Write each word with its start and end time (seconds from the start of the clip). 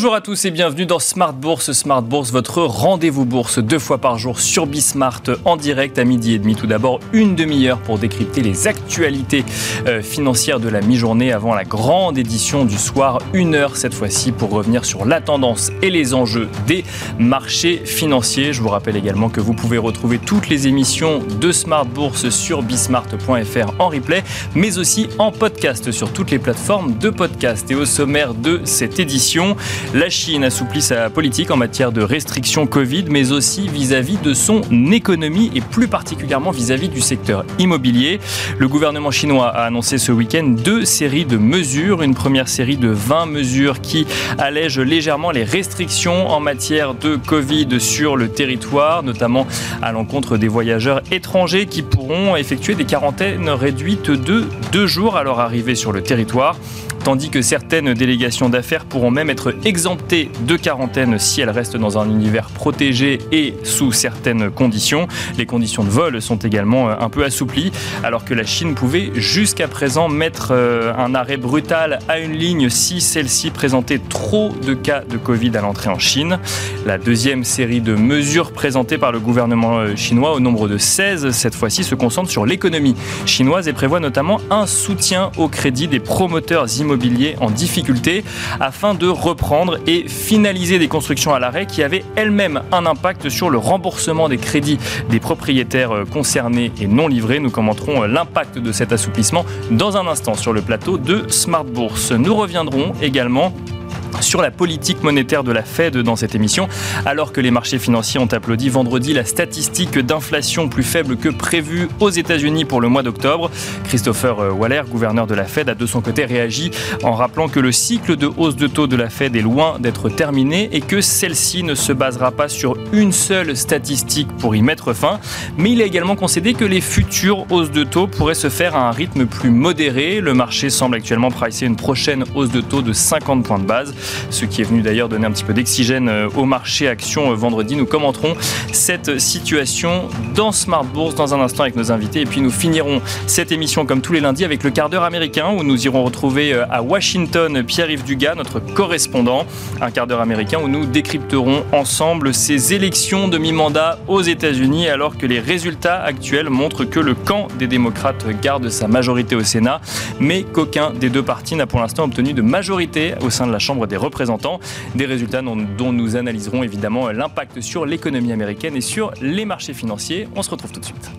Bonjour 0.00 0.14
à 0.14 0.22
tous 0.22 0.46
et 0.46 0.50
bienvenue 0.50 0.86
dans 0.86 0.98
Smart 0.98 1.34
Bourse. 1.34 1.72
Smart 1.72 2.00
Bourse, 2.00 2.32
votre 2.32 2.62
rendez-vous 2.62 3.26
bourse 3.26 3.58
deux 3.58 3.78
fois 3.78 3.98
par 3.98 4.16
jour 4.16 4.40
sur 4.40 4.66
Bismart 4.66 5.20
en 5.44 5.58
direct 5.58 5.98
à 5.98 6.04
midi 6.04 6.32
et 6.32 6.38
demi. 6.38 6.56
Tout 6.56 6.66
d'abord, 6.66 7.00
une 7.12 7.36
demi-heure 7.36 7.78
pour 7.80 7.98
décrypter 7.98 8.40
les 8.40 8.66
actualités 8.66 9.44
euh, 9.86 10.00
financières 10.00 10.58
de 10.58 10.70
la 10.70 10.80
mi-journée 10.80 11.32
avant 11.32 11.54
la 11.54 11.64
grande 11.64 12.16
édition 12.16 12.64
du 12.64 12.78
soir. 12.78 13.18
Une 13.34 13.54
heure 13.54 13.76
cette 13.76 13.92
fois-ci 13.92 14.32
pour 14.32 14.48
revenir 14.48 14.86
sur 14.86 15.04
la 15.04 15.20
tendance 15.20 15.70
et 15.82 15.90
les 15.90 16.14
enjeux 16.14 16.48
des 16.66 16.82
marchés 17.18 17.82
financiers. 17.84 18.54
Je 18.54 18.62
vous 18.62 18.70
rappelle 18.70 18.96
également 18.96 19.28
que 19.28 19.42
vous 19.42 19.52
pouvez 19.52 19.76
retrouver 19.76 20.16
toutes 20.16 20.48
les 20.48 20.66
émissions 20.66 21.22
de 21.42 21.52
Smart 21.52 21.84
Bourse 21.84 22.30
sur 22.30 22.62
bismart.fr 22.62 23.74
en 23.78 23.90
replay, 23.90 24.24
mais 24.54 24.78
aussi 24.78 25.10
en 25.18 25.30
podcast 25.30 25.92
sur 25.92 26.10
toutes 26.10 26.30
les 26.30 26.38
plateformes 26.38 26.96
de 26.96 27.10
podcast. 27.10 27.70
Et 27.70 27.74
au 27.74 27.84
sommaire 27.84 28.32
de 28.32 28.62
cette 28.64 28.98
édition, 28.98 29.58
la 29.92 30.08
Chine 30.08 30.44
assouplit 30.44 30.82
sa 30.82 31.10
politique 31.10 31.50
en 31.50 31.56
matière 31.56 31.90
de 31.90 32.00
restrictions 32.00 32.66
Covid, 32.66 33.06
mais 33.08 33.32
aussi 33.32 33.68
vis-à-vis 33.68 34.18
de 34.18 34.34
son 34.34 34.62
économie 34.92 35.50
et 35.54 35.60
plus 35.60 35.88
particulièrement 35.88 36.52
vis-à-vis 36.52 36.88
du 36.88 37.00
secteur 37.00 37.44
immobilier. 37.58 38.20
Le 38.58 38.68
gouvernement 38.68 39.10
chinois 39.10 39.48
a 39.48 39.64
annoncé 39.64 39.98
ce 39.98 40.12
week-end 40.12 40.44
deux 40.44 40.84
séries 40.84 41.24
de 41.24 41.36
mesures. 41.36 42.02
Une 42.02 42.14
première 42.14 42.48
série 42.48 42.76
de 42.76 42.88
20 42.88 43.26
mesures 43.26 43.80
qui 43.80 44.06
allègent 44.38 44.78
légèrement 44.78 45.32
les 45.32 45.44
restrictions 45.44 46.28
en 46.28 46.38
matière 46.38 46.94
de 46.94 47.16
Covid 47.16 47.80
sur 47.80 48.16
le 48.16 48.28
territoire, 48.28 49.02
notamment 49.02 49.46
à 49.82 49.90
l'encontre 49.90 50.36
des 50.36 50.48
voyageurs 50.48 51.02
étrangers 51.10 51.66
qui 51.66 51.82
pourront 51.82 52.36
effectuer 52.36 52.76
des 52.76 52.84
quarantaines 52.84 53.48
réduites 53.48 54.10
de 54.10 54.44
deux 54.70 54.86
jours 54.86 55.16
à 55.16 55.24
leur 55.24 55.40
arrivée 55.40 55.74
sur 55.74 55.90
le 55.90 56.02
territoire 56.02 56.56
tandis 57.04 57.30
que 57.30 57.42
certaines 57.42 57.94
délégations 57.94 58.48
d'affaires 58.48 58.84
pourront 58.84 59.10
même 59.10 59.30
être 59.30 59.54
exemptées 59.64 60.30
de 60.46 60.56
quarantaine 60.56 61.18
si 61.18 61.40
elles 61.40 61.50
restent 61.50 61.76
dans 61.76 61.98
un 61.98 62.08
univers 62.08 62.48
protégé 62.48 63.18
et 63.32 63.54
sous 63.64 63.92
certaines 63.92 64.50
conditions. 64.50 65.08
Les 65.38 65.46
conditions 65.46 65.84
de 65.84 65.88
vol 65.88 66.20
sont 66.20 66.36
également 66.36 66.88
euh, 66.88 66.94
un 67.00 67.08
peu 67.08 67.24
assouplies, 67.24 67.72
alors 68.04 68.24
que 68.24 68.34
la 68.34 68.44
Chine 68.44 68.74
pouvait 68.74 69.10
jusqu'à 69.14 69.68
présent 69.68 70.08
mettre 70.08 70.48
euh, 70.52 70.92
un 70.96 71.14
arrêt 71.14 71.36
brutal 71.36 72.00
à 72.08 72.18
une 72.18 72.32
ligne 72.32 72.68
si 72.68 73.00
celle-ci 73.00 73.50
présentait 73.50 73.98
trop 73.98 74.50
de 74.66 74.74
cas 74.74 75.02
de 75.08 75.16
Covid 75.16 75.56
à 75.56 75.60
l'entrée 75.60 75.90
en 75.90 75.98
Chine. 75.98 76.38
La 76.86 76.98
deuxième 76.98 77.44
série 77.44 77.80
de 77.80 77.94
mesures 77.94 78.52
présentées 78.52 78.98
par 78.98 79.12
le 79.12 79.20
gouvernement 79.20 79.78
euh, 79.78 79.96
chinois 79.96 80.34
au 80.34 80.40
nombre 80.40 80.68
de 80.68 80.78
16, 80.78 81.30
cette 81.30 81.54
fois-ci, 81.54 81.84
se 81.84 81.94
concentre 81.94 82.30
sur 82.30 82.46
l'économie 82.46 82.94
chinoise 83.26 83.68
et 83.68 83.72
prévoit 83.72 84.00
notamment 84.00 84.40
un 84.50 84.66
soutien 84.66 85.30
au 85.36 85.48
crédit 85.48 85.88
des 85.88 86.00
promoteurs 86.00 86.66
immobiliers 86.78 86.89
en 87.40 87.50
difficulté 87.50 88.24
afin 88.58 88.94
de 88.94 89.06
reprendre 89.06 89.78
et 89.86 90.08
finaliser 90.08 90.78
des 90.78 90.88
constructions 90.88 91.34
à 91.34 91.38
l'arrêt 91.38 91.66
qui 91.66 91.82
avaient 91.82 92.04
elles-mêmes 92.16 92.62
un 92.72 92.86
impact 92.86 93.28
sur 93.28 93.50
le 93.50 93.58
remboursement 93.58 94.28
des 94.28 94.38
crédits 94.38 94.78
des 95.08 95.20
propriétaires 95.20 95.92
euh, 95.92 96.04
concernés 96.04 96.72
et 96.80 96.86
non 96.86 97.08
livrés. 97.08 97.38
Nous 97.38 97.50
commenterons 97.50 98.02
euh, 98.02 98.06
l'impact 98.06 98.58
de 98.58 98.72
cet 98.72 98.92
assouplissement 98.92 99.44
dans 99.70 99.96
un 99.96 100.06
instant 100.06 100.34
sur 100.34 100.52
le 100.52 100.62
plateau 100.62 100.98
de 100.98 101.24
Smart 101.28 101.64
Bourse. 101.64 102.12
Nous 102.12 102.34
reviendrons 102.34 102.92
également 103.00 103.52
sur 104.20 104.42
la 104.42 104.50
politique 104.50 105.02
monétaire 105.02 105.44
de 105.44 105.52
la 105.52 105.62
Fed 105.62 105.96
dans 105.96 106.16
cette 106.16 106.34
émission, 106.34 106.68
alors 107.06 107.32
que 107.32 107.40
les 107.40 107.50
marchés 107.50 107.78
financiers 107.78 108.20
ont 108.20 108.26
applaudi 108.26 108.68
vendredi 108.68 109.12
la 109.12 109.24
statistique 109.24 109.98
d'inflation 109.98 110.68
plus 110.68 110.82
faible 110.82 111.16
que 111.16 111.28
prévue 111.28 111.88
aux 112.00 112.10
États-Unis 112.10 112.64
pour 112.64 112.80
le 112.80 112.88
mois 112.88 113.02
d'octobre. 113.02 113.50
Christopher 113.84 114.40
euh, 114.40 114.50
Waller, 114.50 114.82
gouverneur 114.88 115.26
de 115.26 115.34
la 115.34 115.44
Fed, 115.44 115.68
a 115.68 115.74
de 115.74 115.86
son 115.86 116.00
côté 116.00 116.24
réagi 116.24 116.70
en 117.02 117.12
rappelant 117.12 117.48
que 117.48 117.60
le 117.60 117.72
cycle 117.72 118.16
de 118.16 118.30
hausse 118.36 118.56
de 118.56 118.66
taux 118.66 118.86
de 118.86 118.96
la 118.96 119.08
Fed 119.08 119.36
est 119.36 119.42
loin 119.42 119.78
d'être 119.78 120.08
terminé 120.08 120.68
et 120.72 120.80
que 120.80 121.00
celle-ci 121.00 121.62
ne 121.62 121.74
se 121.74 121.92
basera 121.92 122.30
pas 122.30 122.48
sur 122.48 122.76
une 122.92 123.12
seule 123.12 123.56
statistique 123.56 124.28
pour 124.38 124.54
y 124.54 124.62
mettre 124.62 124.92
fin. 124.92 125.20
Mais 125.56 125.72
il 125.72 125.82
a 125.82 125.84
également 125.84 126.16
concédé 126.16 126.54
que 126.54 126.64
les 126.64 126.80
futures 126.80 127.46
hausses 127.50 127.70
de 127.70 127.84
taux 127.84 128.06
pourraient 128.06 128.34
se 128.34 128.48
faire 128.48 128.76
à 128.76 128.88
un 128.88 128.90
rythme 128.90 129.26
plus 129.26 129.50
modéré. 129.50 130.20
Le 130.20 130.34
marché 130.34 130.70
semble 130.70 130.96
actuellement 130.96 131.30
pricer 131.30 131.66
une 131.66 131.76
prochaine 131.76 132.24
hausse 132.34 132.50
de 132.50 132.60
taux 132.60 132.82
de 132.82 132.92
50 132.92 133.44
points 133.44 133.58
de 133.58 133.64
base 133.64 133.94
ce 134.30 134.44
qui 134.44 134.60
est 134.60 134.64
venu 134.64 134.82
d'ailleurs 134.82 135.08
donner 135.08 135.26
un 135.26 135.30
petit 135.30 135.44
peu 135.44 135.54
d'oxygène 135.54 136.08
euh, 136.08 136.28
au 136.36 136.44
marché 136.44 136.88
action 136.88 137.30
euh, 137.30 137.34
vendredi. 137.34 137.76
Nous 137.76 137.86
commenterons 137.86 138.34
cette 138.72 139.18
situation 139.18 140.08
dans 140.34 140.52
Smart 140.52 140.84
Bourse 140.84 141.14
dans 141.14 141.34
un 141.34 141.40
instant 141.40 141.62
avec 141.62 141.76
nos 141.76 141.92
invités. 141.92 142.22
Et 142.22 142.26
puis 142.26 142.40
nous 142.40 142.50
finirons 142.50 143.00
cette 143.26 143.52
émission 143.52 143.86
comme 143.86 144.00
tous 144.00 144.12
les 144.12 144.20
lundis 144.20 144.44
avec 144.44 144.62
le 144.62 144.70
quart 144.70 144.88
d'heure 144.88 145.04
américain 145.04 145.48
où 145.56 145.62
nous 145.62 145.84
irons 145.84 146.04
retrouver 146.04 146.52
euh, 146.52 146.64
à 146.70 146.82
Washington 146.82 147.62
Pierre-Yves 147.62 148.04
Dugas, 148.04 148.34
notre 148.34 148.60
correspondant, 148.60 149.46
un 149.80 149.90
quart 149.90 150.06
d'heure 150.06 150.20
américain 150.20 150.58
où 150.62 150.68
nous 150.68 150.86
décrypterons 150.86 151.64
ensemble 151.72 152.34
ces 152.34 152.74
élections 152.74 153.28
de 153.28 153.38
mi-mandat 153.38 153.98
aux 154.08 154.22
États-Unis 154.22 154.88
alors 154.88 155.16
que 155.16 155.26
les 155.26 155.40
résultats 155.40 156.02
actuels 156.02 156.50
montrent 156.50 156.84
que 156.84 157.00
le 157.00 157.14
camp 157.14 157.48
des 157.58 157.66
démocrates 157.66 158.26
garde 158.40 158.68
sa 158.68 158.88
majorité 158.88 159.36
au 159.36 159.42
Sénat, 159.42 159.80
mais 160.18 160.42
qu'aucun 160.42 160.90
des 160.90 161.10
deux 161.10 161.22
partis 161.22 161.54
n'a 161.54 161.66
pour 161.66 161.80
l'instant 161.80 162.04
obtenu 162.04 162.32
de 162.32 162.42
majorité 162.42 163.14
au 163.20 163.30
sein 163.30 163.46
de 163.46 163.52
la 163.52 163.58
Chambre 163.58 163.86
des 163.90 163.98
représentants. 163.98 164.60
Des 164.94 165.04
résultats 165.04 165.42
dont, 165.42 165.92
nous 165.92 166.16
analyserons 166.16 166.62
évidemment 166.62 167.10
l'impact 167.10 167.60
sur 167.60 167.84
l'économie 167.84 168.32
américaine 168.32 168.76
et 168.76 168.80
sur 168.80 169.12
les 169.20 169.44
marchés 169.44 169.74
financiers. 169.74 170.28
On 170.34 170.42
se 170.42 170.50
retrouve 170.50 170.72
tout 170.72 170.80
de 170.80 170.86
suite. 170.86 171.10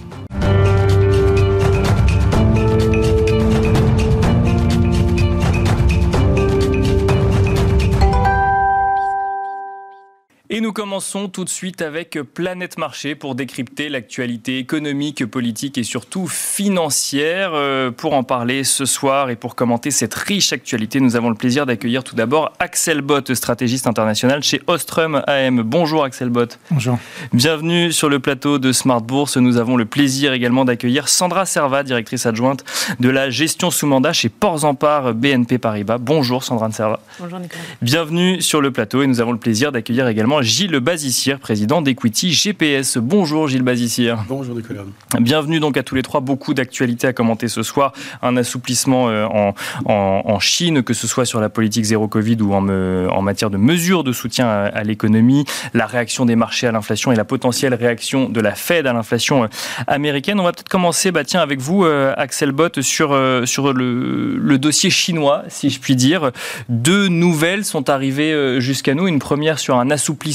Et 10.54 10.60
nous 10.60 10.74
commençons 10.74 11.30
tout 11.30 11.46
de 11.46 11.50
suite 11.50 11.82
avec 11.82 12.20
Planète 12.34 12.78
Marché 12.78 13.16
pour 13.16 13.36
décrypter 13.36 13.88
l'actualité 13.88 14.58
économique, 14.58 15.26
politique 15.26 15.78
et 15.78 15.84
surtout 15.84 16.28
financière. 16.28 17.52
Euh, 17.54 17.90
pour 17.90 18.14
en 18.14 18.24
parler 18.24 18.66
ce 18.66 18.84
soir 18.84 19.30
et 19.30 19.38
pour 19.38 19.56
commenter 19.56 19.92
cette 19.92 20.14
riche 20.14 20.52
actualité, 20.52 21.00
nous 21.00 21.16
avons 21.16 21.30
le 21.30 21.36
plaisir 21.36 21.66
d'accueillir 21.66 22.04
tout 22.04 22.18
d'abord 22.18 22.52
Axel 22.60 23.00
Bott, 23.00 23.34
stratégiste 23.34 23.88
international 23.88 24.44
chez 24.44 24.62
Ostrom 24.68 25.24
AM. 25.26 25.62
Bonjour 25.62 26.04
Axel 26.04 26.28
Bott. 26.28 26.60
Bonjour. 26.70 27.00
Bienvenue 27.32 27.94
sur 27.94 28.10
le 28.10 28.20
plateau 28.20 28.60
de 28.60 28.74
Smart 28.74 29.00
Bourse. 29.00 29.38
Nous 29.38 29.56
avons 29.56 29.78
le 29.78 29.86
plaisir 29.86 30.34
également 30.34 30.66
d'accueillir 30.66 31.08
Sandra 31.08 31.46
Serva, 31.46 31.84
directrice 31.84 32.26
adjointe 32.26 32.66
de 33.00 33.08
la 33.08 33.30
gestion 33.30 33.72
sous 33.72 33.88
mandat 33.88 34.12
chez 34.12 34.28
Ports 34.28 34.66
en 34.66 34.76
Part 34.76 35.14
BNP 35.14 35.60
Paribas. 35.60 35.98
Bonjour 35.98 36.44
Sandra 36.44 36.70
Serva. 36.74 37.00
Bonjour 37.22 37.40
Nicolas. 37.40 37.62
Bienvenue 37.82 38.42
sur 38.42 38.60
le 38.60 38.72
plateau 38.72 39.02
et 39.02 39.08
nous 39.08 39.22
avons 39.22 39.32
le 39.32 39.40
plaisir 39.40 39.72
d'accueillir 39.72 40.10
également 40.10 40.41
Gilles 40.42 40.80
Bazissière, 40.80 41.40
président 41.40 41.82
d'Equity 41.82 42.32
GPS. 42.32 42.98
Bonjour 42.98 43.48
Gilles 43.48 43.62
Bazissière. 43.62 44.26
Bonjour 44.28 44.56
Nicolas. 44.56 44.82
Bienvenue 45.20 45.60
donc 45.60 45.78
à 45.78 45.84
tous 45.84 45.94
les 45.94 46.02
trois. 46.02 46.20
Beaucoup 46.20 46.54
d'actualités 46.54 47.06
à 47.06 47.14
commenter 47.14 47.48
ce 47.48 47.62
soir. 47.62 47.94
Un 48.24 48.38
assouplissement 48.38 49.10
euh, 49.10 49.26
en, 49.26 49.54
en, 49.86 50.40
Chine, 50.40 50.82
que 50.82 50.94
ce 50.94 51.08
soit 51.08 51.26
sur 51.26 51.40
la 51.40 51.50
politique 51.50 51.84
zéro 51.84 52.08
Covid 52.08 52.38
ou 52.42 52.54
en, 52.54 52.68
en 52.68 53.22
matière 53.22 53.52
de 53.52 53.58
mesures 53.58 54.04
de 54.04 54.12
soutien 54.12 54.50
à, 54.50 54.84
l'économie, 54.84 55.46
la 55.74 55.86
réaction 55.86 56.26
des 56.26 56.36
marchés 56.36 56.66
à 56.66 56.72
l'inflation 56.72 57.12
et 57.12 57.16
la 57.16 57.26
potentielle 57.26 57.76
réaction 57.76 58.28
de 58.28 58.42
la 58.42 58.56
Fed 58.56 58.88
à 58.88 58.94
l'inflation 58.94 59.44
euh, 59.44 59.48
américaine. 59.86 60.40
On 60.40 60.44
va 60.44 60.54
peut-être 60.54 60.70
commencer 60.70 61.12
bah, 61.12 61.24
tiens, 61.24 61.42
avec 61.42 61.60
vous, 61.60 61.86
euh, 61.86 62.14
Axel 62.18 62.52
Bott, 62.52 62.82
sur, 62.82 63.10
sur 63.46 63.74
le, 63.74 64.38
le, 64.38 64.58
dossier 64.58 64.90
chinois, 64.90 65.44
si 65.50 65.70
je 65.70 65.80
puis 65.80 65.96
dire. 65.96 66.32
Deux 66.70 67.08
nouvelles 67.10 67.64
sont 67.64 67.90
arrivées 67.90 68.60
jusqu'à 68.60 68.96
nous. 68.96 69.08
Une 69.08 69.20
première 69.20 69.60
sur 69.60 69.78
un 69.78 69.92
assouplissement 69.92 70.31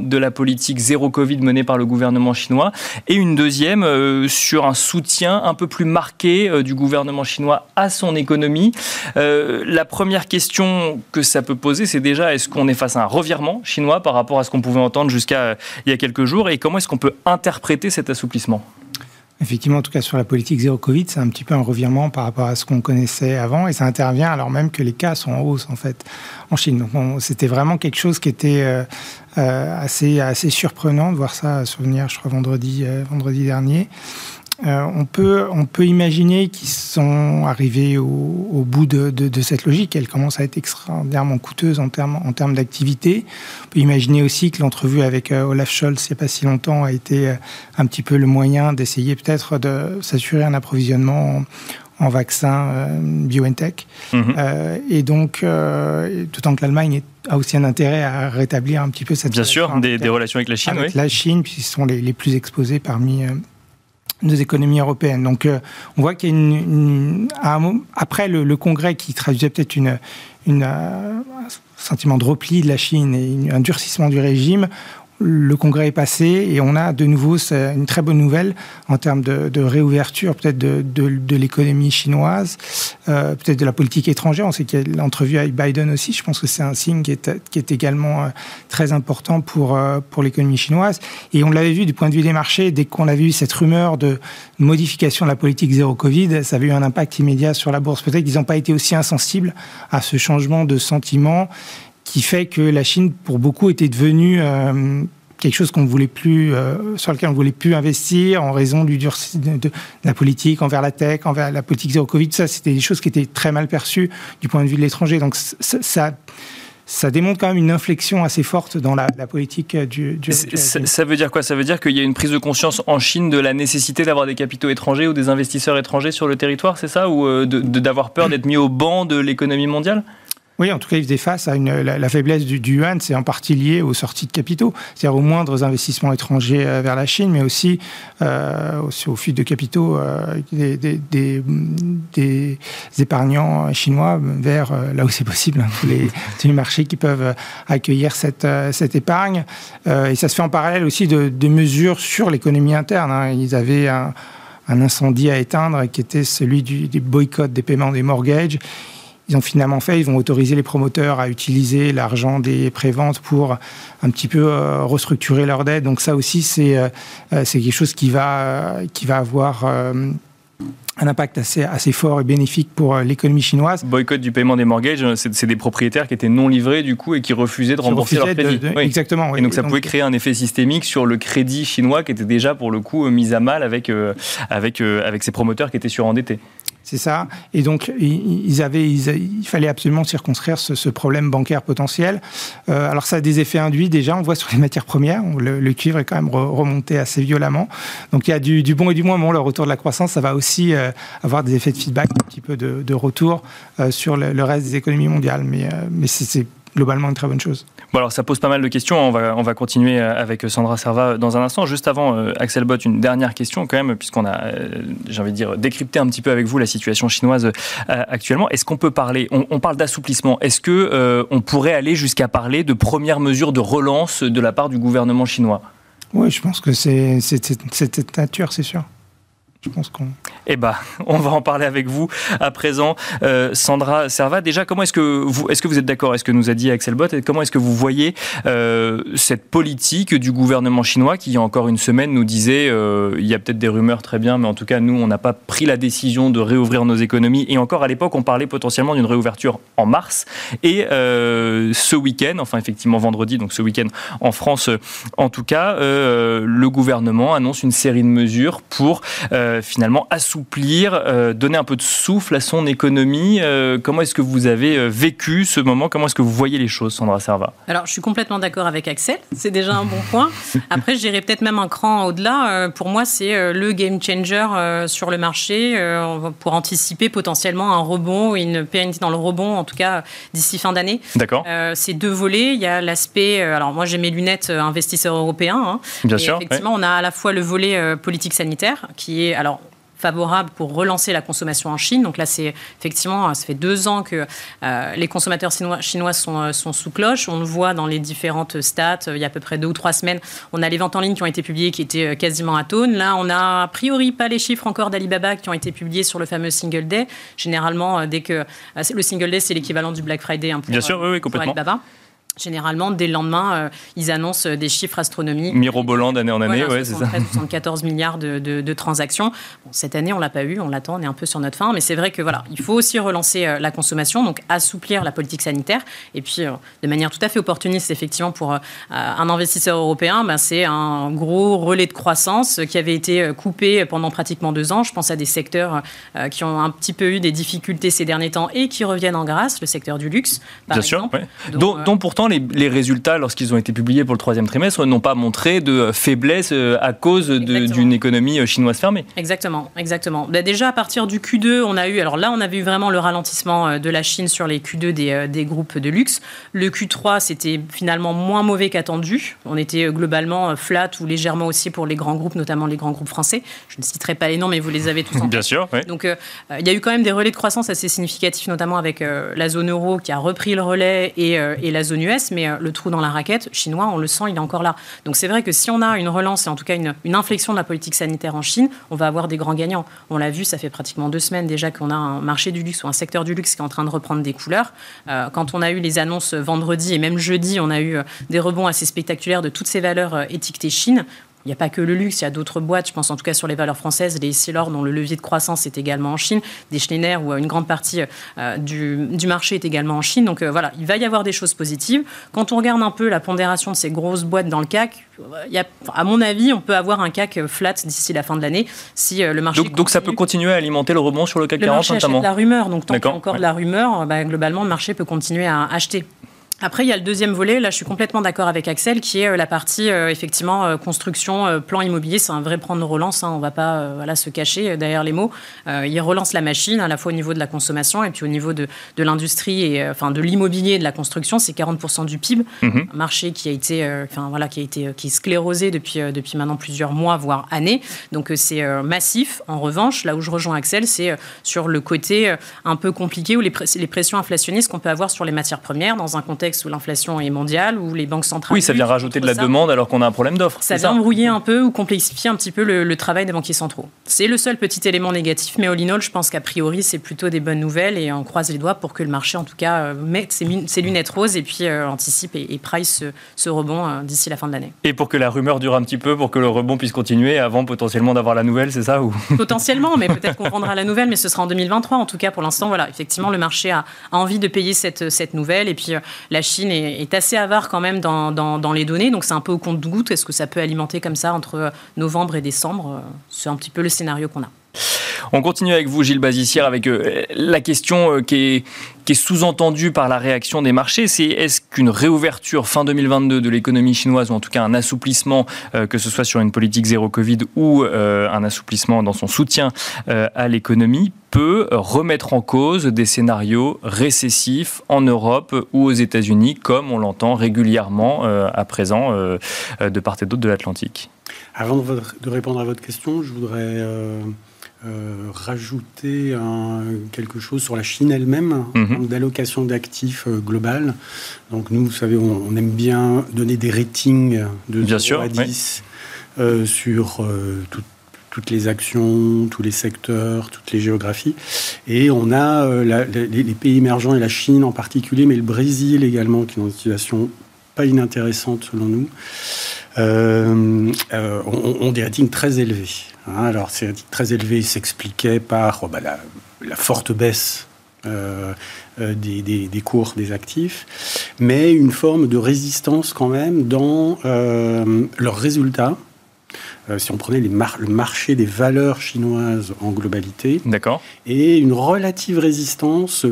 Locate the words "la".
0.18-0.30, 9.66-9.84, 20.16-20.24, 60.48-60.56, 60.94-61.08, 72.68-72.76, 83.64-83.72, 95.30-95.36, 97.72-97.80, 102.62-102.84, 110.04-110.14, 110.80-110.90, 111.52-111.62, 118.94-119.06, 123.38-123.52, 131.56-132.08, 136.96-137.06, 199.68-199.76, 216.58-216.66, 224.40-224.52, 245.66-245.76, 287.02-287.10, 291.12-291.20, 323.58-323.70, 325.04-325.12, 353.90-354.02, 369.00-369.48, 371.70-371.82, 373.00-373.10, 377.58-377.64, 403.08-403.18, 408.12-408.22, 412.20-412.34, 413.40-413.54, 419.36-419.46, 426.32-426.40, 426.88-426.96, 427.38-427.46, 430.84-430.92, 449.26-449.34, 464.30-464.36, 465.16-465.30, 468.34-468.42, 470.74-470.84, 476.30-476.37, 487.34-487.60, 490.08-490.18, 517.74-517.82, 534.20-534.28, 546.00-546.76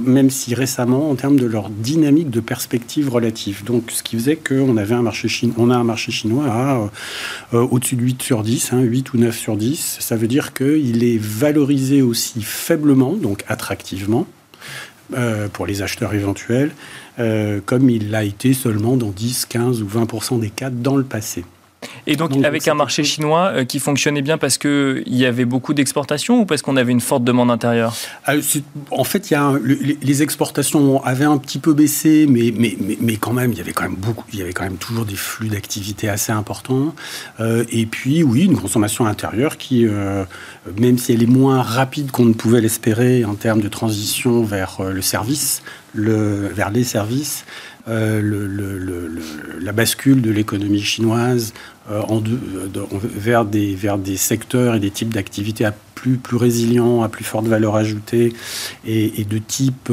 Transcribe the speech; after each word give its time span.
même 0.00 0.30
si 0.30 0.54
récemment, 0.54 1.10
en 1.10 1.14
termes 1.14 1.38
de 1.38 1.46
leur 1.46 1.70
dynamique 1.70 2.30
de 2.30 2.40
perspective 2.40 3.10
relative. 3.10 3.64
Donc, 3.64 3.90
ce 3.90 4.02
qui 4.02 4.16
faisait 4.16 4.36
qu'on 4.36 4.76
avait 4.76 4.94
un 4.94 5.02
marché 5.02 5.28
chinois, 5.28 5.54
on 5.58 5.70
a 5.70 5.76
un 5.76 5.84
marché 5.84 6.12
chinois 6.12 6.44
euh, 6.44 7.58
euh, 7.58 7.66
au-dessus 7.70 7.96
de 7.96 8.02
8 8.02 8.22
sur 8.22 8.42
10, 8.42 8.72
8 8.72 9.06
hein, 9.06 9.10
ou 9.14 9.18
9 9.18 9.36
sur 9.36 9.56
10. 9.56 9.98
Ça 10.00 10.16
veut 10.16 10.28
dire 10.28 10.52
qu'il 10.52 11.04
est 11.04 11.18
valorisé 11.18 12.02
aussi 12.02 12.42
faiblement, 12.42 13.14
donc 13.14 13.44
attractivement, 13.48 14.26
euh, 15.14 15.48
pour 15.48 15.66
les 15.66 15.82
acheteurs 15.82 16.14
éventuels, 16.14 16.72
comme 17.66 17.90
il 17.90 18.10
l'a 18.10 18.24
été 18.24 18.54
seulement 18.54 18.96
dans 18.96 19.10
10, 19.10 19.46
15 19.46 19.82
ou 19.82 19.86
20% 19.86 20.40
des 20.40 20.50
cas 20.50 20.70
dans 20.70 20.96
le 20.96 21.04
passé. 21.04 21.44
Et 22.06 22.16
donc, 22.16 22.32
avec 22.44 22.66
un 22.68 22.74
marché 22.74 23.04
chinois 23.04 23.52
euh, 23.52 23.64
qui 23.64 23.78
fonctionnait 23.78 24.22
bien 24.22 24.38
parce 24.38 24.58
qu'il 24.58 25.02
y 25.06 25.24
avait 25.24 25.44
beaucoup 25.44 25.74
d'exportations 25.74 26.40
ou 26.40 26.46
parce 26.46 26.62
qu'on 26.62 26.76
avait 26.76 26.92
une 26.92 27.00
forte 27.00 27.24
demande 27.24 27.50
intérieure? 27.50 27.94
Ah, 28.26 28.34
En 28.90 29.04
fait, 29.04 29.30
y 29.30 29.34
a 29.34 29.52
les 29.64 30.22
exportations 30.22 31.02
avaient 31.04 31.24
un 31.24 31.38
petit 31.38 31.58
peu 31.58 31.72
baissé, 31.72 32.26
mais, 32.28 32.52
mais, 32.56 32.76
mais, 33.00 33.16
quand 33.16 33.32
même, 33.32 33.52
il 33.52 33.58
y 33.58 33.60
avait 33.60 33.72
quand 33.72 33.84
même 33.84 33.96
beaucoup, 33.96 34.24
il 34.32 34.38
y 34.38 34.42
avait 34.42 34.52
quand 34.52 34.64
même 34.64 34.76
toujours 34.76 35.04
des 35.04 35.16
flux 35.16 35.48
d'activité 35.48 36.08
assez 36.08 36.32
importants. 36.32 36.94
Euh, 37.40 37.64
et 37.70 37.86
puis, 37.86 38.22
oui, 38.22 38.44
une 38.44 38.58
consommation 38.58 39.06
intérieure 39.06 39.56
qui, 39.56 39.86
euh, 39.86 40.24
même 40.78 40.98
si 40.98 41.12
elle 41.12 41.22
est 41.22 41.26
moins 41.26 41.62
rapide 41.62 42.10
qu'on 42.10 42.24
ne 42.24 42.34
pouvait 42.34 42.60
l'espérer 42.60 43.24
en 43.24 43.34
termes 43.34 43.60
de 43.60 43.68
transition 43.68 44.42
vers 44.42 44.78
le 44.82 45.02
service, 45.02 45.62
le, 45.94 46.48
vers 46.48 46.70
les 46.70 46.84
services 46.84 47.44
le, 47.86 49.10
la 49.60 49.72
bascule 49.72 50.22
de 50.22 50.30
l'économie 50.30 50.82
chinoise 50.82 51.52
en 51.90 52.22
vers, 53.02 53.44
des, 53.44 53.74
vers 53.74 53.98
des 53.98 54.16
secteurs 54.16 54.76
et 54.76 54.80
des 54.80 54.90
types 54.90 55.12
d'activités 55.12 55.64
à 55.64 55.74
plus, 55.94 56.16
plus 56.16 56.36
résilients, 56.36 57.02
à 57.02 57.08
plus 57.08 57.24
forte 57.24 57.46
valeur 57.46 57.76
ajoutée 57.76 58.32
et, 58.84 59.24
de 59.24 59.38
type 59.38 59.90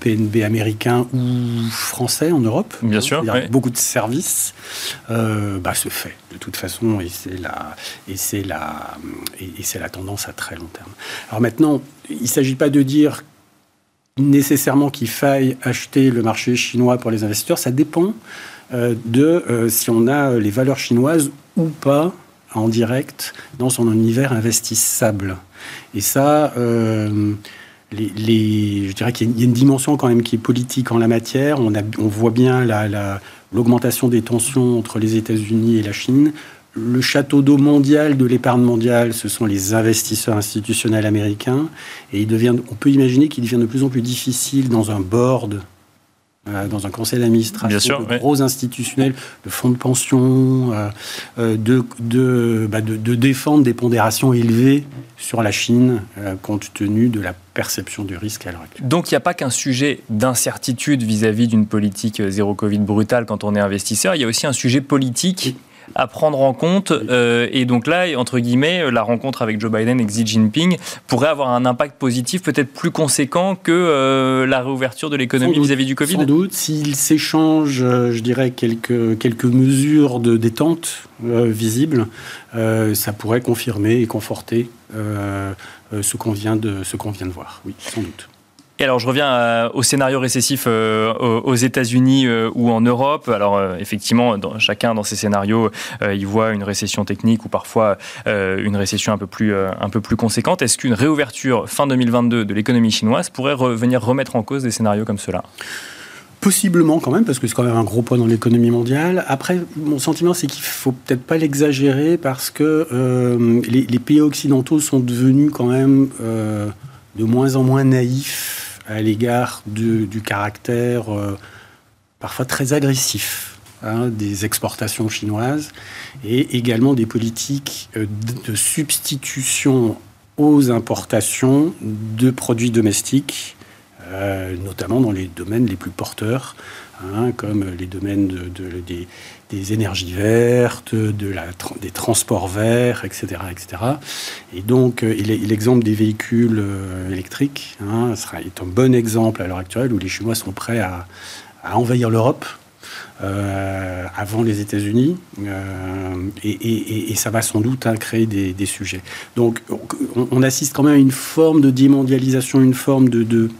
PNB 0.00 0.42
américain 0.42 1.06
ou 1.14 1.70
français 1.70 2.30
en 2.32 2.40
Europe. 2.40 2.74
Bien 2.82 3.00
sûr. 3.00 3.24
Beaucoup 3.50 3.70
de 3.70 3.76
services 3.78 4.54
bah, 5.08 5.74
se 5.74 5.88
fait 5.88 6.16
de 6.32 6.38
toute 6.38 6.56
façon 6.56 7.00
et 7.00 7.08
c'est 7.08 7.38
la, 7.40 7.74
et 8.08 8.16
c'est 8.16 8.42
la, 8.42 8.98
et 9.40 9.62
c'est 9.62 9.78
la 9.78 9.88
tendance 9.88 10.28
à 10.28 10.32
très 10.32 10.56
long 10.56 10.68
terme. 10.72 10.90
Alors 11.30 11.40
maintenant, 11.40 11.80
il 12.10 12.22
ne 12.22 12.26
s'agit 12.26 12.54
pas 12.54 12.68
de 12.68 12.82
dire 12.82 13.22
nécessairement 14.18 14.88
qu'il 14.88 15.08
faille 15.08 15.56
acheter 15.62 16.10
le 16.10 16.22
marché 16.22 16.56
chinois 16.56 16.96
pour 16.96 17.10
les 17.10 17.22
investisseurs. 17.22 17.58
Ça 17.58 17.70
dépend 17.70 18.14
euh, 18.72 18.94
de 19.04 19.44
euh, 19.50 19.68
si 19.68 19.90
on 19.90 20.06
a 20.06 20.38
les 20.38 20.50
valeurs 20.50 20.78
chinoises 20.78 21.30
ou 21.56 21.66
pas 21.66 22.14
en 22.54 22.68
direct 22.68 23.34
dans 23.58 23.68
son 23.68 23.92
univers 23.92 24.32
investissable. 24.32 25.36
Et 25.94 26.00
ça, 26.00 26.54
euh, 26.56 27.34
je 27.92 28.92
dirais 28.92 29.12
qu'il 29.12 29.38
y 29.38 29.42
a 29.42 29.44
une 29.44 29.52
dimension 29.52 29.98
quand 29.98 30.08
même 30.08 30.22
qui 30.22 30.36
est 30.36 30.38
politique 30.38 30.92
en 30.92 30.98
la 30.98 31.08
matière. 31.08 31.60
On 31.60 32.08
voit 32.08 32.30
bien 32.30 32.66
l'augmentation 33.52 34.08
des 34.08 34.22
tensions 34.22 34.78
entre 34.78 34.98
les 34.98 35.16
États-Unis 35.16 35.76
et 35.76 35.82
la 35.82 35.92
Chine 35.92 36.32
le 36.76 37.00
château 37.00 37.42
d'eau 37.42 37.56
mondial 37.56 38.16
de 38.16 38.26
l'épargne 38.26 38.62
mondiale, 38.62 39.14
ce 39.14 39.28
sont 39.28 39.46
les 39.46 39.74
investisseurs 39.74 40.36
institutionnels 40.36 41.06
américains. 41.06 41.68
Et 42.12 42.20
il 42.20 42.26
devient, 42.26 42.54
on 42.70 42.74
peut 42.74 42.90
imaginer 42.90 43.28
qu'il 43.28 43.44
devient 43.44 43.56
de 43.56 43.66
plus 43.66 43.82
en 43.82 43.88
plus 43.88 44.02
difficile 44.02 44.68
dans 44.68 44.90
un 44.90 45.00
board, 45.00 45.60
euh, 46.48 46.68
dans 46.68 46.86
un 46.86 46.90
conseil 46.90 47.18
d'administration, 47.18 48.02
de 48.02 48.18
gros 48.18 48.42
institutionnels, 48.42 49.14
de 49.44 49.50
fonds 49.50 49.70
de 49.70 49.76
pension, 49.76 50.72
euh, 50.72 50.90
euh, 51.38 52.66
bah, 52.68 52.80
de, 52.82 52.96
de, 52.96 53.14
défendre 53.14 53.64
des 53.64 53.74
pondérations 53.74 54.34
élevées 54.34 54.84
sur 55.16 55.42
la 55.42 55.50
Chine, 55.50 56.02
compte 56.42 56.72
tenu 56.74 57.08
de 57.08 57.20
la 57.20 57.34
perception 57.54 58.04
du 58.04 58.18
risque 58.18 58.46
à 58.46 58.52
l'heure 58.52 58.60
actuelle. 58.60 58.86
Donc 58.86 59.10
il 59.10 59.14
n'y 59.14 59.16
a 59.16 59.20
pas 59.20 59.32
qu'un 59.32 59.48
sujet 59.48 60.00
d'incertitude 60.10 61.02
vis-à-vis 61.02 61.48
d'une 61.48 61.66
politique 61.66 62.22
zéro 62.28 62.54
Covid 62.54 62.80
brutale 62.80 63.24
quand 63.24 63.42
on 63.42 63.54
est 63.54 63.60
investisseur, 63.60 64.14
il 64.14 64.20
y 64.20 64.24
a 64.24 64.26
aussi 64.26 64.46
un 64.46 64.52
sujet 64.52 64.82
politique 64.82 65.56
à 65.94 66.06
prendre 66.06 66.40
en 66.40 66.52
compte. 66.52 66.90
Euh, 66.90 67.48
et 67.52 67.64
donc 67.64 67.86
là, 67.86 68.06
entre 68.16 68.38
guillemets, 68.38 68.90
la 68.90 69.02
rencontre 69.02 69.42
avec 69.42 69.60
Joe 69.60 69.70
Biden 69.70 70.00
et 70.00 70.04
Xi 70.04 70.26
Jinping 70.26 70.76
pourrait 71.06 71.28
avoir 71.28 71.50
un 71.50 71.64
impact 71.64 71.98
positif 71.98 72.42
peut-être 72.42 72.72
plus 72.72 72.90
conséquent 72.90 73.56
que 73.56 73.72
euh, 73.72 74.46
la 74.46 74.62
réouverture 74.62 75.10
de 75.10 75.16
l'économie 75.16 75.58
vis-à-vis 75.58 75.86
du 75.86 75.94
Covid 75.94 76.14
Sans 76.14 76.24
doute. 76.24 76.52
S'il 76.52 76.94
s'échange, 76.96 77.82
euh, 77.82 78.12
je 78.12 78.20
dirais, 78.20 78.50
quelques, 78.50 79.18
quelques 79.18 79.44
mesures 79.44 80.20
de 80.20 80.36
détente 80.36 81.08
visibles, 81.22 82.08
ça 82.52 83.12
pourrait 83.14 83.40
confirmer 83.40 84.02
et 84.02 84.06
conforter 84.06 84.68
ce 84.92 86.16
qu'on 86.18 86.32
vient, 86.32 86.56
de, 86.56 86.84
ce 86.84 86.96
qu'on 86.96 87.10
vient 87.10 87.26
de 87.26 87.32
voir. 87.32 87.62
Oui, 87.64 87.74
sans 87.78 88.02
doute. 88.02 88.28
Et 88.78 88.84
alors, 88.84 88.98
je 88.98 89.06
reviens 89.06 89.32
euh, 89.32 89.68
au 89.72 89.82
scénario 89.82 90.20
récessif 90.20 90.64
euh, 90.66 91.14
aux 91.14 91.54
États-Unis 91.54 92.26
euh, 92.26 92.50
ou 92.54 92.70
en 92.70 92.82
Europe. 92.82 93.28
Alors, 93.28 93.58
effectivement, 93.78 94.36
chacun 94.58 94.94
dans 94.94 95.02
ces 95.02 95.16
scénarios, 95.16 95.70
il 96.02 96.26
voit 96.26 96.52
une 96.52 96.62
récession 96.62 97.04
technique 97.04 97.44
ou 97.44 97.48
parfois 97.48 97.96
une 98.26 98.76
récession 98.76 99.12
un 99.12 99.18
peu 99.18 99.26
plus, 99.26 99.54
un 99.54 99.88
peu 99.88 100.00
plus 100.00 100.16
conséquente. 100.16 100.62
Est-ce 100.62 100.76
qu'une 100.78 100.92
réouverture 100.92 101.68
fin 101.68 101.86
2022 101.86 102.44
de 102.44 102.54
l'économie 102.54 102.90
chinoise 102.90 103.30
pourrait 103.30 103.56
venir 103.56 104.02
remettre 104.02 104.36
en 104.36 104.42
cause 104.42 104.62
des 104.62 104.70
scénarios 104.70 105.04
comme 105.04 105.18
cela 105.18 105.42
Possiblement 106.40 107.00
quand 107.00 107.10
même, 107.10 107.24
parce 107.24 107.38
que 107.38 107.46
c'est 107.46 107.54
quand 107.54 107.64
même 107.64 107.76
un 107.76 107.84
gros 107.84 108.02
poids 108.02 108.18
dans 108.18 108.26
l'économie 108.26 108.70
mondiale. 108.70 109.24
Après, 109.26 109.58
mon 109.76 109.98
sentiment, 109.98 110.34
c'est 110.34 110.46
qu'il 110.46 110.62
faut 110.62 110.92
peut-être 110.92 111.22
pas 111.22 111.38
l'exagérer 111.38 112.18
parce 112.18 112.50
que 112.50 112.86
les, 113.68 113.98
pays 113.98 114.20
occidentaux 114.20 114.80
sont 114.80 115.00
devenus 115.00 115.50
quand 115.52 115.66
même 115.66 116.08
de 117.16 117.24
moins 117.24 117.56
en 117.56 117.62
moins 117.62 117.84
naïfs 117.84 118.80
à 118.86 119.00
l'égard 119.00 119.62
du 119.66 120.22
caractère 120.24 121.12
euh, 121.12 121.38
parfois 122.20 122.44
très 122.44 122.72
agressif 122.72 123.58
hein, 123.82 124.08
des 124.08 124.44
exportations 124.44 125.08
chinoises 125.08 125.72
et 126.24 126.56
également 126.56 126.94
des 126.94 127.06
politiques 127.06 127.88
euh, 127.96 128.06
de 128.46 128.54
substitution 128.54 129.96
aux 130.36 130.70
importations 130.70 131.74
de 131.80 132.30
produits 132.30 132.70
domestiques, 132.70 133.56
euh, 134.08 134.54
notamment 134.64 135.00
dans 135.00 135.12
les 135.12 135.28
domaines 135.28 135.66
les 135.66 135.76
plus 135.76 135.90
porteurs, 135.90 136.56
hein, 137.02 137.32
comme 137.32 137.64
les 137.78 137.86
domaines 137.86 138.28
de, 138.28 138.80
des, 138.86 139.08
des 139.50 139.72
énergies 139.72 140.12
vertes, 140.12 140.94
des 140.94 141.90
transports 141.92 142.48
verts, 142.48 143.04
etc. 143.04 143.36
etc. 143.50 143.82
Et 144.54 144.62
donc, 144.62 145.02
euh, 145.02 145.14
l'exemple 145.14 145.84
des 145.84 145.94
véhicules 145.94 146.58
euh, 146.58 147.10
électriques 147.10 147.76
hein, 147.80 148.14
est 148.44 148.60
un 148.60 148.66
bon 148.66 148.94
exemple 148.94 149.42
à 149.42 149.46
l'heure 149.46 149.58
actuelle 149.58 149.92
où 149.92 149.98
les 149.98 150.08
Chinois 150.08 150.34
sont 150.34 150.52
prêts 150.52 150.80
à, 150.80 151.06
envahir 151.64 152.10
l'Europe. 152.10 152.44
Euh, 153.22 154.04
avant 154.14 154.42
les 154.42 154.60
États-Unis, 154.60 155.16
et, 156.44 157.14
ça 157.14 157.30
va 157.30 157.40
sans 157.40 157.60
doute 157.60 157.86
hein, 157.86 157.96
créer 157.96 158.26
des, 158.26 158.66
sujets. 158.66 159.00
Donc, 159.36 159.62
on, 160.14 160.42
assiste 160.42 160.74
quand 160.74 160.82
même 160.82 160.94
à 160.94 160.98
une 160.98 161.10
forme 161.10 161.62
de 161.62 161.70
démondialisation, 161.70 162.60
une 162.60 162.74
forme 162.74 163.08
de 163.08 163.50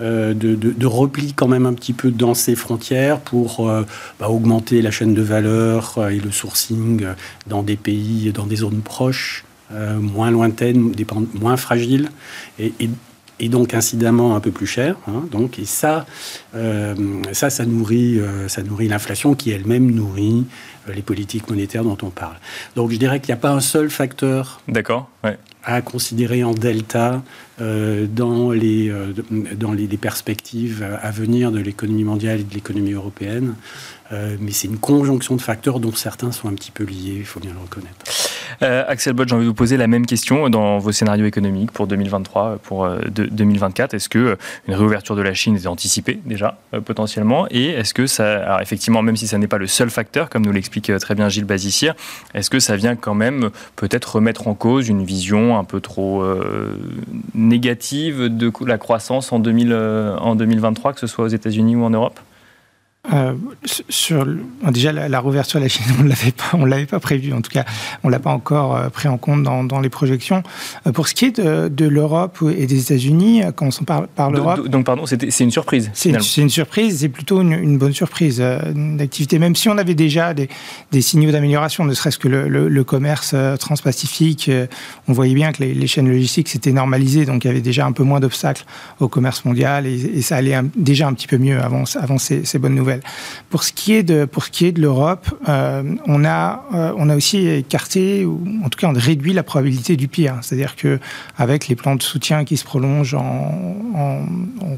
euh, 0.00 0.32
de, 0.34 0.86
repli 0.86 1.32
quand 1.34 1.48
même 1.48 1.66
un 1.66 1.74
petit 1.74 1.92
peu 1.92 2.10
dans 2.10 2.34
ces 2.34 2.54
frontières 2.54 3.20
pour 3.20 3.68
euh, 3.68 3.82
bah, 4.18 4.30
augmenter 4.30 4.82
la 4.82 4.90
chaîne 4.90 5.14
de 5.14 5.22
valeur 5.22 5.94
euh, 5.98 6.08
et 6.08 6.18
le 6.18 6.30
sourcing 6.30 7.06
dans 7.46 7.62
des 7.62 7.76
pays, 7.76 8.32
dans 8.32 8.46
des 8.46 8.56
zones 8.56 8.80
proches, 8.80 9.44
moins 9.98 10.30
lointaines, 10.30 10.92
moins 11.32 11.56
fragiles, 11.56 12.10
et, 12.58 12.74
et, 13.40 13.48
donc 13.48 13.72
incidemment 13.72 14.36
un 14.36 14.40
peu 14.40 14.50
plus 14.50 14.66
cher. 14.66 14.96
Hein, 15.08 15.24
donc, 15.30 15.58
et 15.58 15.64
ça, 15.64 16.04
ça, 17.32 17.48
ça 17.48 17.64
nourrit, 17.64 18.20
ça 18.48 18.62
nourrit 18.62 18.88
l'inflation 18.88 19.34
qui 19.34 19.50
elle-même 19.50 19.90
nourrit 19.90 20.44
les 20.94 21.00
politiques 21.00 21.48
monétaires 21.48 21.84
dont 21.84 21.96
on 22.02 22.10
parle. 22.10 22.36
Donc 22.76 22.90
je 22.90 22.96
dirais 22.96 23.18
qu'il 23.20 23.32
n'y 23.32 23.38
a 23.38 23.40
pas 23.40 23.52
un 23.52 23.60
seul 23.60 23.88
facteur. 23.88 24.60
D'accord. 24.68 25.08
Ouais 25.24 25.38
à 25.64 25.80
considérer 25.82 26.44
en 26.44 26.52
delta 26.52 27.22
euh, 27.60 28.06
dans, 28.06 28.50
les, 28.50 28.88
euh, 28.88 29.12
les, 29.30 29.96
perspectives 29.96 30.84
à 31.00 31.10
venir 31.10 31.52
de 31.52 31.60
l'économie 31.60 32.04
mondiale 32.04 32.40
et 32.40 32.44
de 32.44 32.54
l'économie 32.54 32.92
européenne. 32.92 33.54
Euh, 34.12 34.36
mais 34.40 34.52
c'est 34.52 34.68
une 34.68 34.78
conjonction 34.78 35.36
de 35.36 35.42
facteurs 35.42 35.80
dont 35.80 35.92
certains 35.92 36.32
sont 36.32 36.48
un 36.48 36.54
petit 36.54 36.70
peu 36.70 36.84
liés, 36.84 37.16
il 37.18 37.24
faut 37.24 37.40
bien 37.40 37.52
le 37.52 37.60
reconnaître. 37.60 38.04
Euh, 38.62 38.84
Axel 38.86 39.14
Bott, 39.14 39.28
j'ai 39.28 39.34
envie 39.34 39.44
de 39.44 39.48
vous 39.48 39.54
poser 39.54 39.76
la 39.76 39.86
même 39.86 40.06
question 40.06 40.48
dans 40.48 40.78
vos 40.78 40.92
scénarios 40.92 41.24
économiques 41.26 41.72
pour 41.72 41.86
2023, 41.86 42.58
pour 42.62 42.88
2024. 43.10 43.94
Est-ce 43.94 44.08
que 44.08 44.36
une 44.68 44.74
réouverture 44.74 45.16
de 45.16 45.22
la 45.22 45.34
Chine 45.34 45.56
est 45.56 45.66
anticipée 45.66 46.20
déjà 46.24 46.58
potentiellement? 46.84 47.46
Et 47.50 47.70
est-ce 47.70 47.94
que 47.94 48.06
ça, 48.06 48.42
alors 48.42 48.60
effectivement, 48.60 49.02
même 49.02 49.16
si 49.16 49.26
ça 49.26 49.38
n'est 49.38 49.46
pas 49.46 49.58
le 49.58 49.66
seul 49.66 49.90
facteur, 49.90 50.28
comme 50.30 50.44
nous 50.44 50.52
l'explique 50.52 50.92
très 50.98 51.14
bien 51.14 51.28
Gilles 51.28 51.44
Bazissier, 51.44 51.92
est-ce 52.34 52.50
que 52.50 52.60
ça 52.60 52.76
vient 52.76 52.96
quand 52.96 53.14
même 53.14 53.50
peut-être 53.76 54.16
remettre 54.16 54.48
en 54.48 54.54
cause 54.54 54.88
une 54.88 55.04
vision 55.04 55.58
un 55.58 55.64
peu 55.64 55.80
trop 55.80 56.24
négative 57.34 58.24
de 58.24 58.52
la 58.66 58.78
croissance 58.78 59.32
en, 59.32 59.38
2000, 59.38 59.72
en 59.72 60.34
2023, 60.34 60.92
que 60.92 61.00
ce 61.00 61.06
soit 61.06 61.24
aux 61.24 61.28
États-Unis 61.28 61.76
ou 61.76 61.84
en 61.84 61.90
Europe? 61.90 62.18
Euh, 63.12 63.34
sur 63.88 64.24
déjà 64.70 64.92
la, 64.92 65.18
rouverture 65.18 65.58
de 65.58 65.64
la 65.64 65.68
Chine, 65.68 65.84
on 65.98 66.04
l'avait 66.04 66.30
pas, 66.30 66.50
on 66.52 66.64
l'avait 66.64 66.86
pas 66.86 67.00
prévu. 67.00 67.32
En 67.32 67.40
tout 67.40 67.50
cas, 67.50 67.64
on 68.04 68.08
l'a 68.08 68.20
pas 68.20 68.30
encore 68.30 68.76
euh, 68.76 68.88
pris 68.90 69.08
en 69.08 69.18
compte 69.18 69.42
dans, 69.42 69.64
dans 69.64 69.80
les 69.80 69.88
projections. 69.88 70.44
Euh, 70.86 70.92
pour 70.92 71.08
ce 71.08 71.14
qui 71.14 71.24
est 71.24 71.40
de, 71.40 71.66
de 71.66 71.86
l'Europe 71.86 72.38
et 72.56 72.66
des 72.66 72.80
États-Unis, 72.80 73.42
quand 73.56 73.70
on 73.80 73.84
parle 73.84 74.06
par 74.06 74.30
l'Europe, 74.30 74.68
donc, 74.68 74.86
pardon, 74.86 75.04
c'est 75.06 75.40
une 75.40 75.50
surprise. 75.50 75.90
C'est 75.94 76.10
une, 76.10 76.48
surprise, 76.48 77.00
c'est 77.00 77.08
plutôt 77.08 77.40
une, 77.40 77.52
une, 77.52 77.76
bonne 77.76 77.92
surprise 77.92 78.38
d'activité. 78.38 79.40
Même 79.40 79.56
si 79.56 79.68
on 79.68 79.78
avait 79.78 79.94
déjà 79.94 80.32
des, 80.32 80.48
des 80.92 81.02
signaux 81.02 81.32
d'amélioration, 81.32 81.84
ne 81.84 81.94
serait-ce 81.94 82.18
que 82.18 82.28
le, 82.28 82.68
le, 82.68 82.84
commerce 82.84 83.34
transpacifique, 83.58 84.50
on 85.08 85.12
voyait 85.12 85.34
bien 85.34 85.50
que 85.52 85.62
les, 85.62 85.74
les 85.74 85.86
chaînes 85.88 86.08
logistiques 86.08 86.48
s'étaient 86.48 86.72
normalisées, 86.72 87.24
donc 87.24 87.44
il 87.44 87.48
y 87.48 87.50
avait 87.50 87.60
déjà 87.60 87.84
un 87.84 87.92
peu 87.92 88.04
moins 88.04 88.20
d'obstacles 88.20 88.64
au 89.00 89.08
commerce 89.08 89.44
mondial 89.44 89.86
et, 89.86 89.94
et 89.94 90.22
ça 90.22 90.36
allait 90.36 90.56
déjà 90.76 91.08
un 91.08 91.14
petit 91.14 91.26
peu 91.26 91.38
mieux 91.38 91.60
avant, 91.60 91.84
avant 91.96 92.18
ces, 92.18 92.44
ces 92.44 92.58
bonnes 92.58 92.74
nouvelles. 92.74 92.91
Pour 93.50 93.62
ce 93.62 93.72
qui 93.72 93.94
est 93.94 94.02
de, 94.02 94.28
l'Europe, 94.76 95.28
on, 95.46 96.24
a, 96.24 96.64
on 96.96 97.08
a 97.08 97.16
aussi 97.16 97.48
écarté, 97.48 98.24
ou 98.24 98.42
en 98.64 98.68
tout 98.68 98.78
cas 98.78 98.88
on 98.88 98.92
réduit 98.92 99.32
la 99.32 99.42
probabilité 99.42 99.96
du 99.96 100.08
pire. 100.08 100.38
C'est-à-dire 100.42 100.76
que 100.76 100.98
avec 101.36 101.68
les 101.68 101.76
plans 101.76 101.96
de 101.96 102.02
soutien 102.02 102.44
qui 102.44 102.56
se 102.56 102.64
prolongent 102.64 103.14
en, 103.14 104.26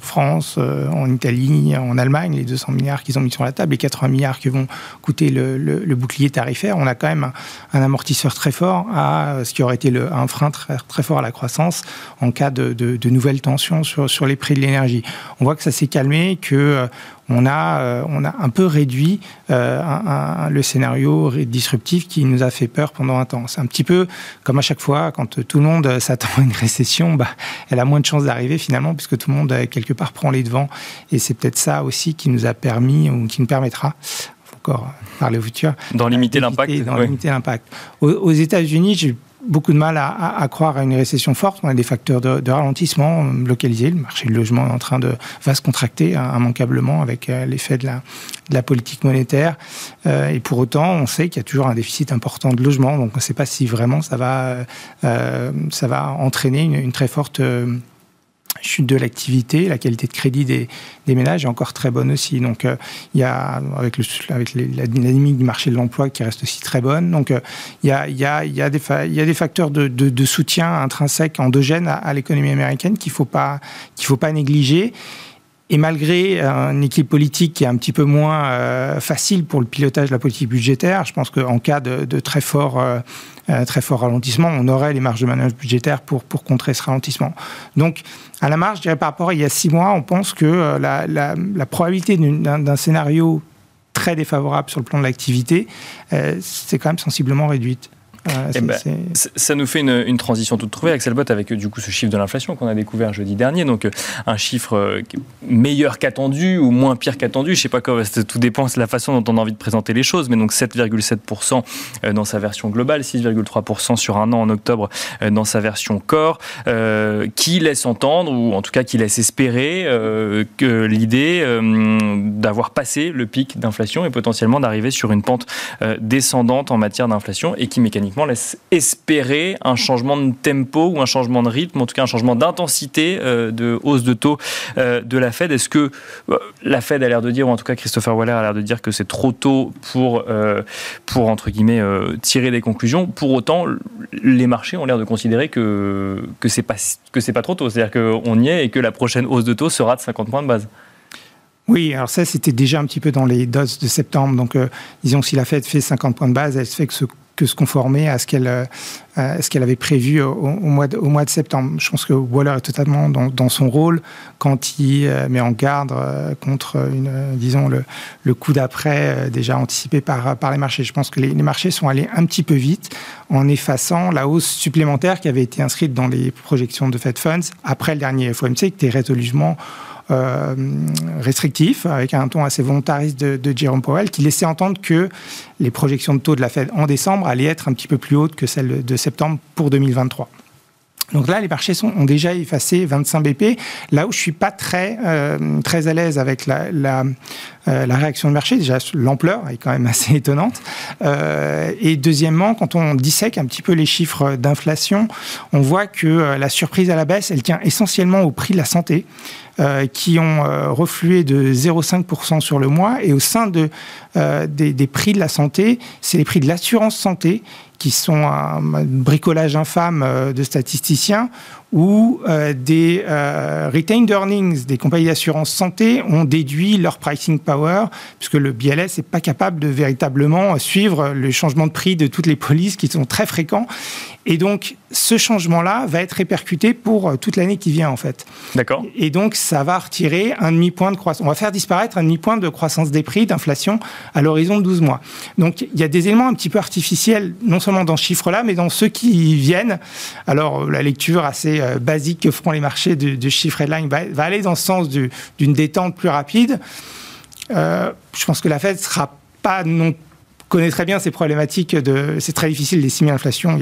France, 0.01 0.59
en 0.59 1.11
Italie, 1.11 1.75
en 1.77 1.97
Allemagne, 1.99 2.37
les 2.37 2.45
200 2.45 2.73
milliards 2.73 3.03
qu'ils 3.03 3.19
ont 3.19 3.23
mis 3.23 3.31
sur 3.31 3.45
la 3.45 3.53
table, 3.53 3.73
les 3.73 3.79
80 3.79 4.09
milliards 4.09 4.41
que 4.41 4.49
vont 4.49 4.67
coûter 5.03 5.31
le, 5.31 5.95
bouclier 5.95 6.31
tarifaire, 6.31 6.77
on 6.77 6.87
a 6.87 6.95
quand 6.95 7.09
même 7.09 7.33
un, 7.73 7.83
amortisseur 7.83 8.35
très 8.35 8.53
fort 8.53 8.87
à 8.93 9.45
ce 9.45 9.55
qui 9.55 9.63
aurait 9.63 9.77
été 9.77 9.93
un 9.97 10.27
frein 10.27 10.51
très, 10.51 11.03
fort 11.03 11.19
à 11.19 11.23
la 11.23 11.33
croissance 11.33 11.83
en 12.21 12.31
cas 12.31 12.51
de, 12.51 13.09
nouvelles 13.09 13.41
tensions 13.41 13.85
sur, 13.85 14.11
sur 14.11 14.27
les 14.27 14.37
prix 14.37 14.55
de 14.55 14.61
l'énergie. 14.61 15.03
On 15.41 15.45
voit 15.45 15.57
que 15.57 15.63
ça 15.63 15.71
s'est 15.71 15.87
calmé, 15.87 16.39
que 16.41 16.55
euh, 16.55 16.87
on 17.29 17.47
a, 17.47 17.81
euh, 17.81 18.05
on 18.09 18.25
a 18.25 18.35
un 18.39 18.49
peu 18.51 18.67
réduit 18.67 19.21
euh, 19.51 20.49
le 20.51 20.63
scénario 20.63 21.31
disruptif 21.45 22.09
qui 22.09 22.25
nous 22.25 22.43
a 22.43 22.51
fait 22.51 22.69
peur 22.69 22.93
pendant 22.93 23.19
un 23.19 23.25
temps. 23.25 23.47
C'est 23.47 23.61
un 23.61 23.67
petit 23.67 23.85
peu 23.85 24.07
comme 24.43 24.59
à 24.59 24.63
chaque 24.63 24.81
fois, 24.81 25.13
quand 25.13 25.45
tout 25.47 25.59
le 25.59 25.65
monde 25.65 25.99
s'attend 26.01 26.29
à 26.39 26.41
une 26.43 26.53
récession, 26.53 27.15
bah, 27.15 27.29
elle 27.71 27.81
a 27.81 27.85
moins 27.85 28.01
de 28.01 28.07
chances 28.07 28.25
d'arriver 28.25 28.59
finalement, 28.59 28.95
puisque 28.95 29.17
tout 29.17 29.31
le 29.31 29.37
monde, 29.37 29.55
quelque 29.71 29.93
part, 29.93 30.13
prend 30.13 30.31
les 30.31 30.43
devants. 30.43 30.69
Et 31.13 31.19
c'est 31.19 31.35
peut-être 31.35 31.59
ça 31.59 31.85
aussi 31.85 32.15
qui 32.15 32.29
nous 32.29 32.47
a 32.47 32.55
permis, 32.55 33.11
ou 33.11 33.27
qui 33.27 33.41
nous 33.41 33.47
permettra, 33.47 33.95
encore 34.57 34.93
par 35.19 35.31
le 35.31 35.41
futur, 35.41 35.75
d'en 35.95 36.09
limiter 36.09 36.41
l'impact. 36.41 36.85
D'en 36.85 36.99
limiter 36.99 37.29
l'impact. 37.29 37.73
Aux, 38.01 38.11
aux 38.11 38.33
États-Unis, 38.33 38.95
j'ai 38.95 39.17
beaucoup 39.47 39.73
de 39.73 39.79
mal 39.79 39.97
à, 39.97 40.47
croire 40.51 40.77
à 40.77 40.83
une 40.83 40.95
récession 40.95 41.35
forte. 41.35 41.61
On 41.63 41.69
a 41.69 41.75
des 41.75 41.83
facteurs 41.83 42.21
de, 42.21 42.51
ralentissement 42.51 43.25
localisés. 43.25 43.91
Le 43.91 43.97
marché 43.97 44.27
du 44.27 44.33
logement 44.33 44.67
est 44.67 44.71
en 44.71 44.79
train 44.79 44.99
de 44.99 45.15
va 45.43 45.55
se 45.55 45.63
contracter 45.63 46.17
hein, 46.17 46.33
immanquablement 46.37 47.03
avec 47.03 47.29
euh, 47.29 47.47
l'effet 47.47 47.79
de 47.79 47.87
la, 48.51 48.63
politique 48.63 49.05
monétaire. 49.05 49.57
Euh, 50.07 50.29
et 50.29 50.41
pour 50.41 50.59
autant, 50.59 50.93
on 50.93 51.07
sait 51.07 51.29
qu'il 51.29 51.41
y 51.41 51.41
a 51.41 51.45
toujours 51.45 51.67
un 51.67 51.75
déficit 51.75 52.13
important 52.13 52.51
de 52.51 52.63
logement. 52.63 52.97
Donc 52.97 53.11
on 53.15 53.19
ne 53.19 53.23
sait 53.23 53.35
pas 53.35 53.47
si 53.47 53.67
vraiment 53.67 54.03
ça 54.03 54.17
va, 54.17 54.65
euh, 55.05 55.53
ça 55.71 55.87
va 55.87 56.11
entraîner 56.11 56.63
une 56.63 56.93
très 56.93 57.09
forte 57.09 57.41
chute 58.61 58.87
de 58.87 58.97
l'activité, 58.97 59.69
la 59.69 59.79
qualité 59.79 60.07
de 60.07 60.13
crédit 60.13 60.45
des, 60.45 60.69
ménages 61.07 61.45
est 61.45 61.49
encore 61.49 61.73
très 61.73 61.91
bonne 61.91 62.11
aussi. 62.11 62.41
Donc, 62.41 62.65
euh, 62.65 62.77
il 63.15 63.21
y 63.21 63.25
a, 63.25 63.63
avec, 63.77 63.99
la 64.55 64.87
dynamique 64.87 65.37
du 65.37 65.45
marché 65.45 65.71
de 65.71 65.77
l'emploi 65.77 66.11
qui 66.11 66.23
reste 66.23 66.43
aussi 66.43 66.61
très 66.61 66.81
bonne. 66.81 67.11
Donc, 67.11 67.33
il, 67.83 67.89
y 67.89 67.93
a, 67.93 68.71
des 68.71 69.35
facteurs 69.35 69.71
de, 69.71 70.25
soutien 70.25 70.73
intrinsèques, 70.81 71.41
endogènes 71.41 71.89
à, 71.89 72.13
l'économie 72.15 72.51
américaine 72.51 72.97
qu'il 72.97 73.11
ne 73.11 73.15
faut 73.15 74.17
pas 74.17 74.33
négliger. 74.33 74.93
Et 75.71 75.79
malgré 75.79 76.43
un 76.43 76.83
équilibre 76.83 77.09
politique 77.09 77.55
qui 77.55 77.65
est 77.65 77.67
un 77.67 77.77
petit 77.77 77.93
peu 77.93 78.05
moins 78.05 78.45
euh, 78.45 79.01
facile 79.01 79.47
pour 79.47 79.61
le 79.61 79.67
pilotage 79.67 80.09
de 80.09 80.15
la 80.15 80.19
politique 80.19 80.51
budgétaire, 80.51 81.07
je 81.07 81.15
pense 81.15 81.31
qu'en 81.31 81.59
cas 81.59 81.81
de, 81.81 82.05
de, 82.05 82.21
très 82.21 82.43
fort, 82.43 82.79
euh, 82.79 82.99
euh, 83.49 83.65
très 83.65 83.81
fort 83.81 84.01
ralentissement, 84.01 84.49
on 84.49 84.69
aurait 84.69 84.93
les 84.93 85.01
marges 85.01 85.23
de 85.23 85.27
manœuvre 85.27 85.55
budgétaires 85.55 86.03
pour, 86.03 86.23
pour 86.23 86.45
contrer 86.45 86.75
ce 86.75 86.83
ralentissement. 86.83 87.33
Donc, 87.77 88.03
à 88.43 88.51
la 88.51 88.59
marge, 88.59 88.79
je 88.79 88.83
dirais 88.83 88.97
par 88.97 89.09
rapport 89.09 89.31
à 89.31 89.35
il 89.35 89.41
y 89.41 89.45
a 89.45 89.49
six 89.49 89.71
mois, 89.71 89.93
on 89.93 90.03
pense 90.03 90.35
que 90.35 90.77
la, 90.79 91.67
probabilité 91.67 92.19
d'un 92.19 92.77
scénario 92.77 93.41
très 93.95 94.17
défavorable 94.17 94.69
sur 94.69 94.81
le 94.81 94.85
plan 94.85 94.99
de 94.99 95.05
l'activité, 95.05 95.67
c'est 96.41 96.79
quand 96.79 96.91
même 96.91 96.99
sensiblement 96.99 97.47
réduite. 97.47 97.91
Eh 98.55 98.61
ben, 98.61 98.77
ça 99.15 99.55
nous 99.55 99.67
fait 99.67 99.81
une, 99.81 100.17
transition 100.17 100.57
toute 100.57 100.71
trouvée, 100.71 100.93
Axel 100.93 101.13
Bott, 101.13 101.31
avec 101.31 101.53
du 101.53 101.69
coup 101.69 101.81
ce 101.81 101.91
chiffre 101.91 102.11
de 102.11 102.17
l'inflation 102.17 102.57
qu'on 102.57 102.67
a 102.67 102.75
découvert 102.75 103.13
jeudi 103.13 103.35
dernier. 103.35 103.65
Donc 103.65 103.85
euh, 103.85 103.91
un 104.27 104.37
chiffre 104.37 104.77
euh, 104.77 105.03
meilleur 105.47 105.99
qu'attendu 105.99 106.57
ou 106.57 106.71
moins 106.71 106.97
pire 106.97 107.19
qu'attendu. 107.19 107.55
Je 107.55 107.61
sais 107.61 107.69
pas 107.69 107.81
quoi, 107.81 108.03
tout 108.05 108.39
dépend 108.39 108.65
de 108.65 108.71
la 108.77 108.87
façon 108.87 109.21
dont 109.21 109.33
on 109.33 109.37
a 109.37 109.41
envie 109.41 109.53
de 109.53 109.59
présenter 109.59 109.93
les 109.93 110.03
choses, 110.03 110.31
mais 110.31 110.37
donc 110.37 110.53
7,7% 110.53 111.63
euh, 112.05 112.13
dans 112.13 112.25
sa 112.25 112.39
version 112.39 112.71
globale, 112.71 113.03
6,3% 113.03 113.97
sur 113.97 114.17
un 114.17 114.33
an 114.33 114.41
en 114.41 114.49
octobre 114.49 114.89
dans 115.31 115.45
sa 115.45 115.61
version 115.61 115.99
core, 115.99 116.39
qui 117.35 117.61
laisse 117.61 117.87
entendre, 117.87 118.33
ou 118.33 118.55
en 118.55 118.63
tout 118.63 118.71
cas 118.71 118.85
qui 118.85 118.99
laisse 118.99 119.19
espérer 119.19 119.87
que 120.57 120.85
l'idée 120.85 121.45
d'avoir 122.37 122.71
passé 122.71 123.11
le 123.11 123.27
pic 123.27 123.59
d'inflation 123.59 124.05
et 124.05 124.11
potentiellement 124.11 124.61
d'arriver 124.61 124.91
sur 124.91 125.13
une 125.13 125.23
pente 125.23 125.47
descendante 126.01 126.71
en 126.71 126.79
matière 126.79 127.09
d'inflation 127.09 127.55
et 127.57 127.67
qui 127.67 127.81
mécaniquement 127.81 128.14
laisse 128.25 128.57
espérer 128.71 129.57
un 129.63 129.77
changement 129.77 130.17
de 130.17 130.33
tempo 130.33 130.87
ou 130.87 131.01
un 131.01 131.07
changement 131.07 131.43
de 131.43 131.49
rythme, 131.49 131.81
en 131.81 131.87
tout 131.87 131.95
cas 131.95 132.03
un 132.03 132.07
changement 132.07 132.37
d'intensité 132.37 133.19
euh, 133.21 133.51
de 133.51 133.79
hausse 133.83 134.05
de 134.05 134.15
taux 134.15 134.39
euh, 134.79 135.01
de 135.01 135.19
la 135.19 135.33
Fed. 135.33 135.51
Est-ce 135.51 135.69
que 135.69 135.91
euh, 136.31 136.39
la 136.63 136.81
Fed 136.81 137.03
a 137.03 137.09
l'air 137.09 137.23
de 137.23 137.31
dire, 137.31 137.49
ou 137.49 137.51
en 137.51 137.57
tout 137.57 137.65
cas 137.65 137.75
Christopher 137.75 138.17
Waller 138.17 138.33
a 138.33 138.43
l'air 138.43 138.55
de 138.55 138.63
dire 138.63 138.81
que 138.81 138.91
c'est 138.91 139.09
trop 139.09 139.33
tôt 139.33 139.73
pour, 139.93 140.25
pour 141.07 141.29
entre 141.29 141.51
guillemets, 141.51 141.83
tirer 142.23 142.51
des 142.51 142.61
conclusions 142.61 143.07
Pour 143.07 143.33
autant, 143.33 143.67
les 144.23 144.47
marchés 144.47 144.77
ont 144.77 144.85
l'air 144.85 144.99
de 144.99 145.05
considérer 145.05 145.49
que, 145.49 146.23
que 146.41 146.49
c'est 146.49 146.63
pas, 146.63 146.77
pas 147.13 147.43
trop 147.43 147.55
tôt. 147.55 147.69
C'est-à-dire 147.69 147.91
qu'on 147.91 148.41
y 148.41 148.49
est 148.49 148.65
et 148.65 148.69
que 148.69 148.79
la 148.79 148.93
prochaine 148.93 149.27
hausse 149.27 149.45
de 149.45 149.55
taux 149.55 149.71
sera 149.71 149.97
de 149.97 150.01
50 150.01 150.31
points 150.31 150.43
de 150.43 150.49
base. 150.49 150.69
Oui, 151.67 151.95
alors 151.95 152.11
ça, 152.11 152.25
c'était 152.25 152.53
déjà 152.53 152.81
un 152.81 152.85
petit 152.85 153.01
peu 153.01 153.11
dans 153.11 153.25
les 153.25 153.47
doses 153.47 153.79
de 153.79 153.87
septembre. 153.87 154.37
Donc, 154.37 154.57
disons, 155.03 155.23
si 155.23 155.35
la 155.35 155.45
Fed 155.45 155.65
fait 155.65 155.81
50 155.81 156.17
points 156.17 156.29
de 156.29 156.35
base, 156.35 156.57
elle 156.57 156.67
fait 156.67 156.87
que 156.87 156.93
se 157.47 157.55
conformer 157.55 158.09
à 158.09 158.19
ce 158.19 158.27
qu'elle 158.27 158.47
euh, 158.47 158.65
ce 159.17 159.59
avait 159.59 159.77
prévu 159.77 160.23
au, 160.23 160.35
mois 160.35 160.87
de, 160.87 160.97
au 160.97 161.09
mois 161.09 161.25
de 161.25 161.31
septembre. 161.31 161.79
Je 161.79 161.91
pense 161.91 162.05
que 162.05 162.13
Waller 162.13 162.55
est 162.57 162.61
totalement 162.61 163.09
dans, 163.09 163.49
son 163.49 163.69
rôle 163.69 164.01
quand 164.39 164.79
il 164.79 165.07
euh, 165.07 165.29
met 165.29 165.41
en 165.41 165.51
garde 165.51 165.93
euh, 165.93 166.35
contre 166.35 166.77
une, 166.93 167.37
disons 167.37 167.69
le, 167.69 167.85
le 168.23 168.35
coup 168.35 168.53
d'après 168.53 169.31
déjà 169.31 169.59
anticipé 169.59 170.01
par, 170.01 170.37
par 170.37 170.53
les 170.53 170.59
marchés. 170.59 170.85
Je 170.85 170.93
pense 170.93 171.11
que 171.11 171.21
les, 171.21 171.29
les, 171.29 171.43
marchés 171.43 171.71
sont 171.71 171.89
allés 171.89 172.09
un 172.15 172.25
petit 172.27 172.43
peu 172.43 172.55
vite 172.55 172.95
en 173.31 173.49
effaçant 173.49 174.11
la 174.11 174.29
hausse 174.29 174.47
supplémentaire 174.47 175.21
qui 175.21 175.29
avait 175.29 175.43
été 175.43 175.63
inscrite 175.63 175.93
dans 175.93 176.09
les 176.09 176.31
projections 176.31 176.89
de 176.89 176.99
Fed 176.99 177.19
Funds 177.19 177.51
après 177.65 177.95
le 177.95 178.01
dernier 178.01 178.33
FOMC 178.33 178.55
qui 178.55 178.67
était 178.67 178.91
résolument 178.91 179.57
euh, 180.11 180.55
restrictif, 181.21 181.87
avec 181.87 182.15
un 182.15 182.29
ton 182.29 182.45
assez 182.45 182.63
volontariste 182.63 183.19
de, 183.19 183.37
de, 183.37 183.57
Jerome 183.57 183.83
Powell, 183.83 184.11
qui 184.11 184.23
laissait 184.23 184.45
entendre 184.45 184.81
que 184.81 185.09
les 185.61 185.71
projections 185.71 186.15
de 186.15 186.21
taux 186.21 186.37
de 186.37 186.41
la 186.41 186.49
Fed 186.49 186.71
en 186.75 186.87
décembre 186.87 187.27
allaient 187.27 187.45
être 187.45 187.69
un 187.69 187.73
petit 187.73 187.89
peu 187.89 187.99
plus 187.99 188.17
hautes 188.17 188.35
que 188.35 188.47
celles 188.47 188.85
de 188.85 188.97
septembre 188.97 189.39
pour 189.55 189.71
2023. 189.71 190.29
Donc 191.13 191.29
là, 191.29 191.41
les 191.41 191.49
marchés 191.49 191.73
ont 191.83 192.05
déjà 192.05 192.35
effacé 192.35 192.87
25 192.87 193.21
BP. 193.21 193.59
Là 193.93 194.07
où 194.07 194.13
je 194.13 194.19
suis 194.19 194.33
pas 194.33 194.51
très 194.51 194.99
euh, 195.05 195.61
très 195.63 195.87
à 195.87 195.95
l'aise 195.95 196.19
avec 196.19 196.47
la, 196.47 196.69
euh, 197.69 197.87
la, 197.87 197.97
réaction 197.97 198.29
de 198.29 198.35
marché, 198.35 198.57
déjà 198.57 198.79
l'ampleur 198.95 199.49
est 199.51 199.59
quand 199.59 199.71
même 199.71 199.87
assez 199.87 200.15
étonnante. 200.15 200.63
Euh, 201.03 201.73
et 201.81 201.97
deuxièmement, 201.97 202.55
quand 202.55 202.75
on 202.75 202.95
dissèque 202.95 203.37
un 203.39 203.45
petit 203.45 203.63
peu 203.63 203.73
les 203.73 203.87
chiffres 203.87 204.37
d'inflation, 204.37 205.09
on 205.53 205.61
voit 205.61 205.87
que 205.87 206.37
la 206.39 206.49
surprise 206.49 206.91
à 206.91 206.97
la 206.97 207.05
baisse, 207.05 207.31
elle 207.31 207.43
tient 207.43 207.61
essentiellement 207.63 208.23
au 208.23 208.31
prix 208.31 208.53
de 208.53 208.59
la 208.59 208.65
santé. 208.65 209.05
Qui 209.93 210.19
ont 210.19 210.75
reflué 210.75 211.23
de 211.23 211.55
0,5% 211.55 212.41
sur 212.41 212.59
le 212.59 212.67
mois. 212.67 213.05
Et 213.05 213.13
au 213.13 213.21
sein 213.21 213.47
de, 213.47 213.71
des, 214.17 214.73
des, 214.73 214.87
prix 214.89 215.13
de 215.13 215.21
la 215.21 215.29
santé, 215.29 215.79
c'est 216.01 216.19
les 216.19 216.25
prix 216.25 216.41
de 216.41 216.49
l'assurance 216.49 216.97
santé 216.97 217.45
qui 217.85 217.91
sont 217.91 218.27
un, 218.27 218.63
bricolage 218.63 219.57
infâme 219.57 220.33
de 220.35 220.43
statisticiens 220.43 221.29
où 221.71 222.23
des 222.55 223.05
retained 223.75 224.11
earnings 224.11 224.65
des 224.65 224.79
compagnies 224.79 225.05
d'assurance 225.05 225.51
santé 225.51 226.03
ont 226.09 226.25
déduit 226.25 226.79
leur 226.79 226.97
pricing 226.97 227.39
power, 227.39 227.87
puisque 228.19 228.35
le 228.35 228.53
BLS 228.53 228.97
n'est 228.97 229.03
pas 229.03 229.21
capable 229.21 229.61
de 229.61 229.69
véritablement 229.69 230.59
suivre 230.59 231.11
le 231.11 231.31
changement 231.31 231.67
de 231.67 231.73
prix 231.73 231.95
de 231.95 232.07
toutes 232.07 232.27
les 232.27 232.37
polices 232.37 232.77
qui 232.77 232.87
sont 232.87 233.05
très 233.05 233.27
fréquents. 233.27 233.67
Et 234.27 234.39
donc, 234.39 234.77
ce 234.91 235.19
changement-là 235.19 235.85
va 235.87 236.01
être 236.01 236.13
répercuté 236.13 236.73
pour 236.73 237.09
euh, 237.09 237.17
toute 237.17 237.37
l'année 237.37 237.59
qui 237.59 237.71
vient, 237.71 237.91
en 237.91 237.97
fait. 237.97 238.25
D'accord. 238.55 238.85
Et 238.97 239.11
donc, 239.11 239.35
ça 239.35 239.65
va 239.65 239.79
retirer 239.79 240.35
un 240.39 240.51
demi-point 240.51 240.93
de 240.93 240.97
croissance. 240.97 241.25
On 241.25 241.29
va 241.29 241.35
faire 241.35 241.53
disparaître 241.53 241.99
un 241.99 242.03
demi-point 242.03 242.39
de 242.39 242.49
croissance 242.49 242.91
des 242.91 243.03
prix, 243.03 243.27
d'inflation, 243.27 243.81
à 244.15 244.23
l'horizon 244.23 244.59
de 244.59 244.63
12 244.63 244.81
mois. 244.81 245.01
Donc, 245.37 245.61
il 245.61 245.79
y 245.79 245.83
a 245.83 245.89
des 245.89 246.09
éléments 246.09 246.29
un 246.29 246.35
petit 246.35 246.49
peu 246.49 246.59
artificiels, 246.59 247.35
non 247.43 247.61
seulement 247.61 247.85
dans 247.85 247.99
ce 247.99 248.05
chiffre-là, 248.05 248.43
mais 248.45 248.55
dans 248.55 248.71
ceux 248.71 248.89
qui 248.89 249.35
viennent. 249.35 249.79
Alors, 250.27 250.71
la 250.71 250.83
lecture 250.83 251.25
assez 251.25 251.61
euh, 251.61 251.79
basique 251.79 252.21
que 252.21 252.31
feront 252.31 252.53
les 252.53 252.61
marchés 252.61 252.97
de, 252.97 253.17
de 253.17 253.29
chiffre 253.29 253.61
headline 253.61 253.89
va, 253.89 254.05
va, 254.07 254.25
aller 254.25 254.41
dans 254.41 254.55
ce 254.55 254.65
sens 254.65 254.89
d'une 254.89 255.53
détente 255.53 255.97
plus 255.97 256.09
rapide. 256.09 256.61
Euh, 257.51 257.93
je 258.17 258.25
pense 258.25 258.41
que 258.41 258.49
la 258.49 258.59
Fed 258.59 258.79
sera 258.81 259.19
pas 259.43 259.65
non 259.65 259.95
connaît 260.49 260.71
très 260.71 260.85
bien 260.85 260.99
ces 260.99 261.11
problématiques 261.11 261.75
de 261.75 262.17
c'est 262.21 262.33
très 262.33 262.49
difficile 262.49 262.81
d'estimer 262.81 263.11
l'inflation 263.11 263.59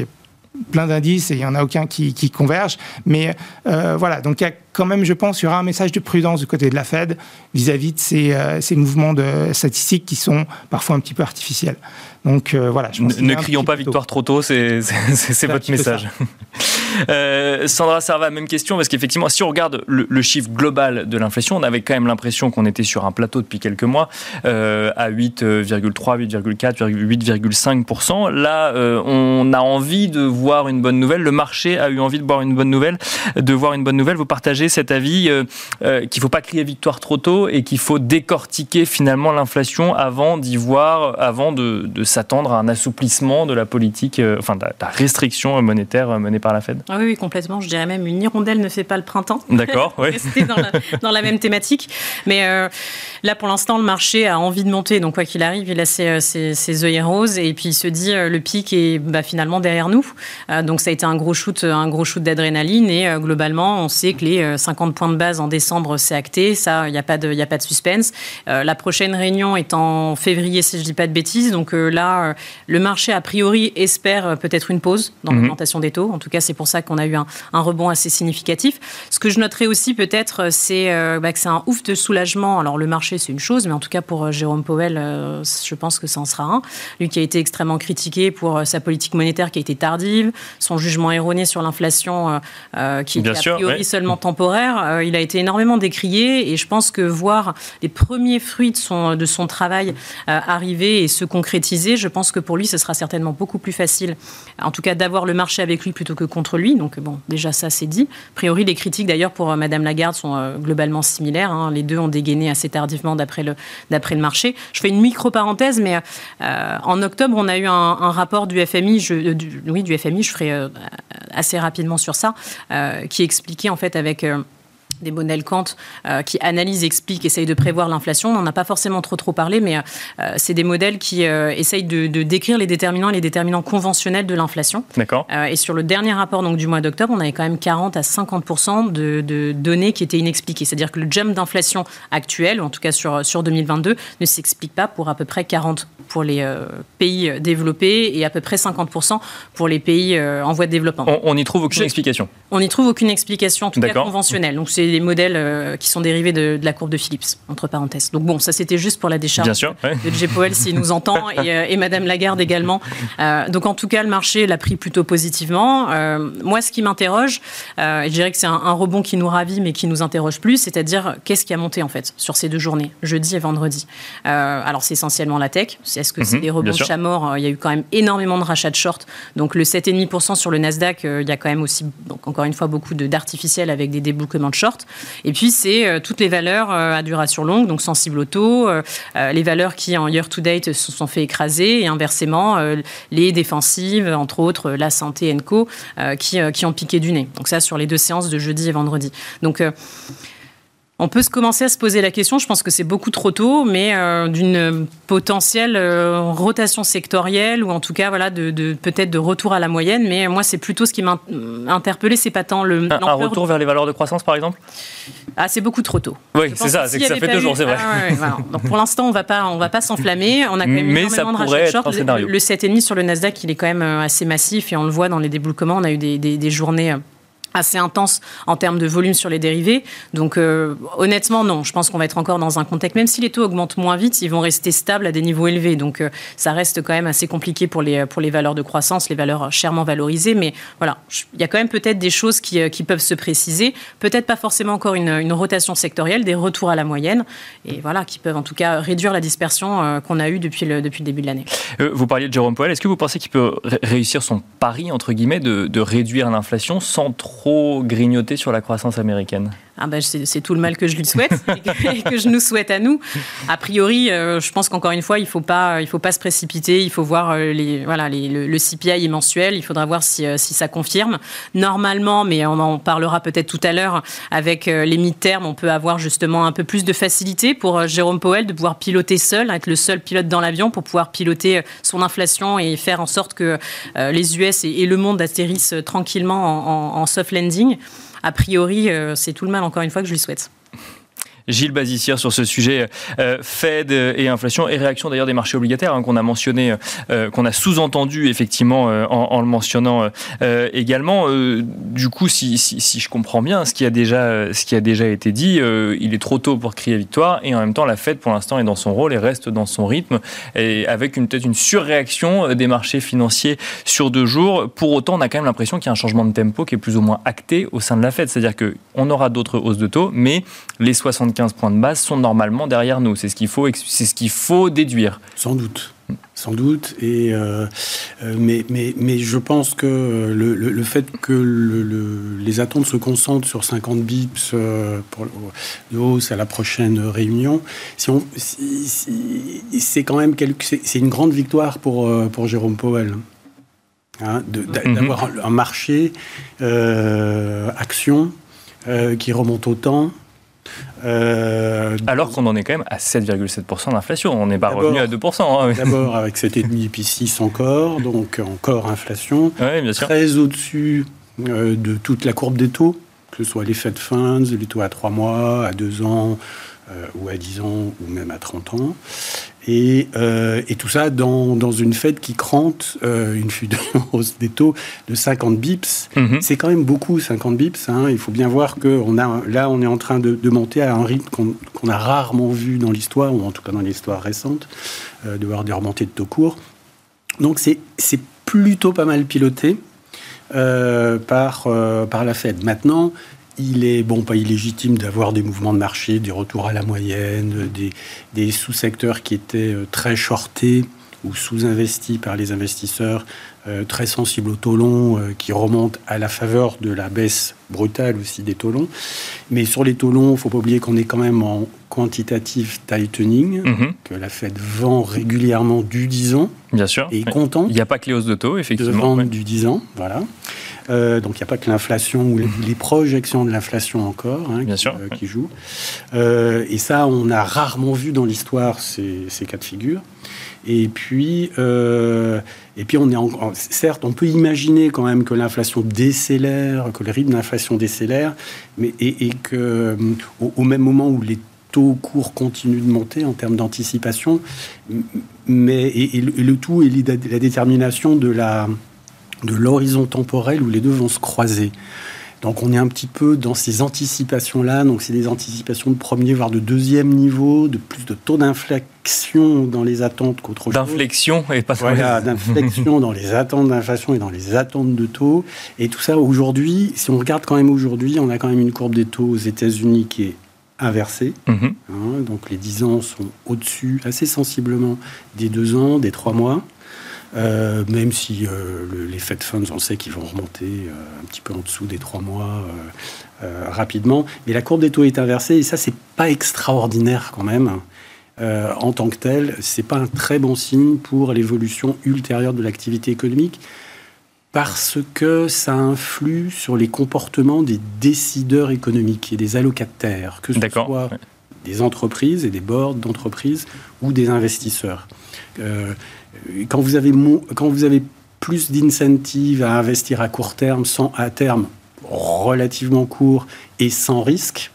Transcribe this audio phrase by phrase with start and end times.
[0.71, 2.79] plein d'indices et il n'y en a aucun qui, converge.
[3.07, 3.35] Mais
[3.67, 6.47] euh, voilà, donc quand même, je pense, il y aura un message de prudence du
[6.47, 7.17] côté de la Fed
[7.55, 11.77] vis-à-vis de ces, euh, ces, mouvements de statistiques qui sont parfois un petit peu artificiels.
[12.25, 12.91] Donc euh, voilà.
[12.93, 14.81] Je pense ne, crions pas victoire trop tôt, c'est
[15.49, 16.09] votre message.
[17.09, 21.57] Euh, Sandra Serva, même question, parce qu'effectivement, si on regarde le, chiffre global de l'inflation,
[21.57, 24.09] on avait quand même l'impression qu'on était sur un plateau depuis quelques mois
[24.45, 28.31] euh, à 8,3, 8,4, 8,5%.
[28.31, 31.23] Là, euh, on a envie de voir une bonne nouvelle.
[31.23, 32.99] Le marché a eu envie de voir une bonne nouvelle,
[33.37, 34.17] de voir une bonne nouvelle.
[34.17, 35.31] Vous partagez cet avis
[35.81, 40.39] qu'il ne faut pas crier victoire trop tôt et qu'il faut décortiquer finalement l'inflation avant
[40.39, 45.61] d'y voir, avant de, s'attendre à un assouplissement de la politique, enfin de la restriction
[45.63, 46.83] monétaire menée par la Fed.
[46.89, 47.61] Ah oui, complètement.
[47.61, 49.41] Je dirais même une hirondelle ne fait pas le printemps.
[49.51, 50.09] D'accord, oui.
[50.19, 51.89] C'était dans, la, même thématique.
[52.27, 52.69] Mais euh,
[53.23, 55.01] là, pour l'instant, le marché a envie de monter.
[55.01, 58.13] Donc, quoi qu'il arrive, il a ses, ses, œillets roses et puis il se dit
[58.13, 60.07] euh, le pic est bah, finalement derrière nous.
[60.51, 63.89] Euh, donc, ça a été un gros shoot, un gros shoot d'adrénaline et globalement, on
[63.89, 66.55] sait que les 50 points de base en décembre, c'est acté.
[66.55, 68.13] Ça, il n'y a, pas de, a pas de suspense.
[68.47, 71.51] la prochaine réunion est en février, si je ne dis pas de bêtises.
[71.51, 72.35] Donc là,
[72.67, 75.41] le marché, a priori, espère peut-être une pause dans mhm.
[75.41, 76.11] l'augmentation des taux.
[76.13, 78.81] En tout cas, c'est pour ça qu'on a eu un, rebond assez significatif.
[79.11, 82.61] Ce que je noterais aussi peut-être, c'est euh, bah, que c'est un ouf de soulagement.
[82.61, 85.43] Alors le marché, c'est une chose, mais en tout cas pour euh, Jérôme Powell, euh,
[85.45, 86.63] je pense que ça en sera un.
[87.01, 90.79] Lui qui a été extrêmement critiqué pour sa politique monétaire qui a été tardive, son
[90.79, 92.41] jugement erroné sur l'inflation
[93.07, 94.42] qui est a priori seulement temporaire.
[94.51, 99.47] Il a été énormément décrié et je pense que voir les premiers fruits de son,
[99.47, 99.95] travail
[100.27, 104.17] arriver et se concrétiser, je pense que pour lui, ce sera certainement beaucoup plus facile,
[104.61, 106.75] en tout cas d'avoir le marché avec lui plutôt que contre lui.
[106.75, 108.09] Donc bon, déjà ça c'est dit.
[108.11, 111.53] A priori, les critiques d'ailleurs pour euh, Madame Lagarde sont euh, globalement similaires.
[111.53, 111.71] Hein.
[111.73, 113.55] Les deux ont dégainé assez tardivement d'après le,
[114.17, 114.55] marché.
[114.73, 115.99] Je fais une micro-parenthèse, mais
[116.41, 119.35] euh, en octobre, on a eu un, rapport du FMI, je,
[119.67, 120.69] oui, du FMI, je ferai
[121.31, 122.35] assez rapidement sur ça,
[123.09, 124.25] qui expliquait en fait avec
[125.03, 125.65] des modèles Kant
[126.07, 128.31] euh, qui analysent, expliquent, essayent de prévoir l'inflation.
[128.31, 131.51] On n'en a pas forcément trop trop parlé, mais euh, c'est des modèles qui euh,
[131.51, 134.85] essayent de, décrire les déterminants et les déterminants conventionnels de l'inflation.
[134.97, 135.27] D'accord.
[135.49, 138.03] et sur le dernier rapport donc, du mois d'octobre, on avait quand même 40 à
[138.03, 140.65] 50 de, de, données qui étaient inexpliquées.
[140.65, 144.75] C'est-à-dire que le jump d'inflation actuel, ou en tout cas sur, sur 2022, ne s'explique
[144.75, 146.47] pas pour à peu près 40 pour les
[146.99, 148.91] pays développés et à peu près 50
[149.55, 151.07] pour les pays en voie de développement.
[151.23, 152.29] On n'y trouve aucune explication.
[152.51, 154.55] On n'y trouve aucune explication, en tout cas conventionnelle.
[154.55, 158.11] Donc c'est des modèles euh, qui sont dérivés de, la courbe de Phillips, entre parenthèses.
[158.13, 160.29] Donc bon, ça c'était juste pour la décharge Bien sûr, de J.
[160.29, 162.81] Powell s'il nous entend, et, euh, et, Madame Lagarde également.
[163.19, 165.89] Euh, donc en tout cas, le marché l'a pris plutôt positivement.
[166.43, 167.41] moi, ce qui m'interroge,
[167.79, 171.17] je dirais que c'est un, rebond qui nous ravit, mais qui nous interroge plus, c'est-à-dire
[171.25, 173.87] qu'est-ce qui a monté en fait sur ces deux journées, jeudi et vendredi?
[174.25, 175.79] alors c'est essentiellement la tech.
[175.97, 177.37] Est-ce que c'est mhm, des rebonds de chat mort?
[177.39, 179.07] Il y a eu quand même énormément de rachats de short.
[179.37, 182.53] Donc le 7,5% sur le Nasdaq, il y a quand même aussi, donc, encore une
[182.53, 184.82] fois, beaucoup d'artificiels avec des débouclements de short.
[185.25, 188.69] Et puis, c'est euh, toutes les valeurs euh, à duration longue, donc sensibles au taux,
[188.69, 188.83] euh,
[189.15, 192.59] les valeurs qui, en year-to-date, se sont fait écraser, et inversement,
[193.11, 195.69] les défensives, entre autres la santé Co,
[196.19, 197.29] qui, qui ont piqué du nez.
[197.37, 199.13] Donc ça, sur les deux séances de jeudi et vendredi.
[199.43, 199.63] Donc,
[201.03, 203.33] on peut se commencer à se poser la question, je pense que c'est beaucoup trop
[203.33, 209.11] tôt, mais euh, d'une potentielle euh, rotation sectorielle ou en tout cas voilà de, peut-être
[209.11, 210.07] de retour à la moyenne.
[210.09, 211.19] Mais moi, c'est plutôt ce qui m'a
[211.67, 214.61] interpellé, c'est pas tant le un, retour vers les valeurs de croissance, par exemple?
[215.37, 216.17] Ah, c'est beaucoup trop tôt.
[216.37, 217.79] Oui, c'est ça, c'est que ça fait deux jours, c'est vrai.
[217.81, 220.47] Ah, Donc pour l'instant, on va pas, on va pas s'enflammer.
[220.47, 221.93] On a quand même mais énormément de rachats de short.
[221.93, 224.85] Le, le 7,5 sur le Nasdaq, il est quand même euh, assez massif et on
[224.85, 225.79] le voit dans les débloquements.
[225.79, 226.95] On a eu des, des journées
[227.55, 229.85] assez intense en termes de volume sur les dérivés.
[230.15, 231.65] Donc euh, honnêtement, non.
[231.65, 233.97] Je pense qu'on va être encore dans un contexte, même si les taux augmentent moins
[233.97, 235.77] vite, ils vont rester stables à des niveaux élevés.
[235.77, 239.09] Donc euh, ça reste quand même assez compliqué pour les, pour les valeurs de croissance,
[239.09, 240.35] les valeurs chèrement valorisées.
[240.35, 240.99] Mais voilà,
[241.35, 243.75] il y a quand même peut-être des choses qui, euh, qui peuvent se préciser.
[243.99, 247.25] Peut-être pas forcément encore une, une, rotation sectorielle, des retours à la moyenne.
[247.65, 250.83] Et voilà, qui peuvent en tout cas réduire la dispersion qu'on a eue depuis le,
[250.83, 251.45] depuis le début de l'année.
[251.79, 252.71] vous parliez de Jérôme Powell.
[252.71, 256.81] Est-ce que vous pensez qu'il peut réussir son pari, entre guillemets, de, de réduire l'inflation
[256.81, 260.87] sans trop trop grignoter sur la croissance américaine ah ben, c'est tout le mal que
[260.87, 263.01] je lui souhaite et que, je nous souhaite à nous.
[263.49, 266.19] A priori, euh, je pense qu'encore une fois, il ne faut, pas, faut pas se
[266.19, 266.83] précipiter.
[266.83, 269.55] Il faut voir euh, le, CPI mensuel.
[269.55, 271.19] Il faudra voir si, euh, si, ça confirme.
[271.55, 275.99] Normalement, mais on en parlera peut-être tout à l'heure, avec les mi-termes, on peut avoir
[275.99, 279.77] justement un peu plus de facilité pour Jérôme Powell de pouvoir piloter seul, être le
[279.77, 283.59] seul pilote dans l'avion pour pouvoir piloter son inflation et faire en sorte que
[283.97, 287.79] les US et, le monde atterrissent tranquillement en soft landing
[288.23, 290.51] a priori, euh, c'est tout le mal, encore une fois, que je lui souhaite.
[291.49, 295.95] Gilles Bazissière sur ce sujet euh, Fed et inflation et réaction d'ailleurs des marchés obligataires
[295.95, 296.75] hein, qu'on a mentionné,
[297.11, 300.11] euh, qu'on a sous-entendu effectivement euh, en, le mentionnant
[300.73, 301.27] également.
[301.29, 305.07] du coup, si, si, je comprends bien ce qui a déjà, ce qui a déjà
[305.07, 305.61] été dit,
[306.01, 308.59] il est trop tôt pour crier victoire et en même temps la Fed pour l'instant
[308.59, 310.21] est dans son rôle et reste dans son rythme
[310.55, 314.71] et avec peut-être une surréaction des marchés financiers sur deux jours.
[314.71, 316.75] Pour autant, on a quand même l'impression qu'il y a un changement de tempo qui
[316.75, 319.79] est plus ou moins acté au sein de la Fed, c'est-à-dire qu'on aura d'autres hausses
[319.79, 320.45] de taux, mais
[320.79, 323.17] les 60 15 points de base sont normalement derrière nous.
[323.17, 325.21] C'est ce qu'il faut, c'est ce qu'il faut déduire.
[325.37, 325.93] Sans doute.
[326.35, 327.67] Sans doute, et euh,
[328.23, 329.87] euh, mais, mais, mais je pense que
[330.35, 335.27] le, le, fait que le, les attentes se concentrent sur 50 bips euh, pour
[335.93, 337.61] de hausse à la prochaine réunion,
[337.97, 343.15] si on, c'est quand même c'est une grande victoire pour, pour Jérôme Powell.
[344.21, 344.95] Hein, mhm.
[344.95, 346.13] d'avoir un marché
[346.59, 348.33] action
[349.19, 350.13] qui remonte autant,
[351.05, 354.41] euh, Alors qu'on en est quand même à 7,7% d'inflation.
[354.41, 355.43] On n'est pas revenu à 2%.
[355.43, 355.73] Hein.
[355.77, 359.53] D'abord avec 7,5 et puis 6 encore, donc encore inflation.
[359.93, 361.05] Très au-dessus
[361.49, 362.99] euh, de toute la courbe des taux,
[363.31, 366.39] que ce soit les Fed Funds, les taux à 3 mois, à 2 ans,
[366.91, 368.97] euh, ou à 10 ans, ou même à 30 ans.
[369.69, 373.77] Et, euh, et tout ça dans, dans, une fête qui crante euh, une fuite
[374.13, 374.75] hausse des taux
[375.09, 376.09] de 50 bips.
[376.17, 376.41] Mhm.
[376.41, 377.89] C'est quand même beaucoup, 50 bips.
[377.89, 378.11] Hein.
[378.11, 380.83] Il faut bien voir que on a, là, on est en train de, de monter
[380.83, 384.21] à un rythme qu'on a rarement vu dans l'histoire, ou en tout cas dans l'histoire
[384.21, 384.69] récente,
[385.25, 386.57] de voir des remontées de taux courts.
[387.39, 387.79] Donc c'est
[388.45, 389.77] plutôt pas mal piloté
[390.51, 391.69] par,
[392.11, 392.65] par la Fed.
[392.65, 393.13] Maintenant,
[393.59, 397.69] il est bon pas illégitime d'avoir des mouvements de marché, des retours à la moyenne,
[398.35, 400.85] des, sous-secteurs qui étaient euh, très shortés
[401.25, 403.25] ou sous-investis par les investisseurs,
[403.69, 407.55] euh, très sensibles aux taux longs, euh, qui remontent à la faveur de la baisse
[407.71, 408.89] brutale aussi des taux longs.
[409.51, 411.69] Mais sur les taux longs, il ne faut pas oublier qu'on est quand même en
[411.93, 413.93] quantitative tightening, mm-hmm.
[414.05, 416.51] que la Fed vend régulièrement du 10 ans.
[416.73, 417.07] Bien sûr.
[417.13, 417.67] Et content.
[417.69, 418.93] Il n'y a pas que les hausses de taux, effectivement.
[418.93, 420.23] De vendre du 10 ans, voilà.
[420.89, 424.65] Euh, donc il n'y a pas que l'inflation ou les, projections de l'inflation encore hein,
[424.65, 425.51] qui, euh, qui, jouent.
[426.15, 430.01] Euh, et ça, on a rarement vu dans l'histoire ces, cas de figure.
[430.67, 435.83] Et puis, et puis on est en, certes, on peut imaginer quand même que l'inflation
[435.83, 438.35] décélère, que le rythme d'inflation décélère,
[438.79, 439.97] mais et, que
[440.41, 441.39] au, même moment où les
[441.73, 444.41] taux courts continuent de monter en termes d'anticipation,
[445.47, 448.69] mais et, le, tout est la détermination de la
[449.43, 451.73] de l'horizon temporel où les deux vont se croiser.
[452.43, 454.83] Donc on est un petit peu dans ces anticipations-là.
[454.85, 459.65] Donc c'est des anticipations de premier, voire de deuxième niveau, de plus de taux d'inflexion
[459.65, 460.75] dans les attentes qu'autre chose.
[460.75, 465.45] D'inflexion et pas Voilà, d'inflexion dans les attentes d'inflation et dans les attentes de taux.
[465.79, 468.73] Et tout ça aujourd'hui, si on regarde quand même aujourd'hui, on a quand même une
[468.73, 470.35] courbe des taux aux États-Unis qui est
[470.83, 471.33] inversée.
[471.47, 471.75] Mhm.
[471.91, 474.99] Hein, donc les 10 ans sont au-dessus assez sensiblement
[475.37, 476.63] des 2 ans, des 3 mois.
[477.35, 481.41] Euh, même si euh, les Fed Funds, on sait qu'ils vont remonter euh, un petit
[481.41, 482.65] peu en dessous des trois mois
[483.71, 484.25] rapidement.
[484.47, 487.81] Mais la courbe des taux est inversée et ça, c'est pas extraordinaire quand même.
[488.41, 493.11] en tant que tel, c'est pas un très bon signe pour l'évolution ultérieure de l'activité
[493.11, 493.59] économique
[494.53, 500.61] parce que ça influe sur les comportements des décideurs économiques et des allocataires, que ce
[500.69, 501.11] soit
[501.65, 503.67] des entreprises et des boards d'entreprises
[504.03, 505.09] ou des investisseurs.
[505.59, 505.95] Euh,
[506.69, 507.13] quand vous avez,
[507.55, 508.03] quand vous avez
[508.41, 511.67] plus d'incentives à investir à court terme, sans, à terme
[512.05, 513.47] relativement court
[513.79, 514.71] et sans risque,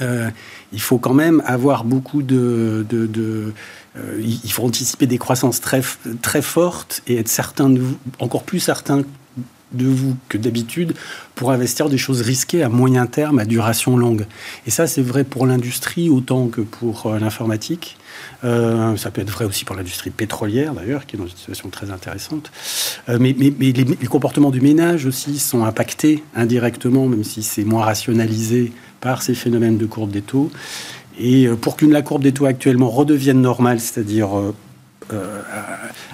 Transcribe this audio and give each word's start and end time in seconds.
euh, 0.00 0.28
il 0.72 0.80
faut 0.80 0.98
quand 0.98 1.14
même 1.14 1.42
avoir 1.46 1.84
beaucoup 1.84 2.22
de... 2.22 2.84
de, 2.90 3.52
il 4.18 4.52
faut 4.52 4.64
anticiper 4.64 5.06
des 5.06 5.18
croissances 5.18 5.60
très, 5.60 5.82
très 6.22 6.42
fortes 6.42 7.02
et 7.06 7.16
être 7.16 7.28
certain 7.28 7.74
encore 8.18 8.42
plus 8.42 8.60
certain 8.60 9.02
de 9.72 9.86
vous 9.86 10.16
que 10.28 10.38
d'habitude 10.38 10.94
pour 11.34 11.50
investir 11.50 11.88
des 11.88 11.98
choses 11.98 12.20
risquées 12.20 12.62
à 12.62 12.68
moyen 12.68 13.06
terme, 13.06 13.38
à 13.38 13.44
duration 13.44 13.96
longue. 13.96 14.26
Et 14.66 14.70
ça, 14.70 14.86
c'est 14.86 15.02
vrai 15.02 15.24
pour 15.24 15.46
l'industrie 15.46 16.08
autant 16.08 16.46
que 16.46 16.60
pour 16.60 17.06
euh, 17.06 17.18
l'informatique. 17.18 17.96
Euh, 18.44 18.96
ça 18.96 19.10
peut 19.10 19.20
être 19.20 19.30
vrai 19.30 19.44
aussi 19.44 19.64
pour 19.64 19.76
l'industrie 19.76 20.10
pétrolière, 20.10 20.72
d'ailleurs, 20.72 21.04
qui 21.04 21.16
est 21.16 21.18
dans 21.18 21.26
une 21.26 21.36
situation 21.36 21.68
très 21.68 21.90
intéressante. 21.90 22.50
Euh, 23.08 23.18
mais, 23.20 23.32
les, 23.32 23.84
comportements 24.08 24.50
du 24.50 24.60
ménage 24.60 25.04
aussi 25.04 25.38
sont 25.38 25.64
impactés 25.64 26.22
indirectement, 26.34 27.06
même 27.06 27.24
si 27.24 27.42
c'est 27.42 27.64
moins 27.64 27.84
rationalisé 27.84 28.72
par 29.00 29.22
ces 29.22 29.34
phénomènes 29.34 29.78
de 29.78 29.86
courbe 29.86 30.10
des 30.10 30.22
taux. 30.22 30.50
Et 31.18 31.48
pour 31.60 31.76
qu'une 31.76 31.92
la 31.92 32.02
courbe 32.02 32.22
des 32.22 32.32
taux 32.32 32.46
actuellement 32.46 32.90
redevienne 32.90 33.40
normale, 33.40 33.80
c'est-à-dire 33.80 34.28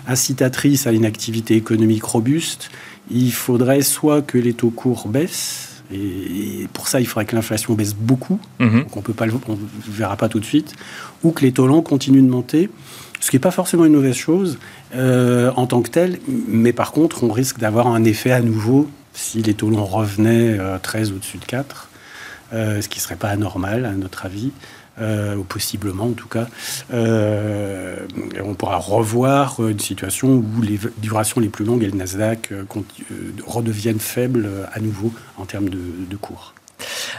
incitatrice 0.06 0.86
à 0.86 0.92
une 0.92 1.04
activité 1.04 1.56
économique 1.56 2.04
robuste, 2.04 2.70
il 3.10 3.32
faudrait 3.32 3.82
soit 3.82 4.22
que 4.22 4.38
les 4.38 4.54
taux 4.54 4.70
courts 4.70 5.08
baissent, 5.08 5.82
et 5.92 6.68
pour 6.72 6.88
ça, 6.88 7.00
il 7.00 7.06
faudrait 7.06 7.26
que 7.26 7.34
l'inflation 7.34 7.74
baisse 7.74 7.94
beaucoup, 7.94 8.38
mhm. 8.60 8.82
donc 8.82 8.96
on 8.96 9.02
peut 9.02 9.12
pas 9.12 9.26
le, 9.26 9.34
on 9.48 9.58
verra 9.88 10.16
pas 10.16 10.28
tout 10.28 10.40
de 10.40 10.44
suite, 10.44 10.74
ou 11.22 11.32
que 11.32 11.42
les 11.42 11.52
taux 11.52 11.66
longs 11.66 11.82
continuent 11.82 12.22
de 12.22 12.30
monter, 12.30 12.70
ce 13.20 13.30
qui 13.30 13.36
n'est 13.36 13.40
pas 13.40 13.50
forcément 13.50 13.84
une 13.84 13.92
mauvaise 13.92 14.16
chose 14.16 14.58
euh, 14.94 15.52
en 15.56 15.66
tant 15.66 15.82
que 15.82 15.90
tel, 15.90 16.18
mais 16.48 16.72
par 16.72 16.92
contre, 16.92 17.24
on 17.24 17.30
risque 17.30 17.58
d'avoir 17.58 17.86
un 17.86 18.04
effet 18.04 18.32
à 18.32 18.40
nouveau 18.40 18.88
si 19.12 19.42
les 19.42 19.54
taux 19.54 19.68
longs 19.68 19.84
revenaient 19.84 20.58
13 20.82 21.10
euh, 21.10 21.14
au-dessus 21.14 21.38
de 21.38 21.44
4, 21.44 21.90
euh, 22.54 22.80
ce 22.80 22.88
qui 22.88 22.98
ne 22.98 23.02
serait 23.02 23.16
pas 23.16 23.28
anormal 23.28 23.84
à 23.84 23.92
notre 23.92 24.24
avis. 24.24 24.52
Euh, 25.00 25.36
ou 25.36 25.42
possiblement 25.42 26.04
en 26.04 26.12
tout 26.12 26.28
cas, 26.28 26.48
euh, 26.92 27.96
on 28.44 28.52
pourra 28.52 28.76
revoir 28.76 29.66
une 29.66 29.80
situation 29.80 30.28
où 30.28 30.60
les 30.60 30.78
durations 30.98 31.40
les 31.40 31.48
plus 31.48 31.64
longues 31.64 31.82
et 31.82 31.86
le 31.86 31.96
Nasdaq 31.96 32.52
euh, 32.52 32.64
redeviennent 33.46 34.00
faibles 34.00 34.46
à 34.70 34.80
nouveau 34.80 35.10
en 35.38 35.46
termes 35.46 35.70
de 35.70 36.16
cours. 36.16 36.52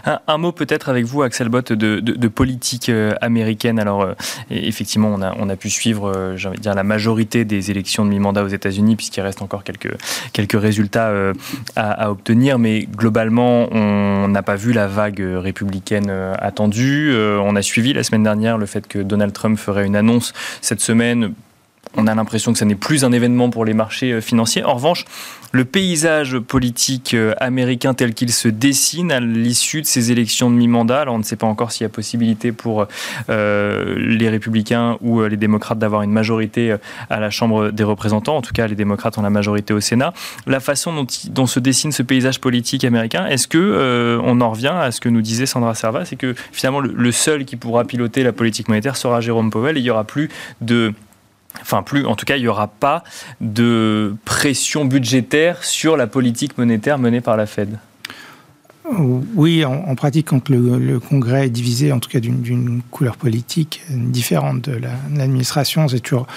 Un, 0.05 0.37
mot 0.37 0.51
peut-être 0.51 0.89
avec 0.89 1.05
vous, 1.05 1.21
Axel 1.21 1.49
Bott, 1.49 1.71
de, 1.73 2.27
politique 2.27 2.91
américaine. 3.21 3.79
Alors, 3.79 4.07
effectivement, 4.49 5.09
on 5.13 5.21
a, 5.21 5.35
on 5.37 5.49
a 5.49 5.55
pu 5.55 5.69
suivre, 5.69 6.33
j'ai 6.35 6.47
envie 6.47 6.57
de 6.57 6.63
dire, 6.63 6.73
la 6.73 6.83
majorité 6.83 7.45
des 7.45 7.71
élections 7.71 8.05
de 8.05 8.09
mi-mandat 8.09 8.43
aux 8.43 8.47
États-Unis, 8.47 8.95
puisqu'il 8.95 9.21
reste 9.21 9.41
encore 9.41 9.63
quelques, 9.63 9.95
quelques 10.33 10.59
résultats 10.59 11.11
à, 11.75 11.91
à, 11.91 12.11
obtenir. 12.11 12.59
Mais 12.59 12.83
globalement, 12.83 13.67
on 13.71 14.27
n'a 14.27 14.41
pas 14.41 14.55
vu 14.55 14.73
la 14.73 14.87
vague 14.87 15.21
républicaine 15.21 16.09
attendue. 16.09 17.13
on 17.15 17.55
a 17.55 17.61
suivi 17.61 17.93
la 17.93 18.03
semaine 18.03 18.23
dernière 18.23 18.57
le 18.57 18.65
fait 18.65 18.87
que 18.87 18.99
Donald 18.99 19.33
Trump 19.33 19.57
ferait 19.57 19.85
une 19.85 19.95
annonce 19.95 20.33
cette 20.61 20.81
semaine 20.81 21.33
on 21.95 22.07
a 22.07 22.15
l'impression 22.15 22.53
que 22.53 22.59
ce 22.59 22.65
n'est 22.65 22.75
plus 22.75 23.03
un 23.05 23.11
événement 23.11 23.49
pour 23.49 23.65
les 23.65 23.73
marchés 23.73 24.11
euh, 24.11 24.21
financiers. 24.21 24.63
En 24.63 24.73
revanche, 24.75 25.05
le 25.51 25.65
paysage 25.65 26.39
politique 26.39 27.13
euh, 27.13 27.33
américain 27.39 27.93
tel 27.93 28.13
qu'il 28.13 28.31
se 28.31 28.47
dessine 28.47 29.11
à 29.11 29.19
l'issue 29.19 29.81
de 29.81 29.85
ces 29.85 30.11
élections 30.11 30.49
de 30.49 30.55
mi-mandat, 30.55 31.05
on 31.07 31.19
ne 31.19 31.23
sait 31.23 31.35
pas 31.35 31.47
encore 31.47 31.71
s'il 31.71 31.83
y 31.83 31.85
a 31.85 31.89
possibilité 31.89 32.51
pour 32.51 32.87
euh, 33.29 33.95
les 33.97 34.29
républicains 34.29 34.97
ou 35.01 35.21
les 35.23 35.37
démocrates 35.37 35.77
d'avoir 35.77 36.01
une 36.01 36.11
majorité 36.11 36.75
à 37.09 37.19
la 37.19 37.29
Chambre 37.29 37.71
des 37.71 37.83
représentants. 37.83 38.37
En 38.37 38.41
tout 38.41 38.53
cas, 38.53 38.67
les 38.67 38.75
démocrates 38.75 39.17
ont 39.17 39.21
la 39.21 39.29
majorité 39.29 39.73
au 39.73 39.79
Sénat. 39.79 40.13
La 40.47 40.59
façon 40.59 41.05
dont, 41.29 41.45
se 41.45 41.59
dessine 41.59 41.91
ce 41.91 42.03
paysage 42.03 42.39
politique 42.39 42.83
américain, 42.83 43.25
est-ce 43.27 43.47
que 43.47 44.19
on 44.23 44.41
en 44.41 44.51
revient 44.51 44.73
à 44.73 44.91
ce 44.91 45.01
que 45.01 45.09
nous 45.09 45.21
disait 45.21 45.45
Sandra 45.45 45.75
Serva, 45.75 46.05
c'est 46.05 46.15
que 46.15 46.35
finalement 46.51 46.79
le 46.79 47.11
seul 47.11 47.45
qui 47.45 47.55
pourra 47.55 47.85
piloter 47.85 48.23
la 48.23 48.31
politique 48.31 48.69
monétaire 48.69 48.95
sera 48.95 49.21
Jérôme 49.21 49.51
Powell 49.51 49.77
et 49.77 49.79
il 49.79 49.83
n'y 49.83 49.89
aura 49.89 50.03
plus 50.03 50.29
de 50.61 50.93
Enfin, 51.63 51.81
plus, 51.81 52.05
en 52.05 52.15
tout 52.15 52.25
cas, 52.25 52.35
il 52.35 52.41
n'y 52.41 52.47
aura 52.47 52.67
pas 52.67 53.03
de 53.41 54.15
pression 54.25 54.85
budgétaire 54.85 55.63
sur 55.63 55.97
la 55.97 56.07
politique 56.07 56.57
monétaire 56.57 56.99
menée 56.99 57.21
par 57.21 57.37
la 57.37 57.45
Fed. 57.45 57.79
Oui, 58.85 59.63
en, 59.63 59.95
pratique, 59.95 60.27
quand 60.27 60.49
le, 60.49 60.99
Congrès 60.99 61.45
est 61.45 61.49
divisé, 61.49 61.93
en 61.93 61.99
tout 61.99 62.09
cas 62.09 62.19
d'une 62.19 62.81
couleur 62.91 63.15
politique 63.15 63.81
différente 63.89 64.61
de 64.69 64.81
l'administration, 65.15 65.87
c'est 65.87 66.01
toujours 66.01 66.27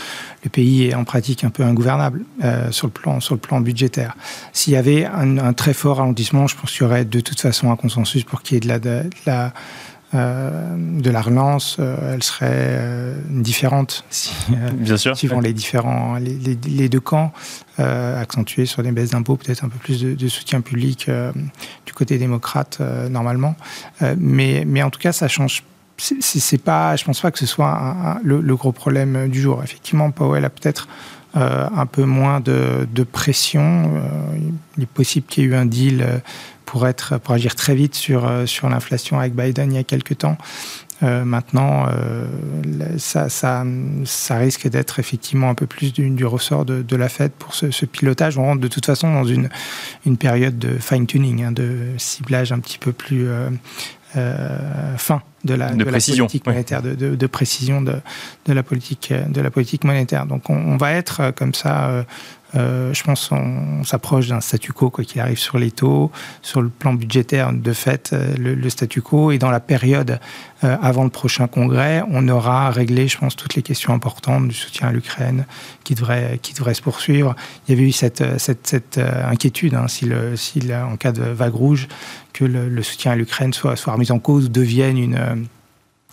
le 0.44 0.50
pays 0.50 0.84
est 0.84 0.94
en 0.94 1.02
pratique 1.02 1.42
un 1.42 1.50
peu 1.50 1.64
ingouvernable 1.64 2.24
euh, 2.44 2.70
sur 2.70 2.86
le 2.86 2.92
plan 2.92 3.18
sur 3.18 3.34
le 3.34 3.40
plan 3.40 3.60
budgétaire. 3.60 4.14
S'il 4.52 4.74
y 4.74 4.76
avait 4.76 5.04
un, 5.04 5.52
très 5.54 5.72
fort 5.72 5.96
ralentissement, 5.96 6.46
je 6.46 6.56
pense 6.56 6.70
qu'il 6.70 6.82
y 6.82 6.84
aurait 6.84 7.04
de 7.04 7.18
toute 7.18 7.40
façon 7.40 7.72
un 7.72 7.76
consensus 7.76 8.22
pour 8.22 8.42
qu'il 8.42 8.54
y 8.54 8.56
ait 8.58 8.60
de 8.60 8.68
la, 8.68 8.78
de 8.78 9.10
la 9.26 9.52
de 10.16 11.10
la 11.10 11.20
relance, 11.20 11.76
euh, 11.78 12.14
elle 12.14 12.22
serait 12.22 12.48
euh, 12.50 13.14
différente 13.30 14.04
si, 14.10 14.32
Bien 14.74 14.96
sûr, 14.96 15.16
suivant 15.16 15.40
les 15.40 15.52
différents 15.52 16.16
les, 16.16 16.88
deux 16.88 17.00
camps, 17.00 17.32
accentués 17.78 18.66
sur 18.66 18.82
des 18.82 18.92
baisses 18.92 19.10
d'impôts, 19.10 19.36
peut-être 19.36 19.64
un 19.64 19.68
peu 19.68 19.78
plus 19.78 20.00
de, 20.02 20.28
soutien 20.28 20.60
public 20.60 21.10
du 21.84 21.92
côté 21.92 22.18
démocrate 22.18 22.80
normalement. 23.10 23.54
mais, 24.16 24.64
mais 24.66 24.82
en 24.82 24.90
tout 24.90 25.00
cas, 25.00 25.12
ça 25.12 25.28
change 25.28 25.62
c'est 25.98 26.62
pas, 26.62 26.94
je 26.96 27.04
pense 27.04 27.20
pas 27.20 27.30
que 27.30 27.38
ce 27.38 27.46
soit 27.46 28.18
le, 28.22 28.56
gros 28.56 28.72
problème 28.72 29.28
du 29.28 29.40
jour. 29.40 29.62
Effectivement, 29.64 30.10
Powell 30.10 30.44
a 30.44 30.50
peut-être 30.50 30.88
un 31.34 31.86
peu 31.86 32.04
moins 32.04 32.40
de, 32.40 32.86
de 32.92 33.02
pression. 33.02 33.90
il 34.76 34.82
est 34.82 34.86
possible 34.86 35.26
qu'il 35.26 35.44
y 35.44 35.46
ait 35.46 35.50
eu 35.50 35.54
un 35.54 35.66
deal 35.66 36.04
pour, 36.66 36.86
être, 36.86 37.18
pour 37.18 37.34
agir 37.34 37.54
très 37.54 37.74
vite 37.74 37.94
sur, 37.94 38.26
euh, 38.26 38.44
sur 38.44 38.68
l'inflation 38.68 39.18
avec 39.18 39.34
Biden 39.34 39.72
il 39.72 39.76
y 39.76 39.78
a 39.78 39.84
quelques 39.84 40.18
temps. 40.18 40.36
Euh, 41.02 41.24
maintenant, 41.24 41.86
euh, 41.88 42.24
ça, 42.96 43.28
ça, 43.28 43.64
ça, 44.04 44.36
risque 44.38 44.66
d'être 44.68 44.98
effectivement 44.98 45.50
un 45.50 45.54
peu 45.54 45.66
plus 45.66 45.92
du, 45.92 46.24
ressort 46.24 46.64
de, 46.64 46.80
de, 46.80 46.96
la 46.96 47.10
Fed 47.10 47.32
pour 47.32 47.54
ce, 47.54 47.70
ce, 47.70 47.84
pilotage. 47.84 48.38
On 48.38 48.44
rentre 48.44 48.62
de 48.62 48.68
toute 48.68 48.86
façon 48.86 49.12
dans 49.12 49.24
une, 49.24 49.50
une 50.06 50.16
période 50.16 50.58
de 50.58 50.78
fine-tuning, 50.78 51.44
hein, 51.44 51.52
de 51.52 51.90
ciblage 51.98 52.50
un 52.50 52.60
petit 52.60 52.78
peu 52.78 52.92
plus 52.92 53.28
euh, 53.28 53.50
euh 54.16 54.96
fin 54.96 55.22
de 55.46 55.54
la, 55.54 55.70
de, 55.70 55.84
précision, 55.84 56.26
politique 56.26 56.46
monétaire, 56.46 56.82
de, 56.82 56.94
de, 56.94 57.26
précision 57.26 57.80
de, 57.80 57.96
de, 58.46 58.52
la 58.52 58.62
politique, 58.62 59.12
de 59.28 59.40
la 59.40 59.50
politique 59.50 59.84
monétaire. 59.84 60.26
Donc 60.26 60.50
on, 60.50 60.56
on 60.56 60.76
va 60.76 60.92
être 60.92 61.32
comme 61.34 61.54
ça 61.54 62.04
euh, 62.54 62.94
je 62.94 63.02
pense 63.02 63.28
qu'on 63.28 63.82
s'approche 63.84 64.28
d'un 64.28 64.40
statu 64.40 64.72
quo, 64.72 64.90
quoi 64.90 65.04
qu'il 65.04 65.20
arrive, 65.20 65.38
sur 65.38 65.58
les 65.58 65.70
taux, 65.70 66.10
sur 66.42 66.62
le 66.62 66.68
plan 66.68 66.94
budgétaire, 66.94 67.52
de 67.52 67.72
fait, 67.72 68.10
euh, 68.12 68.34
le, 68.36 68.70
statu 68.70 69.02
quo. 69.02 69.32
Et 69.32 69.38
dans 69.38 69.50
la 69.50 69.60
période 69.60 70.20
euh, 70.64 70.76
avant 70.80 71.04
le 71.04 71.10
prochain 71.10 71.48
congrès, 71.48 72.02
on 72.10 72.28
aura 72.28 72.70
réglé, 72.70 73.08
je 73.08 73.18
pense, 73.18 73.36
toutes 73.36 73.54
les 73.56 73.62
questions 73.62 73.92
importantes 73.92 74.48
du 74.48 74.54
soutien 74.54 74.88
à 74.88 74.92
l'Ukraine 74.92 75.44
qui 75.84 75.94
devrait, 75.94 76.38
qui 76.40 76.54
devrait 76.54 76.74
se 76.74 76.82
poursuivre. 76.82 77.34
Il 77.66 77.74
y 77.74 77.78
avait 77.78 77.88
eu 77.88 77.92
cette, 77.92 78.38
cette, 78.38 78.66
cette 78.66 78.98
inquiétude, 78.98 79.74
hein, 79.74 79.88
si, 79.88 80.06
le, 80.06 80.36
si 80.36 80.60
en 80.72 80.96
cas 80.96 81.12
de 81.12 81.22
vague 81.22 81.54
rouge, 81.54 81.88
que 82.32 82.44
le, 82.44 82.68
le 82.68 82.82
soutien 82.82 83.12
à 83.12 83.16
l'Ukraine 83.16 83.52
soit, 83.52 83.76
soit 83.76 83.92
remis 83.92 84.10
en 84.10 84.18
cause, 84.18 84.50
devienne 84.50 84.98
une 84.98 85.35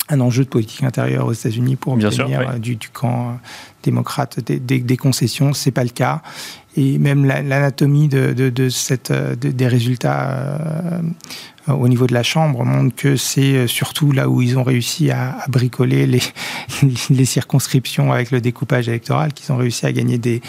un 0.10 0.20
enjeu 0.20 0.43
de 0.43 0.49
politique 0.49 0.84
intérieure 0.84 1.28
aux 1.28 1.34
États-Unis 1.34 1.76
pour 1.76 1.93
obtenir 1.93 2.41
euh, 2.41 2.58
du, 2.58 2.78
camp 2.91 3.30
euh, 3.30 3.34
démocrate 3.84 4.39
des, 4.41 4.60
des, 4.60 4.80
des 4.80 4.97
concessions. 4.97 5.54
C'est 5.54 5.72
pas 5.72 5.84
le 5.84 5.89
cas. 5.89 6.22
Et 6.76 6.97
même 6.97 7.26
l'anatomie 7.26 8.08
de, 8.08 8.34
de, 8.34 8.70
cette, 8.70 9.12
euh, 9.12 9.36
des 9.36 9.68
résultats 9.68 10.60
au 11.68 11.88
niveau 11.88 12.08
de 12.08 12.14
la 12.14 12.24
Chambre 12.24 12.66
montre 12.66 12.93
que 12.93 13.16
c'est 13.16 13.68
surtout 13.68 14.12
là 14.12 14.28
où 14.28 14.41
ils 14.41 14.58
ont 14.58 14.64
réussi 14.64 15.12
à, 15.12 15.38
à 15.39 15.47
bricoler 15.47 16.06
les, 16.06 16.20
les, 17.10 17.26
circonscriptions 17.26 18.12
avec 18.12 18.32
le 18.32 18.41
découpage 18.41 18.89
électoral 18.89 19.32
qu'ils 19.32 19.54
ont 19.54 19.56
réussi 19.56 19.86
à 19.86 19.93
gagner 19.93 20.18
des, 20.18 20.41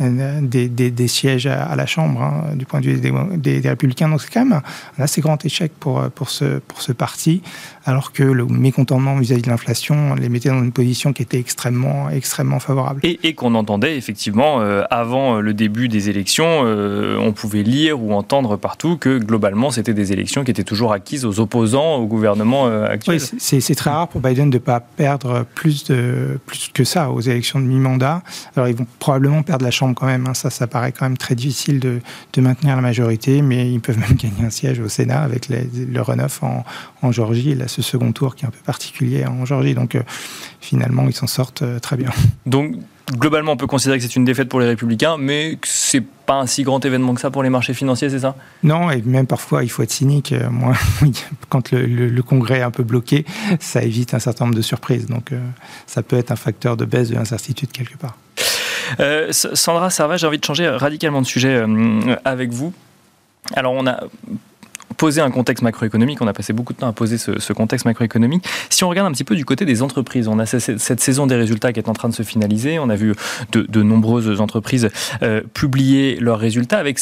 des, 0.00 0.68
des, 0.68 1.08
sièges 1.08 1.46
à, 1.46 1.74
la 1.76 1.86
Chambre 1.86 2.22
hein, 2.22 2.54
du 2.54 2.66
point 2.66 2.80
de 2.80 2.86
vue 2.86 3.00
des, 3.00 3.60
des 3.60 3.68
républicains. 3.68 4.08
Donc 4.08 4.22
c'est 4.22 4.32
quand 4.32 4.44
même 4.44 4.60
un 4.98 5.02
assez 5.02 5.20
grand 5.20 5.44
échec 5.44 5.72
pour, 5.78 6.02
pour, 6.10 6.30
ce, 6.30 6.58
pour 6.60 6.82
ce 6.82 6.92
parti 6.92 7.42
alors 7.88 8.12
que 8.12 8.22
le 8.22 8.44
mécontentement 8.44 9.16
vis-à-vis 9.16 9.40
de 9.40 9.48
l'inflation 9.48 10.14
les 10.14 10.28
mettait 10.28 10.50
dans 10.50 10.62
une 10.62 10.72
position 10.72 11.14
qui 11.14 11.22
était 11.22 11.38
extrêmement, 11.38 12.10
extrêmement 12.10 12.60
favorable. 12.60 13.00
Et, 13.02 13.32
qu'on 13.32 13.54
entendait 13.54 13.96
effectivement, 13.96 14.60
euh, 14.60 14.82
avant 14.90 15.36
euh, 15.36 15.40
le 15.40 15.54
début 15.54 15.88
des 15.88 16.10
élections, 16.10 16.64
euh, 16.64 17.16
on 17.18 17.32
pouvait 17.32 17.62
lire 17.62 18.02
ou 18.02 18.12
entendre 18.12 18.56
partout 18.56 18.98
que 18.98 19.18
globalement, 19.18 19.70
c'était 19.70 19.94
des 19.94 20.12
élections 20.12 20.44
qui 20.44 20.50
étaient 20.50 20.64
toujours 20.64 20.92
acquises 20.92 21.24
aux 21.24 21.40
opposants 21.40 21.96
au 21.96 22.06
gouvernement 22.06 22.66
actuel. 22.66 23.20
Oui, 23.22 23.60
c'est 23.60 23.74
très 23.74 23.90
rare 23.90 24.08
pour 24.08 24.20
Biden 24.20 24.50
de 24.50 24.58
ne 24.58 24.62
pas 24.62 24.80
perdre 24.80 25.46
plus, 25.54 25.84
de, 25.84 26.38
plus 26.44 26.70
que 26.74 26.84
ça 26.84 27.10
aux 27.10 27.20
élections 27.20 27.58
de 27.58 27.64
mi-mandat. 27.64 28.22
Alors, 28.54 28.68
ils 28.68 28.76
vont 28.76 28.86
probablement 28.98 29.42
perdre 29.42 29.64
la 29.64 29.70
Chambre 29.70 29.87
quand 29.94 30.06
même. 30.06 30.26
Hein. 30.26 30.34
Ça, 30.34 30.50
ça 30.50 30.66
paraît 30.66 30.92
quand 30.92 31.06
même 31.06 31.16
très 31.16 31.34
difficile 31.34 31.80
de, 31.80 32.00
de, 32.32 32.40
maintenir 32.40 32.76
la 32.76 32.82
majorité, 32.82 33.42
mais 33.42 33.70
ils 33.70 33.80
peuvent 33.80 33.98
même 33.98 34.12
gagner 34.14 34.44
un 34.44 34.50
siège 34.50 34.80
au 34.80 34.88
Sénat 34.88 35.22
avec 35.22 35.48
le 35.48 36.00
runoff 36.00 36.42
en, 36.42 36.64
en 37.02 37.12
Géorgie. 37.12 37.54
Là, 37.54 37.68
ce 37.68 37.82
second 37.82 38.12
tour 38.12 38.34
qui 38.34 38.44
est 38.44 38.48
un 38.48 38.50
peu 38.50 38.62
particulier 38.64 39.26
en 39.26 39.44
Géorgie. 39.44 39.74
Donc 39.74 39.94
euh, 39.94 40.02
finalement, 40.60 41.04
ils 41.06 41.14
s'en 41.14 41.26
sortent 41.26 41.62
euh, 41.62 41.78
très 41.78 41.96
bien. 41.96 42.10
Donc 42.46 42.76
globalement, 43.12 43.52
on 43.52 43.56
peut 43.56 43.66
considérer 43.66 43.98
que 43.98 44.04
c'est 44.04 44.16
une 44.16 44.24
défaite 44.24 44.48
pour 44.48 44.60
les 44.60 44.66
républicains, 44.66 45.16
mais 45.18 45.56
que 45.60 45.66
c'est 45.68 46.02
pas 46.02 46.34
un 46.34 46.46
si 46.46 46.62
grand 46.62 46.84
événement 46.84 47.14
que 47.14 47.20
ça 47.20 47.30
pour 47.30 47.42
les 47.42 47.48
marchés 47.48 47.72
financiers, 47.72 48.10
c'est 48.10 48.18
ça? 48.18 48.36
Non, 48.62 48.90
et 48.90 49.00
même 49.02 49.26
parfois, 49.26 49.64
il 49.64 49.70
faut 49.70 49.82
être 49.82 49.92
cynique. 49.92 50.32
Euh, 50.32 50.50
moi, 50.50 50.74
quand 51.48 51.72
le, 51.72 52.20
Congrès 52.22 52.58
est 52.58 52.62
un 52.62 52.70
peu 52.70 52.82
bloqué, 52.82 53.24
ça 53.60 53.82
évite 53.82 54.12
un 54.12 54.18
certain 54.18 54.44
nombre 54.44 54.56
de 54.56 54.62
surprises. 54.62 55.06
Donc, 55.06 55.32
ça 55.86 56.02
peut 56.02 56.16
être 56.16 56.30
un 56.30 56.36
facteur 56.36 56.76
de 56.76 56.84
baisse 56.84 57.08
de 57.08 57.14
l'incertitude 57.14 57.72
quelque 57.72 57.96
part. 57.96 58.18
Sandra 59.30 59.90
Serva, 59.90 60.16
j'ai 60.16 60.26
envie 60.26 60.38
de 60.38 60.44
changer 60.44 60.68
radicalement 60.68 61.22
de 61.22 61.26
sujet 61.26 61.64
avec 62.24 62.50
vous. 62.50 62.72
Alors, 63.54 63.72
on 63.72 63.86
a 63.86 64.00
poser 64.98 65.22
un 65.22 65.30
contexte 65.30 65.62
macroéconomique. 65.62 66.20
On 66.20 66.26
a 66.26 66.34
passé 66.34 66.52
beaucoup 66.52 66.74
de 66.74 66.78
temps 66.78 66.88
à 66.88 66.92
poser 66.92 67.16
ce, 67.16 67.52
contexte 67.52 67.86
macroéconomique. 67.86 68.44
Si 68.68 68.84
on 68.84 68.90
regarde 68.90 69.08
un 69.08 69.12
petit 69.12 69.24
peu 69.24 69.36
du 69.36 69.46
côté 69.46 69.64
des 69.64 69.80
entreprises, 69.80 70.28
on 70.28 70.38
a 70.38 70.44
cette 70.44 71.00
saison 71.00 71.26
des 71.26 71.36
résultats 71.36 71.72
qui 71.72 71.80
est 71.80 71.88
en 71.88 71.94
train 71.94 72.10
de 72.10 72.14
se 72.14 72.22
finaliser. 72.22 72.78
On 72.78 72.90
a 72.90 72.96
vu 72.96 73.14
de, 73.52 73.82
nombreuses 73.82 74.40
entreprises 74.40 74.90
euh, 75.22 75.40
publier 75.54 76.16
leurs 76.16 76.38
résultats 76.38 76.78
avec 76.78 76.98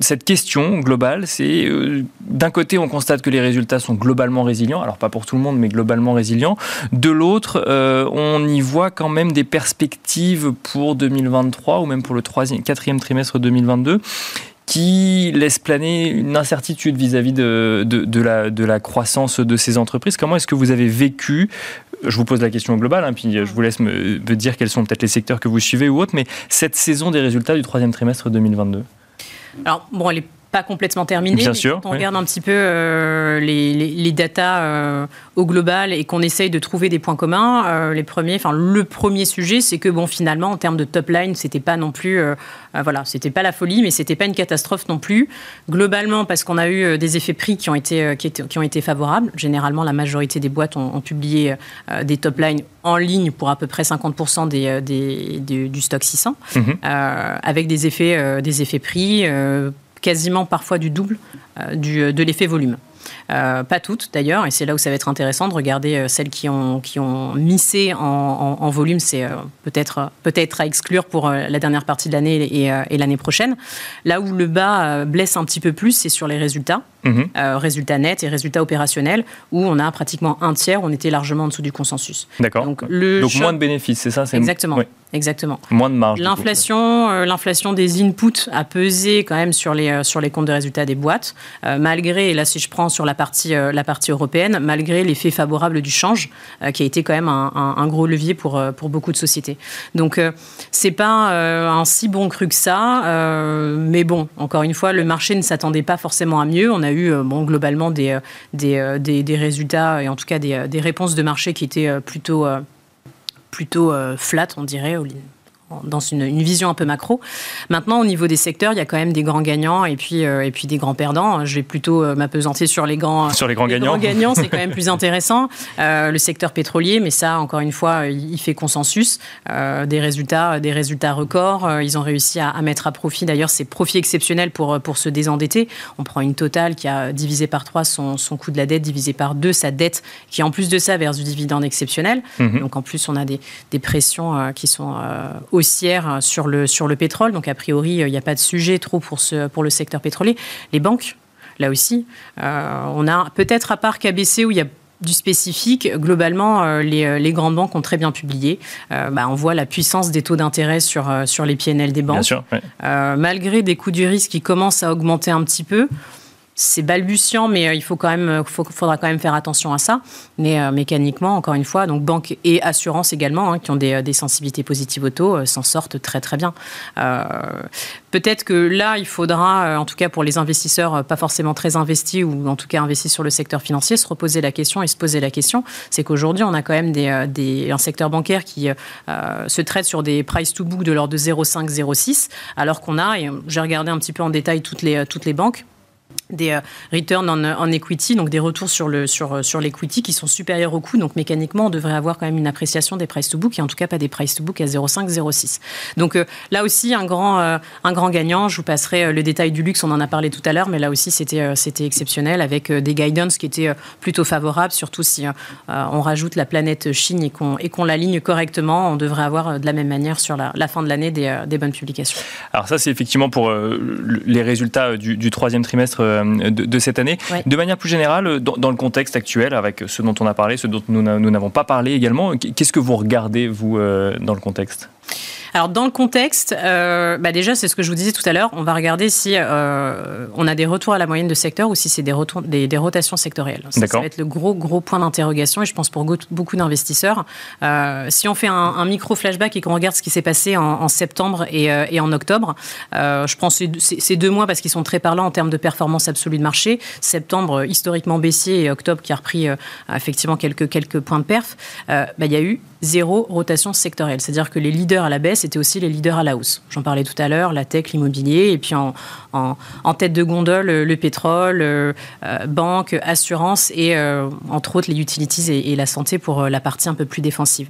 cette 0.00 0.24
question 0.24 0.80
globale, 0.80 1.26
c'est 1.26 1.66
euh, 1.66 2.04
d'un 2.20 2.50
côté, 2.50 2.78
on 2.78 2.88
constate 2.88 3.20
que 3.20 3.30
les 3.30 3.40
résultats 3.40 3.78
sont 3.78 3.94
globalement 3.94 4.42
résilients, 4.42 4.80
alors 4.80 4.96
pas 4.96 5.10
pour 5.10 5.26
tout 5.26 5.36
le 5.36 5.42
monde, 5.42 5.58
mais 5.58 5.68
globalement 5.68 6.14
résilients. 6.14 6.56
De 6.92 7.10
l'autre, 7.10 7.62
euh, 7.68 8.08
on 8.10 8.48
y 8.48 8.62
voit 8.62 8.90
quand 8.90 9.10
même 9.10 9.32
des 9.32 9.44
perspectives 9.44 10.52
pour 10.62 10.94
2023 10.94 11.80
ou 11.80 11.86
même 11.86 12.02
pour 12.02 12.14
le 12.14 12.22
troisième, 12.22 12.62
quatrième 12.62 12.98
trimestre 12.98 13.38
2022 13.38 14.00
qui 14.66 15.32
laisse 15.34 15.58
planer 15.58 16.08
une 16.08 16.36
incertitude 16.36 16.96
vis-à-vis 16.96 17.32
de, 17.32 18.62
la, 18.64 18.80
croissance 18.80 19.40
de 19.40 19.56
ces 19.56 19.78
entreprises. 19.78 20.16
Comment 20.16 20.36
est-ce 20.36 20.46
que 20.46 20.54
vous 20.54 20.70
avez 20.70 20.86
vécu 20.86 21.50
je 22.06 22.16
vous 22.16 22.24
pose 22.24 22.40
la 22.40 22.48
question 22.48 22.76
globale, 22.76 23.04
hein, 23.04 23.12
puis 23.12 23.30
je 23.30 23.52
vous 23.52 23.60
laisse 23.60 23.78
me, 23.78 24.18
dire 24.18 24.56
quels 24.56 24.70
sont 24.70 24.84
peut-être 24.86 25.02
les 25.02 25.08
secteurs 25.08 25.38
que 25.38 25.48
vous 25.48 25.58
suivez 25.58 25.90
ou 25.90 26.00
autres, 26.00 26.14
mais 26.14 26.24
cette 26.48 26.74
saison 26.74 27.10
des 27.10 27.20
résultats 27.20 27.54
du 27.54 27.60
troisième 27.60 27.90
trimestre 27.90 28.30
2022 28.30 28.84
Alors, 29.64 29.88
bon, 29.92 30.10
elle 30.10 30.18
est 30.18 30.28
pas 30.52 30.62
complètement 30.64 31.06
terminé. 31.06 31.36
Bien 31.36 31.50
mais 31.50 31.54
sûr, 31.54 31.80
Quand 31.80 31.90
on 31.90 31.92
oui. 31.92 31.98
regarde 31.98 32.16
un 32.16 32.24
petit 32.24 32.40
peu 32.40 32.50
euh, 32.52 33.38
les, 33.38 33.72
les, 33.72 33.86
les 33.88 34.12
datas 34.12 34.60
euh, 34.62 35.06
au 35.36 35.46
global 35.46 35.92
et 35.92 36.04
qu'on 36.04 36.22
essaye 36.22 36.50
de 36.50 36.58
trouver 36.58 36.88
des 36.88 36.98
points 36.98 37.14
communs, 37.14 37.64
euh, 37.66 37.94
les 37.94 38.02
premiers, 38.02 38.34
enfin 38.34 38.50
le 38.52 38.82
premier 38.84 39.24
sujet, 39.24 39.60
c'est 39.60 39.78
que 39.78 39.88
bon 39.88 40.06
finalement 40.08 40.50
en 40.50 40.56
termes 40.56 40.76
de 40.76 40.84
top 40.84 41.08
line, 41.08 41.34
c'était 41.36 41.60
pas 41.60 41.76
non 41.76 41.92
plus, 41.92 42.20
voilà, 42.82 43.04
c'était 43.04 43.30
pas 43.30 43.42
la 43.42 43.52
folie, 43.52 43.80
mais 43.82 43.90
c'était 43.92 44.16
pas 44.16 44.24
une 44.24 44.34
catastrophe 44.34 44.88
non 44.88 44.98
plus. 44.98 45.28
Globalement, 45.70 46.24
parce 46.24 46.42
qu'on 46.44 46.58
a 46.58 46.68
eu 46.68 46.98
des 46.98 47.16
effets 47.16 47.32
prix 47.32 47.56
qui 47.56 47.70
ont 47.70 47.74
été 47.76 48.16
qui, 48.18 48.26
étaient- 48.26 48.42
qui 48.44 48.58
ont 48.58 48.62
été 48.62 48.80
favorables. 48.80 49.30
Généralement, 49.36 49.84
la 49.84 49.92
majorité 49.92 50.40
des 50.40 50.48
boîtes 50.48 50.76
ont, 50.76 50.94
ont 50.94 51.00
publié 51.00 51.54
des 52.02 52.16
top 52.16 52.38
lines 52.38 52.62
en 52.82 52.96
ligne 52.96 53.30
pour 53.30 53.50
à 53.50 53.56
peu 53.56 53.66
près 53.68 53.82
50% 53.84 54.48
des, 54.48 54.80
des- 54.80 55.38
des- 55.40 55.68
du 55.68 55.80
stock 55.80 56.02
600, 56.02 56.34
Mhm. 56.56 56.76
euh, 56.84 57.36
avec 57.42 57.66
des 57.68 57.86
effets, 57.86 58.42
des 58.42 58.62
effets 58.62 58.78
prix. 58.80 59.24
Euh, 60.00 60.10
quasiment 60.10 60.46
parfois 60.46 60.78
du 60.78 60.90
double 60.90 61.18
euh, 61.58 61.74
du, 61.74 62.12
de 62.12 62.22
l'effet 62.22 62.46
volume. 62.46 62.76
Euh, 63.30 63.64
pas 63.64 63.80
toutes 63.80 64.10
d'ailleurs, 64.12 64.46
et 64.46 64.50
c'est 64.50 64.66
là 64.66 64.74
où 64.74 64.78
ça 64.78 64.90
va 64.90 64.96
être 64.96 65.08
intéressant 65.08 65.48
de 65.48 65.54
regarder 65.54 65.96
euh, 65.96 66.08
celles 66.08 66.28
qui 66.30 66.48
ont, 66.48 66.80
qui 66.80 66.98
ont 66.98 67.34
missé 67.34 67.92
en, 67.94 68.58
en- 68.60 68.70
volume. 68.70 69.00
C'est 69.00 69.24
euh, 69.24 69.30
peut-être 69.62 70.10
peut-être 70.22 70.60
à 70.60 70.66
exclure 70.66 71.04
pour 71.04 71.28
euh, 71.28 71.48
la 71.48 71.58
dernière 71.58 71.84
partie 71.84 72.08
de 72.08 72.14
l'année 72.14 72.62
et, 72.62 72.70
euh, 72.70 72.82
et 72.90 72.98
l'année 72.98 73.16
prochaine. 73.16 73.56
Là 74.04 74.20
où 74.20 74.32
le 74.32 74.46
bas 74.46 74.82
euh, 74.84 75.04
blesse 75.04 75.36
un 75.36 75.44
petit 75.44 75.60
peu 75.60 75.72
plus, 75.72 75.92
c'est 75.92 76.08
sur 76.08 76.28
les 76.28 76.38
résultats, 76.38 76.82
Mhm. 77.04 77.28
euh, 77.36 77.58
résultats 77.58 77.98
nets 77.98 78.22
et 78.22 78.28
résultats 78.28 78.62
opérationnels, 78.62 79.24
où 79.52 79.64
on 79.64 79.78
a 79.78 79.90
pratiquement 79.92 80.36
un 80.42 80.54
tiers, 80.54 80.80
on 80.82 80.90
était 80.90 81.10
largement 81.10 81.44
en 81.44 81.48
dessous 81.48 81.62
du 81.62 81.72
consensus. 81.72 82.28
D'accord. 82.40 82.64
Donc, 82.64 82.80
Donc, 82.82 82.90
le 82.90 83.20
choc- 83.26 83.40
moins 83.42 83.52
de 83.52 83.58
bénéfices, 83.58 84.00
c'est 84.00 84.10
ça 84.10 84.24
Exactement. 84.32 84.76
oui. 84.76 84.84
Exactement. 85.12 85.58
Moins 85.72 85.90
de 85.90 85.96
marge. 85.96 86.20
L'inflation, 86.20 87.10
euh, 87.10 87.24
l'inflation 87.26 87.72
des 87.72 88.00
inputs 88.00 88.48
a 88.52 88.62
pesé 88.62 89.24
quand 89.24 89.34
même 89.34 89.52
sur 89.52 89.74
les 89.74 89.88
euh, 89.90 90.04
sur 90.04 90.20
les 90.20 90.30
comptes 90.30 90.44
de 90.46 90.52
résultats 90.52 90.86
des 90.86 90.94
boîtes, 90.94 91.34
euh, 91.66 91.78
malgré 91.80 92.30
et 92.30 92.34
là 92.34 92.44
si 92.44 92.60
je 92.60 92.68
prends 92.70 92.88
sur 92.88 93.04
la 93.04 93.14
partie 93.14 93.48
la 93.50 93.82
partie 93.82 94.12
européenne, 94.12 94.60
malgré 94.62 95.02
l'effet 95.02 95.32
favorable 95.32 95.82
du 95.82 95.90
change, 95.90 96.30
qui 96.72 96.84
a 96.84 96.86
été 96.86 97.02
quand 97.02 97.12
même 97.12 97.26
un, 97.28 97.50
un- 97.56 97.82
un 97.82 97.86
gros 97.88 98.06
levier 98.06 98.34
pour 98.34 98.62
pour 98.76 98.88
beaucoup 98.88 99.10
de 99.10 99.16
sociétés. 99.16 99.56
Donc 99.96 100.20
c'est 100.70 100.92
pas 100.92 101.32
un 101.68 101.84
si 101.84 102.06
bon 102.06 102.28
cru 102.28 102.46
que 102.46 102.54
ça, 102.54 103.02
mais 103.76 104.04
bon, 104.04 104.28
encore 104.36 104.62
une 104.62 104.74
fois, 104.74 104.92
le 104.92 105.04
marché 105.04 105.34
ne 105.34 105.42
s'attendait 105.42 105.82
pas 105.82 105.96
forcément 105.96 106.40
à 106.40 106.44
mieux. 106.44 106.72
On 106.72 106.84
a 106.84 106.89
eu 106.92 107.12
euh, 107.12 107.22
bon 107.22 107.44
globalement 107.44 107.90
des 107.90 108.10
euh, 108.10 108.20
euh, 108.64 108.98
des 108.98 109.22
des 109.22 109.36
résultats 109.36 110.02
et 110.02 110.08
en 110.08 110.16
tout 110.16 110.26
cas 110.26 110.38
des, 110.38 110.80
réponses 110.80 111.14
de 111.14 111.22
marché 111.22 111.52
qui 111.52 111.64
étaient 111.64 112.00
plutôt 112.00 112.46
plutôt 113.50 113.92
flat, 114.16 114.48
on 114.56 114.64
dirait, 114.64 114.96
dans 115.84 116.00
une, 116.00 116.22
une 116.22 116.42
vision 116.42 116.68
un 116.68 116.74
peu 116.74 116.84
macro. 116.84 117.20
Maintenant, 117.68 118.00
au 118.00 118.04
niveau 118.04 118.26
des 118.26 118.36
secteurs, 118.36 118.72
il 118.72 118.76
y 118.76 118.80
a 118.80 118.84
quand 118.84 118.96
même 118.96 119.12
des 119.12 119.22
grands 119.22 119.42
gagnants 119.42 119.84
et 119.84 119.96
puis, 119.96 120.24
euh, 120.24 120.44
et 120.44 120.50
puis 120.50 120.66
des 120.66 120.78
grands 120.78 120.94
perdants. 120.94 121.44
Je 121.44 121.54
vais 121.56 121.62
plutôt 121.62 122.02
euh, 122.02 122.14
m'apesantir 122.14 122.68
sur 122.68 122.86
les 122.86 122.96
grands, 122.96 123.30
Sur 123.30 123.48
les 123.48 123.54
grands 123.54 123.66
les 123.66 123.74
gagnants. 123.74 123.92
grands 123.92 123.98
gagnants, 123.98 124.34
c'est 124.34 124.48
quand 124.48 124.56
même 124.56 124.70
plus 124.78 124.88
intéressant. 124.88 125.48
Euh, 125.78 126.10
le 126.10 126.18
secteur 126.18 126.52
pétrolier, 126.52 127.00
mais 127.00 127.10
ça, 127.10 127.38
encore 127.38 127.60
une 127.60 127.72
fois, 127.72 128.06
il 128.06 128.38
fait 128.38 128.54
consensus. 128.54 129.18
Des 129.48 130.00
résultats, 130.00 130.60
des 130.60 130.72
résultats 130.72 131.12
records. 131.12 131.80
Ils 131.80 131.98
ont 131.98 132.02
réussi 132.02 132.40
à, 132.40 132.50
à 132.50 132.62
mettre 132.62 132.86
à 132.86 132.92
profit, 132.92 133.24
d'ailleurs, 133.24 133.50
ces 133.50 133.64
profits 133.64 133.98
exceptionnels 133.98 134.50
pour, 134.50 134.80
pour 134.80 134.96
se 134.98 135.08
désendetter. 135.08 135.68
On 135.98 136.04
prend 136.04 136.20
une 136.20 136.34
totale 136.34 136.74
qui 136.74 136.88
a 136.88 137.12
divisé 137.12 137.46
par 137.46 137.64
3 137.64 137.84
son, 137.84 138.16
son 138.16 138.36
coût 138.36 138.50
de 138.50 138.56
la 138.56 138.66
dette, 138.66 138.82
divisé 138.82 139.12
par 139.12 139.34
2 139.34 139.52
sa 139.52 139.70
dette, 139.70 140.02
qui 140.30 140.42
en 140.42 140.50
plus 140.50 140.68
de 140.68 140.78
ça 140.78 140.96
verse 140.96 141.16
du 141.16 141.24
dividende 141.24 141.64
exceptionnel. 141.64 142.22
Mhm. 142.38 142.60
Donc 142.60 142.76
en 142.76 142.82
plus, 142.82 143.08
on 143.08 143.16
a 143.16 143.24
des, 143.24 143.40
des 143.70 143.78
pressions 143.78 144.52
qui 144.54 144.66
sont 144.66 144.94
euh, 145.62 146.20
sur 146.20 146.48
le, 146.48 146.66
sur 146.66 146.88
le 146.88 146.96
pétrole. 146.96 147.32
Donc 147.32 147.48
a 147.48 147.54
priori, 147.54 148.02
euh, 148.02 148.08
il 148.08 148.10
n'y 148.10 148.18
a 148.18 148.22
pas 148.22 148.34
de 148.34 148.40
sujet 148.40 148.78
trop 148.78 149.00
pour, 149.00 149.20
ce, 149.20 149.48
pour 149.48 149.62
le 149.62 149.70
secteur 149.70 150.00
pétrolier. 150.00 150.36
Les 150.72 150.80
banques, 150.80 151.16
là 151.58 151.70
aussi, 151.70 152.06
euh, 152.42 152.84
on 152.94 153.06
a 153.08 153.30
peut-être 153.34 153.72
à 153.72 153.76
part 153.76 153.98
KBC 153.98 154.44
où 154.44 154.50
il 154.50 154.56
y 154.56 154.60
a 154.60 154.66
du 155.00 155.12
spécifique, 155.14 155.90
globalement, 155.96 156.62
euh, 156.62 156.82
les, 156.82 157.18
les 157.18 157.32
grandes 157.32 157.54
banques 157.54 157.74
ont 157.74 157.80
très 157.80 157.96
bien 157.96 158.12
publié. 158.12 158.58
Euh, 158.92 159.10
bah, 159.10 159.28
on 159.28 159.34
voit 159.34 159.54
la 159.54 159.64
puissance 159.64 160.10
des 160.10 160.22
taux 160.22 160.36
d'intérêt 160.36 160.80
sur, 160.80 161.10
sur 161.24 161.46
les 161.46 161.56
PNL 161.56 161.92
des 161.92 162.02
banques. 162.02 162.16
Bien 162.16 162.22
sûr. 162.22 162.44
ouais. 162.52 162.60
Euh, 162.84 163.16
malgré 163.16 163.62
des 163.62 163.76
coûts 163.76 163.90
du 163.92 164.06
risque 164.06 164.30
qui 164.30 164.40
commencent 164.42 164.82
à 164.82 164.92
augmenter 164.92 165.30
un 165.30 165.42
petit 165.42 165.64
peu, 165.64 165.88
c'est 166.60 166.82
balbutiant, 166.82 167.48
mais 167.48 167.68
euh, 167.68 167.74
il 167.74 167.82
faut 167.82 167.96
quand 167.96 168.10
même, 168.10 168.28
euh, 168.28 168.44
faudra 168.44 168.98
quand 168.98 169.06
même 169.06 169.18
faire 169.18 169.32
attention 169.32 169.72
à 169.72 169.78
ça. 169.78 170.02
Mais 170.36 170.60
euh, 170.60 170.70
mécaniquement, 170.70 171.36
encore 171.36 171.54
une 171.54 171.64
fois, 171.64 171.86
donc 171.86 172.02
banque 172.02 172.36
et 172.44 172.60
assurance 172.60 173.14
également, 173.14 173.52
hein, 173.52 173.58
qui 173.58 173.70
ont 173.70 173.76
des, 173.76 174.12
sensibilités 174.12 174.62
positives 174.62 175.04
au 175.04 175.10
taux, 175.10 175.36
euh, 175.36 175.46
s'en 175.46 175.62
sortent 175.62 176.00
très 176.02 176.20
très 176.20 176.36
bien. 176.36 176.52
Peut-être 178.10 178.44
que 178.44 178.52
là, 178.52 178.98
il 178.98 179.06
faudra, 179.06 179.78
en 179.78 179.84
tout 179.84 179.94
cas 179.94 180.08
pour 180.08 180.24
les 180.24 180.36
investisseurs 180.36 181.04
pas 181.04 181.16
forcément 181.16 181.54
très 181.54 181.76
investis 181.76 182.24
ou 182.24 182.48
en 182.48 182.56
tout 182.56 182.66
cas 182.66 182.82
investis 182.82 183.12
sur 183.12 183.22
le 183.22 183.30
secteur 183.30 183.62
financier, 183.62 183.96
se 183.96 184.06
reposer 184.06 184.40
la 184.40 184.52
question 184.52 184.82
et 184.82 184.88
se 184.88 184.96
poser 184.96 185.20
la 185.20 185.30
question. 185.30 185.64
C'est 185.90 186.02
qu'aujourd'hui, 186.02 186.42
on 186.42 186.52
a 186.52 186.62
quand 186.62 186.74
même 186.74 186.92
un 186.96 187.78
secteur 187.78 188.10
bancaire 188.10 188.44
qui 188.44 188.68
se 189.08 189.60
traite 189.62 189.84
sur 189.84 190.02
des 190.02 190.24
price 190.24 190.52
to 190.52 190.64
book 190.64 190.82
de 190.82 190.92
l'ordre 190.92 191.12
de 191.12 191.18
0,5, 191.18 191.68
0,6, 191.68 192.28
alors 192.56 192.80
qu'on 192.80 192.98
a, 192.98 193.18
et 193.18 193.30
j'ai 193.46 193.60
regardé 193.60 193.90
un 193.90 193.98
petit 193.98 194.12
peu 194.12 194.24
en 194.24 194.30
détail 194.30 194.60
toutes 194.60 194.82
les, 194.82 195.06
toutes 195.06 195.24
les 195.24 195.32
banques, 195.32 195.64
des 196.32 196.50
euh, 196.50 196.60
return 196.92 197.28
on, 197.28 197.44
on 197.44 197.72
equity, 197.72 198.16
donc 198.16 198.28
des 198.30 198.38
retours 198.38 198.70
sur 198.70 198.88
le 198.88 199.06
sur 199.06 199.34
euh, 199.34 199.42
sur 199.42 199.60
l'equity 199.60 200.02
qui 200.02 200.12
sont 200.12 200.26
supérieurs 200.26 200.74
au 200.74 200.80
coût. 200.80 200.96
Donc 200.98 201.16
mécaniquement, 201.16 201.66
on 201.66 201.70
devrait 201.70 201.94
avoir 201.94 202.18
quand 202.18 202.26
même 202.26 202.38
une 202.38 202.46
appréciation 202.46 202.96
des 202.96 203.06
price 203.06 203.28
to 203.28 203.38
book 203.38 203.58
et 203.58 203.62
en 203.62 203.66
tout 203.66 203.76
cas 203.76 203.86
pas 203.86 203.98
des 203.98 204.08
price 204.08 204.34
to 204.34 204.42
book 204.42 204.60
à 204.60 204.64
0,5, 204.64 205.08
0,6. 205.08 205.60
Donc 205.96 206.16
euh, 206.16 206.24
là 206.50 206.62
aussi 206.62 206.94
un 206.94 207.04
grand 207.04 207.40
euh, 207.40 207.58
un 207.84 207.92
grand 207.92 208.10
gagnant. 208.10 208.48
Je 208.48 208.56
vous 208.56 208.62
passerai 208.62 209.04
euh, 209.04 209.12
le 209.12 209.22
détail 209.22 209.52
du 209.52 209.62
luxe, 209.62 209.82
on 209.84 209.90
en 209.90 210.00
a 210.00 210.06
parlé 210.06 210.30
tout 210.30 210.42
à 210.44 210.52
l'heure, 210.52 210.68
mais 210.68 210.78
là 210.78 210.90
aussi 210.90 211.10
c'était 211.10 211.40
euh, 211.40 211.54
c'était 211.54 211.84
exceptionnel 211.86 212.40
avec 212.40 212.70
euh, 212.70 212.80
des 212.80 212.94
guidance 212.94 213.38
qui 213.38 213.46
étaient 213.46 213.68
euh, 213.68 213.74
plutôt 214.00 214.24
favorables, 214.24 214.72
surtout 214.72 215.02
si 215.02 215.26
euh, 215.26 215.32
euh, 215.68 215.84
on 215.92 216.00
rajoute 216.00 216.36
la 216.36 216.44
planète 216.46 216.92
Chine 216.92 217.22
et 217.22 217.30
qu'on 217.30 217.58
et 217.58 217.68
qu'on 217.68 217.84
l'aligne 217.84 218.20
correctement, 218.20 218.90
on 218.90 218.96
devrait 218.96 219.22
avoir 219.22 219.48
euh, 219.48 219.58
de 219.58 219.66
la 219.66 219.72
même 219.72 219.88
manière 219.88 220.20
sur 220.20 220.36
la, 220.36 220.52
fin 220.68 220.82
de 220.82 220.88
l'année 220.88 221.10
des, 221.10 221.26
euh, 221.26 221.58
bonnes 221.58 221.72
publications. 221.72 222.18
Alors 222.52 222.68
ça, 222.68 222.78
c'est 222.78 222.90
effectivement 222.90 223.28
pour 223.30 223.50
euh, 223.50 223.78
le- 223.80 224.22
les 224.24 224.42
résultats 224.42 224.96
du, 224.96 225.30
troisième 225.30 225.62
trimestre 225.62 226.00
euh, 226.00 226.19
de, 226.24 226.64
de 226.64 226.78
cette 226.78 226.98
année. 226.98 227.18
Ouais. 227.30 227.42
De 227.46 227.56
manière 227.56 227.76
plus 227.76 227.88
générale, 227.88 228.26
euh, 228.26 228.40
dans, 228.40 228.56
dans 228.56 228.70
le 228.70 228.76
contexte 228.76 229.16
actuel, 229.16 229.54
avec 229.54 229.84
ce 229.86 230.02
dont 230.02 230.14
on 230.20 230.26
a 230.26 230.34
parlé, 230.34 230.56
ce 230.56 230.66
dont 230.66 230.82
nous 230.88 231.02
n'avons 231.02 231.50
pas 231.50 231.64
parlé 231.64 231.92
également, 231.92 232.36
qu'est-ce 232.36 232.72
que 232.72 232.80
vous 232.80 232.96
regardez, 232.96 233.48
vous, 233.48 233.78
euh, 233.78 234.16
dans 234.20 234.34
le 234.34 234.40
contexte? 234.40 234.90
Alors 235.54 235.68
dans 235.68 235.84
le 235.84 235.90
contexte, 235.90 236.54
euh, 236.56 237.18
bah 237.18 237.32
déjà 237.32 237.54
c'est 237.54 237.68
ce 237.68 237.74
que 237.74 237.82
je 237.82 237.88
vous 237.88 237.96
disais 237.96 238.12
tout 238.12 238.22
à 238.24 238.32
l'heure, 238.32 238.50
on 238.52 238.62
va 238.62 238.74
regarder 238.74 239.10
si 239.10 239.32
euh, 239.34 240.26
on 240.36 240.46
a 240.46 240.54
des 240.54 240.66
retours 240.66 240.94
à 240.94 240.98
la 240.98 241.06
moyenne 241.06 241.28
de 241.28 241.34
secteur 241.34 241.68
ou 241.68 241.74
si 241.74 241.88
c'est 241.88 242.02
des, 242.02 242.14
des, 242.44 242.68
des 242.68 242.76
rotations 242.76 243.16
sectorielles. 243.16 243.64
Ça, 243.70 243.86
va 243.86 244.04
être 244.04 244.18
le 244.18 244.24
gros 244.24 244.54
gros 244.54 244.80
point 244.80 245.00
d'interrogation 245.00 245.62
et 245.62 245.66
je 245.66 245.74
pense 245.74 245.90
pour 245.90 246.04
beaucoup 246.30 246.56
d'investisseurs. 246.56 247.24
Euh, 247.62 248.06
si 248.10 248.28
on 248.28 248.34
fait 248.34 248.46
un, 248.46 248.54
un 248.54 248.84
micro 248.84 249.14
flashback 249.14 249.56
et 249.56 249.60
qu'on 249.60 249.74
regarde 249.74 249.96
ce 249.96 250.02
qui 250.02 250.10
s'est 250.10 250.22
passé 250.22 250.56
en, 250.56 250.62
en 250.62 250.88
septembre 250.88 251.46
et, 251.50 251.64
et 251.64 252.00
en 252.00 252.12
octobre, 252.12 252.54
je 252.92 253.34
c'est 253.50 254.00
c'est 254.00 254.16
deux 254.16 254.30
mois 254.30 254.46
parce 254.46 254.60
qu'ils 254.60 254.70
sont 254.70 254.82
très 254.82 255.00
parlants 255.00 255.26
en 255.26 255.30
termes 255.30 255.50
de 255.50 255.56
performance 255.56 256.08
absolue 256.08 256.38
de 256.38 256.42
marché. 256.42 256.78
Septembre 257.00 257.64
historiquement 257.64 258.18
baissier 258.18 258.64
et 258.64 258.70
octobre 258.70 259.02
qui 259.02 259.12
a 259.12 259.16
repris 259.16 259.48
effectivement 259.94 260.36
quelques 260.36 260.68
quelques 260.68 261.00
points 261.00 261.18
de 261.18 261.24
perf. 261.24 261.56
Bah, 261.88 262.06
il 262.20 262.32
y 262.32 262.36
a 262.36 262.40
eu 262.40 262.60
zéro 262.82 263.26
rotation 263.28 263.72
sectorielle. 263.72 264.20
C'est-à-dire 264.20 264.50
que 264.50 264.58
les 264.58 264.70
leaders 264.70 265.04
à 265.04 265.08
la 265.08 265.18
baisse 265.18 265.44
étaient 265.44 265.58
aussi 265.58 265.80
les 265.80 265.88
leaders 265.88 266.18
à 266.18 266.24
la 266.24 266.36
hausse. 266.36 266.62
J'en 266.70 266.82
parlais 266.82 267.04
tout 267.04 267.20
à 267.20 267.28
l'heure, 267.28 267.52
la 267.52 267.64
tech, 267.64 267.92
l'immobilier, 267.92 268.50
et 268.50 268.58
puis 268.58 268.74
en, 268.74 268.94
en, 269.32 269.56
en 269.84 269.94
tête 269.94 270.12
de 270.12 270.22
gondole, 270.22 270.66
le, 270.66 270.84
le 270.84 270.96
pétrole, 270.96 271.60
euh, 271.62 271.92
euh, 272.24 272.46
banque, 272.46 272.96
assurance, 273.02 273.70
et 273.74 273.96
euh, 273.96 274.28
entre 274.48 274.76
autres 274.76 274.90
les 274.90 274.98
utilities 274.98 275.50
et, 275.52 275.72
et 275.72 275.76
la 275.76 275.86
santé 275.86 276.18
pour 276.18 276.40
euh, 276.40 276.48
la 276.48 276.60
partie 276.60 276.88
un 276.88 276.94
peu 276.94 277.04
plus 277.04 277.22
défensive. 277.22 277.68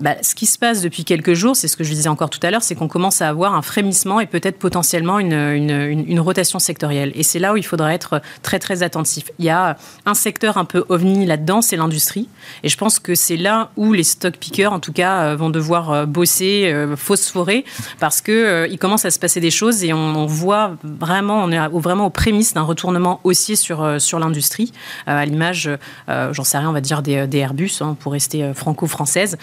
Bah, 0.00 0.16
ce 0.22 0.34
qui 0.34 0.46
se 0.46 0.58
passe 0.58 0.80
depuis 0.80 1.04
quelques 1.04 1.34
jours, 1.34 1.54
c'est 1.56 1.68
ce 1.68 1.76
que 1.76 1.84
je 1.84 1.92
disais 1.92 2.08
encore 2.08 2.30
tout 2.30 2.40
à 2.42 2.50
l'heure, 2.50 2.62
c'est 2.62 2.74
qu'on 2.74 2.88
commence 2.88 3.20
à 3.20 3.28
avoir 3.28 3.54
un 3.54 3.62
frémissement 3.62 4.18
et 4.20 4.26
peut-être 4.26 4.58
potentiellement 4.58 5.18
une, 5.18 6.20
rotation 6.20 6.58
sectorielle. 6.58 7.12
Et 7.14 7.22
c'est 7.22 7.38
là 7.38 7.52
où 7.52 7.56
il 7.56 7.64
faudra 7.64 7.94
être 7.94 8.20
très 8.42 8.58
très 8.58 8.82
attentif. 8.82 9.30
Il 9.38 9.44
y 9.44 9.50
a 9.50 9.76
un 10.06 10.14
secteur 10.14 10.58
un 10.58 10.64
peu 10.64 10.84
ovni 10.88 11.26
là-dedans, 11.26 11.62
c'est 11.62 11.76
l'industrie. 11.76 12.28
Et 12.62 12.68
je 12.68 12.76
pense 12.76 12.98
que 12.98 13.14
c'est 13.14 13.36
là 13.36 13.70
où 13.76 13.92
les 13.92 14.02
stock 14.02 14.36
pickers, 14.36 14.72
en 14.72 14.80
tout 14.80 14.92
cas, 14.92 15.22
euh, 15.22 15.36
vont 15.36 15.50
devoir 15.50 15.90
euh, 15.90 16.06
bosser, 16.06 16.70
euh, 16.72 16.96
phosphorer, 16.96 17.64
parce 17.98 18.20
que 18.20 18.32
euh, 18.32 18.66
il 18.68 18.78
commence 18.78 19.04
à 19.04 19.10
se 19.10 19.18
passer 19.18 19.40
des 19.40 19.50
choses 19.50 19.84
et 19.84 19.92
on, 19.92 20.26
voit 20.26 20.76
vraiment, 20.82 21.42
on 21.42 21.50
est 21.50 21.68
vraiment 21.68 22.06
aux 22.06 22.10
prémices 22.10 22.54
d'un 22.54 22.62
retournement 22.62 23.20
haussier 23.24 23.56
sur 23.56 24.00
sur 24.00 24.18
l'industrie, 24.18 24.72
à 25.06 25.24
l'image, 25.24 25.70
j'en 26.08 26.44
sais 26.44 26.58
rien, 26.58 26.68
on 26.68 26.72
va 26.72 26.80
dire 26.80 27.02
des, 27.02 27.26
Airbus, 27.32 27.78
hein, 27.80 27.96
pour 27.98 28.12
rester 28.12 28.52
franco-française. 28.54 29.38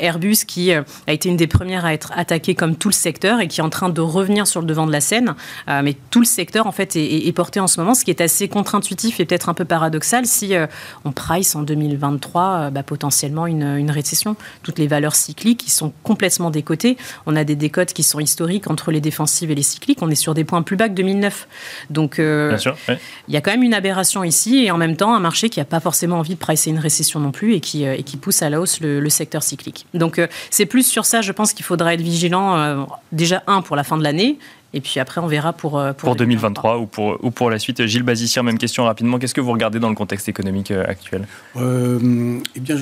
Airbus 0.00 0.44
qui 0.46 0.72
a 0.72 0.84
été 1.08 1.28
une 1.28 1.36
des 1.36 1.46
premières 1.46 1.84
à 1.84 1.92
être 1.92 2.12
attaquée 2.16 2.54
comme 2.54 2.76
tout 2.76 2.88
le 2.88 2.94
secteur 2.94 3.40
et 3.40 3.48
qui 3.48 3.60
est 3.60 3.64
en 3.64 3.70
train 3.70 3.88
de 3.88 4.00
revenir 4.00 4.46
sur 4.46 4.60
le 4.60 4.66
devant 4.66 4.86
de 4.86 4.92
la 4.92 5.00
scène. 5.00 5.34
mais 5.68 5.96
tout 6.10 6.20
le 6.20 6.26
secteur 6.26 6.66
en 6.66 6.72
fait 6.72 6.96
est, 6.96 7.32
porté 7.32 7.60
en 7.60 7.66
ce 7.66 7.80
moment, 7.80 7.94
ce 7.94 8.04
qui 8.04 8.10
est 8.10 8.20
assez 8.20 8.48
contre-intuitif 8.48 9.20
et 9.20 9.24
peut-être 9.24 9.48
un 9.48 9.54
peu 9.54 9.64
paradoxal 9.64 10.26
si 10.26 10.54
on 11.04 11.12
price 11.12 11.54
en 11.54 11.62
2023 11.62 12.70
bah, 12.70 12.82
potentiellement 12.82 13.46
une, 13.46 13.76
une 13.76 13.90
récession. 13.90 14.36
Toutes 14.62 14.78
les 14.78 14.86
valeurs 14.86 15.14
cycliques 15.14 15.60
qui 15.60 15.70
sont 15.70 15.92
complètement 16.02 16.50
décotées. 16.50 16.96
On 17.26 17.36
a 17.36 17.44
des 17.44 17.56
décotes 17.56 17.92
qui 17.92 18.02
sont 18.02 18.20
historiques 18.20 18.68
entre 18.70 18.90
les 18.90 19.00
défensives 19.00 19.50
et 19.50 19.54
les 19.54 19.62
cycliques. 19.62 19.98
On 20.02 20.10
est 20.10 20.14
sur 20.14 20.34
des 20.34 20.44
points 20.44 20.62
plus 20.62 20.76
bas 20.76 20.88
que 20.88 20.94
2009. 20.94 21.48
Donc, 21.90 22.18
euh, 22.18 22.56
il 23.28 23.34
y 23.34 23.36
a 23.36 23.40
quand 23.40 23.50
même 23.50 23.62
une 23.62 23.74
aberration 23.74 24.24
ici 24.24 24.64
et 24.64 24.70
en 24.70 24.78
même 24.78 24.96
temps 24.96 25.14
un 25.14 25.20
marché 25.20 25.48
qui 25.48 25.60
n'a 25.60 25.64
pas 25.64 25.80
forcément 25.80 26.18
envie 26.18 26.34
de 26.34 26.38
pricer 26.38 26.70
une 26.70 26.78
récession 26.78 27.20
non 27.20 27.32
plus 27.32 27.54
et 27.54 27.60
qui, 27.60 27.86
euh, 27.86 27.94
et 27.96 28.02
qui 28.02 28.16
pousse 28.16 28.42
à 28.42 28.50
la 28.50 28.60
hausse 28.60 28.80
le, 28.80 29.06
secteur 29.08 29.42
cyclique. 29.42 29.55
Donc, 29.94 30.18
euh, 30.18 30.26
c'est 30.50 30.66
plus 30.66 30.86
sur 30.86 31.04
ça, 31.04 31.22
je 31.22 31.32
pense 31.32 31.52
qu'il 31.52 31.64
faudra 31.64 31.94
être 31.94 32.00
vigilant. 32.00 32.86
déjà, 33.12 33.42
un, 33.46 33.62
pour 33.62 33.76
la 33.76 33.84
fin 33.84 33.96
de 33.96 34.02
l'année, 34.02 34.38
et 34.74 34.80
puis 34.80 35.00
après, 35.00 35.20
on 35.20 35.26
verra 35.26 35.52
pour, 35.52 35.82
pour, 35.96 36.16
2023 36.16 36.78
ou 36.78 36.86
pour, 36.86 37.18
ou 37.22 37.30
pour 37.30 37.50
la 37.50 37.58
suite. 37.58 37.86
Gilles 37.86 38.02
Bazissier, 38.02 38.42
même 38.42 38.58
question 38.58 38.84
rapidement. 38.84 39.18
Qu'est-ce 39.18 39.34
que 39.34 39.40
vous 39.40 39.52
regardez 39.52 39.78
dans 39.78 39.88
le 39.88 39.94
contexte 39.94 40.28
économique 40.28 40.70
actuel? 40.70 41.26
Eh 41.56 41.60
bien, 42.60 42.76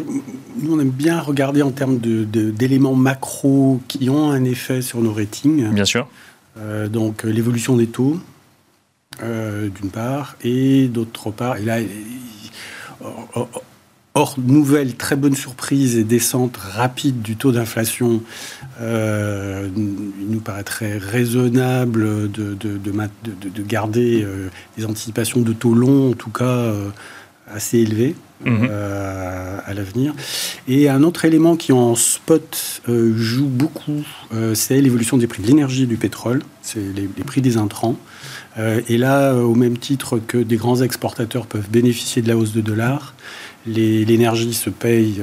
Nous, 0.61 0.75
on 0.75 0.81
aime 0.81 0.91
bien 0.91 1.21
regarder 1.21 1.63
en 1.63 1.71
termes 1.71 1.99
d'éléments 1.99 2.97
de, 2.97 2.99
macro 2.99 3.81
qui 3.87 4.11
ont 4.11 4.31
un 4.31 4.45
effet 4.45 4.83
sur 4.83 5.01
nos 5.01 5.13
ratings. 5.13 5.71
Bien 5.73 5.85
sûr. 5.85 6.09
Euh, 6.57 6.89
donc 6.89 7.25
euh, 7.25 7.31
l'évolution 7.31 7.77
des 7.77 7.87
taux, 7.87 8.19
euh, 9.23 9.69
d'une 9.69 9.91
part, 9.91 10.37
et 10.43 10.87
d'autre 10.89 11.31
part, 11.31 11.57
et 11.57 11.63
là, 11.63 11.79
hors 14.15 14.37
nouvelle 14.39 14.95
très 14.95 15.17
bonne 15.17 15.35
surprise 15.35 15.97
et 15.97 16.05
descente 16.05 16.57
rapide 16.57 17.21
du 17.21 17.37
taux 17.37 17.53
d'inflation, 17.53 18.23
il 18.81 20.29
nous 20.29 20.41
paraîtrait 20.41 20.99
raisonnable 20.99 22.31
de, 22.31 22.55
de, 22.55 22.79
de, 22.79 23.63
garder 23.63 24.25
des 24.79 24.85
anticipations 24.85 25.41
de 25.41 25.53
taux 25.53 25.75
longs, 25.75 26.13
en 26.13 26.15
tout 26.15 26.31
cas 26.31 26.73
assez 27.49 27.79
élevées. 27.79 28.15
Mhm. 28.45 28.69
Euh, 28.71 29.59
à 29.65 29.73
l'avenir. 29.73 30.13
Et 30.69 30.91
un 30.91 31.03
autre 31.03 31.25
élément 31.25 31.57
qui 31.57 31.73
en 31.73 31.95
spot 31.95 32.83
euh, 32.89 33.15
joue 33.17 33.47
beaucoup, 33.47 34.05
euh, 34.35 34.55
c'est 34.55 34.79
l'évolution 34.83 35.17
des 35.17 35.27
prix 35.27 35.43
de 35.43 35.47
l'énergie 35.47 35.85
et 35.85 35.87
du 35.87 35.97
pétrole, 35.97 36.43
c'est 36.61 36.81
les, 36.95 37.07
prix 37.25 37.41
des 37.41 37.57
intrants. 37.57 37.97
et 38.59 38.99
là, 38.99 39.35
au 39.35 39.55
même 39.55 39.79
titre 39.79 40.19
que 40.19 40.37
des 40.37 40.57
grands 40.57 40.83
exportateurs 40.83 41.47
peuvent 41.47 41.71
bénéficier 41.71 42.23
de 42.23 42.29
la 42.29 42.37
hausse 42.37 42.53
de 42.53 42.61
dollars, 42.61 43.15
l'énergie 43.67 44.55
se 44.55 44.71
paye 44.71 45.21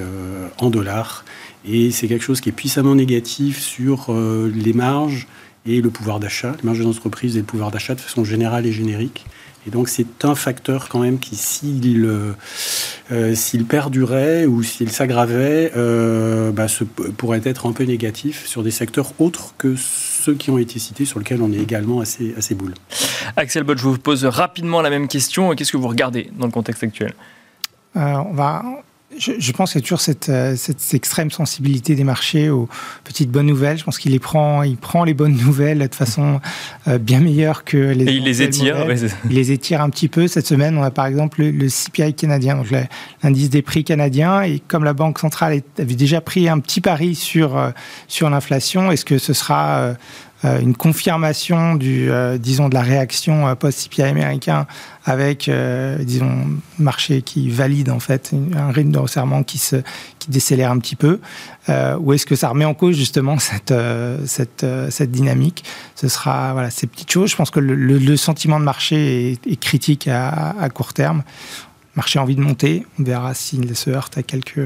en 0.57 0.69
dollars. 0.69 1.25
Et 1.65 1.91
c'est 1.91 2.07
quelque 2.07 2.23
chose 2.23 2.41
qui 2.41 2.49
est 2.49 2.53
puissamment 2.53 2.95
négatif 2.95 3.59
sur 3.59 4.13
les 4.13 4.73
marges 4.73 5.27
et 5.65 5.81
le 5.81 5.89
pouvoir 5.89 6.19
d'achat, 6.19 6.55
les 6.61 6.65
marges 6.65 6.79
des 6.79 6.87
entreprises 6.87 7.35
et 7.37 7.39
le 7.39 7.45
pouvoir 7.45 7.71
d'achat 7.71 7.95
de 7.95 7.99
façon 7.99 8.23
générale 8.23 8.65
et 8.65 8.71
générique. 8.71 9.25
Et 9.67 9.69
donc 9.69 9.89
c'est 9.89 10.25
un 10.25 10.33
facteur 10.33 10.89
quand 10.89 10.99
même 10.99 11.19
qui, 11.19 11.35
s'il 11.35 12.03
euh, 12.05 12.33
euh 13.11 13.35
perdurait 13.69 14.45
ou 14.47 14.63
s'il 14.63 14.89
s'aggravait, 14.89 15.71
euh, 15.75 16.51
bah, 16.51 16.65
pourrait 17.17 17.41
être 17.43 17.67
un 17.67 17.71
peu 17.71 17.83
négatif 17.83 18.47
sur 18.47 18.63
des 18.63 18.71
secteurs 18.71 19.13
autres 19.19 19.53
que 19.59 19.75
ceux 19.77 20.33
qui 20.33 20.49
ont 20.49 20.57
été 20.57 20.79
cités, 20.79 21.05
sur 21.05 21.19
lesquels 21.19 21.43
on 21.43 21.51
est 21.51 21.59
également 21.59 21.99
assez, 21.99 22.33
assez 22.37 22.55
boule. 22.55 22.73
Axel 23.35 23.63
Bott, 23.63 23.77
je 23.77 23.83
vous 23.83 23.97
pose 23.99 24.25
rapidement 24.25 24.81
la 24.81 24.89
même 24.89 25.07
question. 25.07 25.53
Qu'est-ce 25.53 25.71
que 25.71 25.77
vous 25.77 25.87
regardez 25.87 26.31
dans 26.37 26.47
le 26.47 26.51
contexte 26.51 26.83
actuel? 26.83 27.13
euh, 27.13 27.40
on 27.95 28.33
va 28.33 28.63
je, 29.17 29.51
pense 29.51 29.71
qu'il 29.71 29.81
y 29.81 29.83
a 29.83 29.85
toujours 29.85 30.01
cette, 30.01 30.29
euh, 30.29 30.55
cette, 30.55 30.93
extrême 30.93 31.31
sensibilité 31.31 31.95
des 31.95 32.03
marchés 32.03 32.49
aux 32.49 32.69
petites 33.03 33.29
bonnes 33.29 33.47
nouvelles. 33.47 33.77
Je 33.77 33.83
pense 33.83 33.99
qu'il 33.99 34.11
les 34.11 34.19
prend, 34.19 34.63
il 34.63 34.77
prend 34.77 35.03
les 35.03 35.13
bonnes 35.13 35.35
nouvelles 35.35 35.87
de 35.87 35.95
façon 35.95 36.39
euh, 36.87 36.97
bien 36.97 37.19
meilleure 37.19 37.63
que 37.63 37.77
les. 37.77 38.05
Et 38.05 38.13
il 38.15 38.23
les 38.23 38.41
étire. 38.41 38.85
il 39.29 39.35
les 39.35 39.51
étire 39.51 39.81
un 39.81 39.89
petit 39.89 40.07
peu. 40.07 40.27
Cette 40.27 40.47
semaine, 40.47 40.77
on 40.77 40.83
a 40.83 40.91
par 40.91 41.05
exemple 41.05 41.41
le, 41.41 41.67
CPI 41.67 42.13
canadien, 42.13 42.55
donc 42.55 42.67
l'indice 43.23 43.49
des 43.49 43.61
prix 43.61 43.83
canadiens. 43.83 44.43
Et 44.43 44.59
comme 44.59 44.83
la 44.83 44.93
Banque 44.93 45.19
centrale 45.19 45.61
avait 45.77 45.95
déjà 45.95 46.21
pris 46.21 46.47
un 46.47 46.59
petit 46.59 46.81
pari 46.81 47.15
sur 47.15 47.57
euh, 47.57 47.71
sur 48.07 48.29
l'inflation, 48.29 48.91
est-ce 48.91 49.05
que 49.05 49.17
ce 49.17 49.33
sera 49.33 49.77
euh, 49.77 49.93
une 50.43 50.75
confirmation 50.75 51.75
du, 51.75 52.09
euh, 52.09 52.37
disons, 52.37 52.67
de 52.67 52.73
la 52.73 52.81
réaction 52.81 53.47
euh, 53.47 53.55
post-CPI 53.55 54.01
américain 54.03 54.65
avec, 55.05 55.49
disons, 56.01 56.45
marché 56.77 57.23
qui 57.23 57.49
valide 57.49 57.89
en 57.89 57.99
fait 57.99 58.33
un 58.55 58.71
rythme 58.71 58.91
de 58.91 58.99
resserrement 58.99 59.41
qui 59.41 59.57
se 59.57 59.77
qui 60.19 60.29
décélère 60.29 60.69
un 60.69 60.77
petit 60.77 60.95
peu, 60.95 61.19
ou 61.99 62.13
est-ce 62.13 62.27
que 62.27 62.35
ça 62.35 62.49
remet 62.49 62.65
en 62.65 62.75
cause 62.75 62.95
justement 62.95 63.39
cette 63.39 63.73
cette, 64.27 64.63
cette 64.91 65.09
dynamique? 65.09 65.63
Ce 65.95 66.07
sera 66.07 66.53
voilà 66.53 66.69
ces 66.69 66.85
petites 66.85 67.11
choses. 67.11 67.31
Je 67.31 67.35
pense 67.35 67.49
que 67.49 67.59
le, 67.59 68.15
sentiment 68.15 68.59
de 68.59 68.65
marché 68.65 69.39
est, 69.43 69.59
critique 69.59 70.07
à, 70.07 70.69
court 70.71 70.93
terme. 70.93 71.23
Marché 71.95 72.19
a 72.19 72.21
envie 72.21 72.35
de 72.35 72.41
monter. 72.41 72.85
On 72.99 73.03
verra 73.03 73.33
s'il 73.33 73.75
se 73.75 73.89
heurte 73.89 74.19
à 74.19 74.21
quelques 74.21 74.59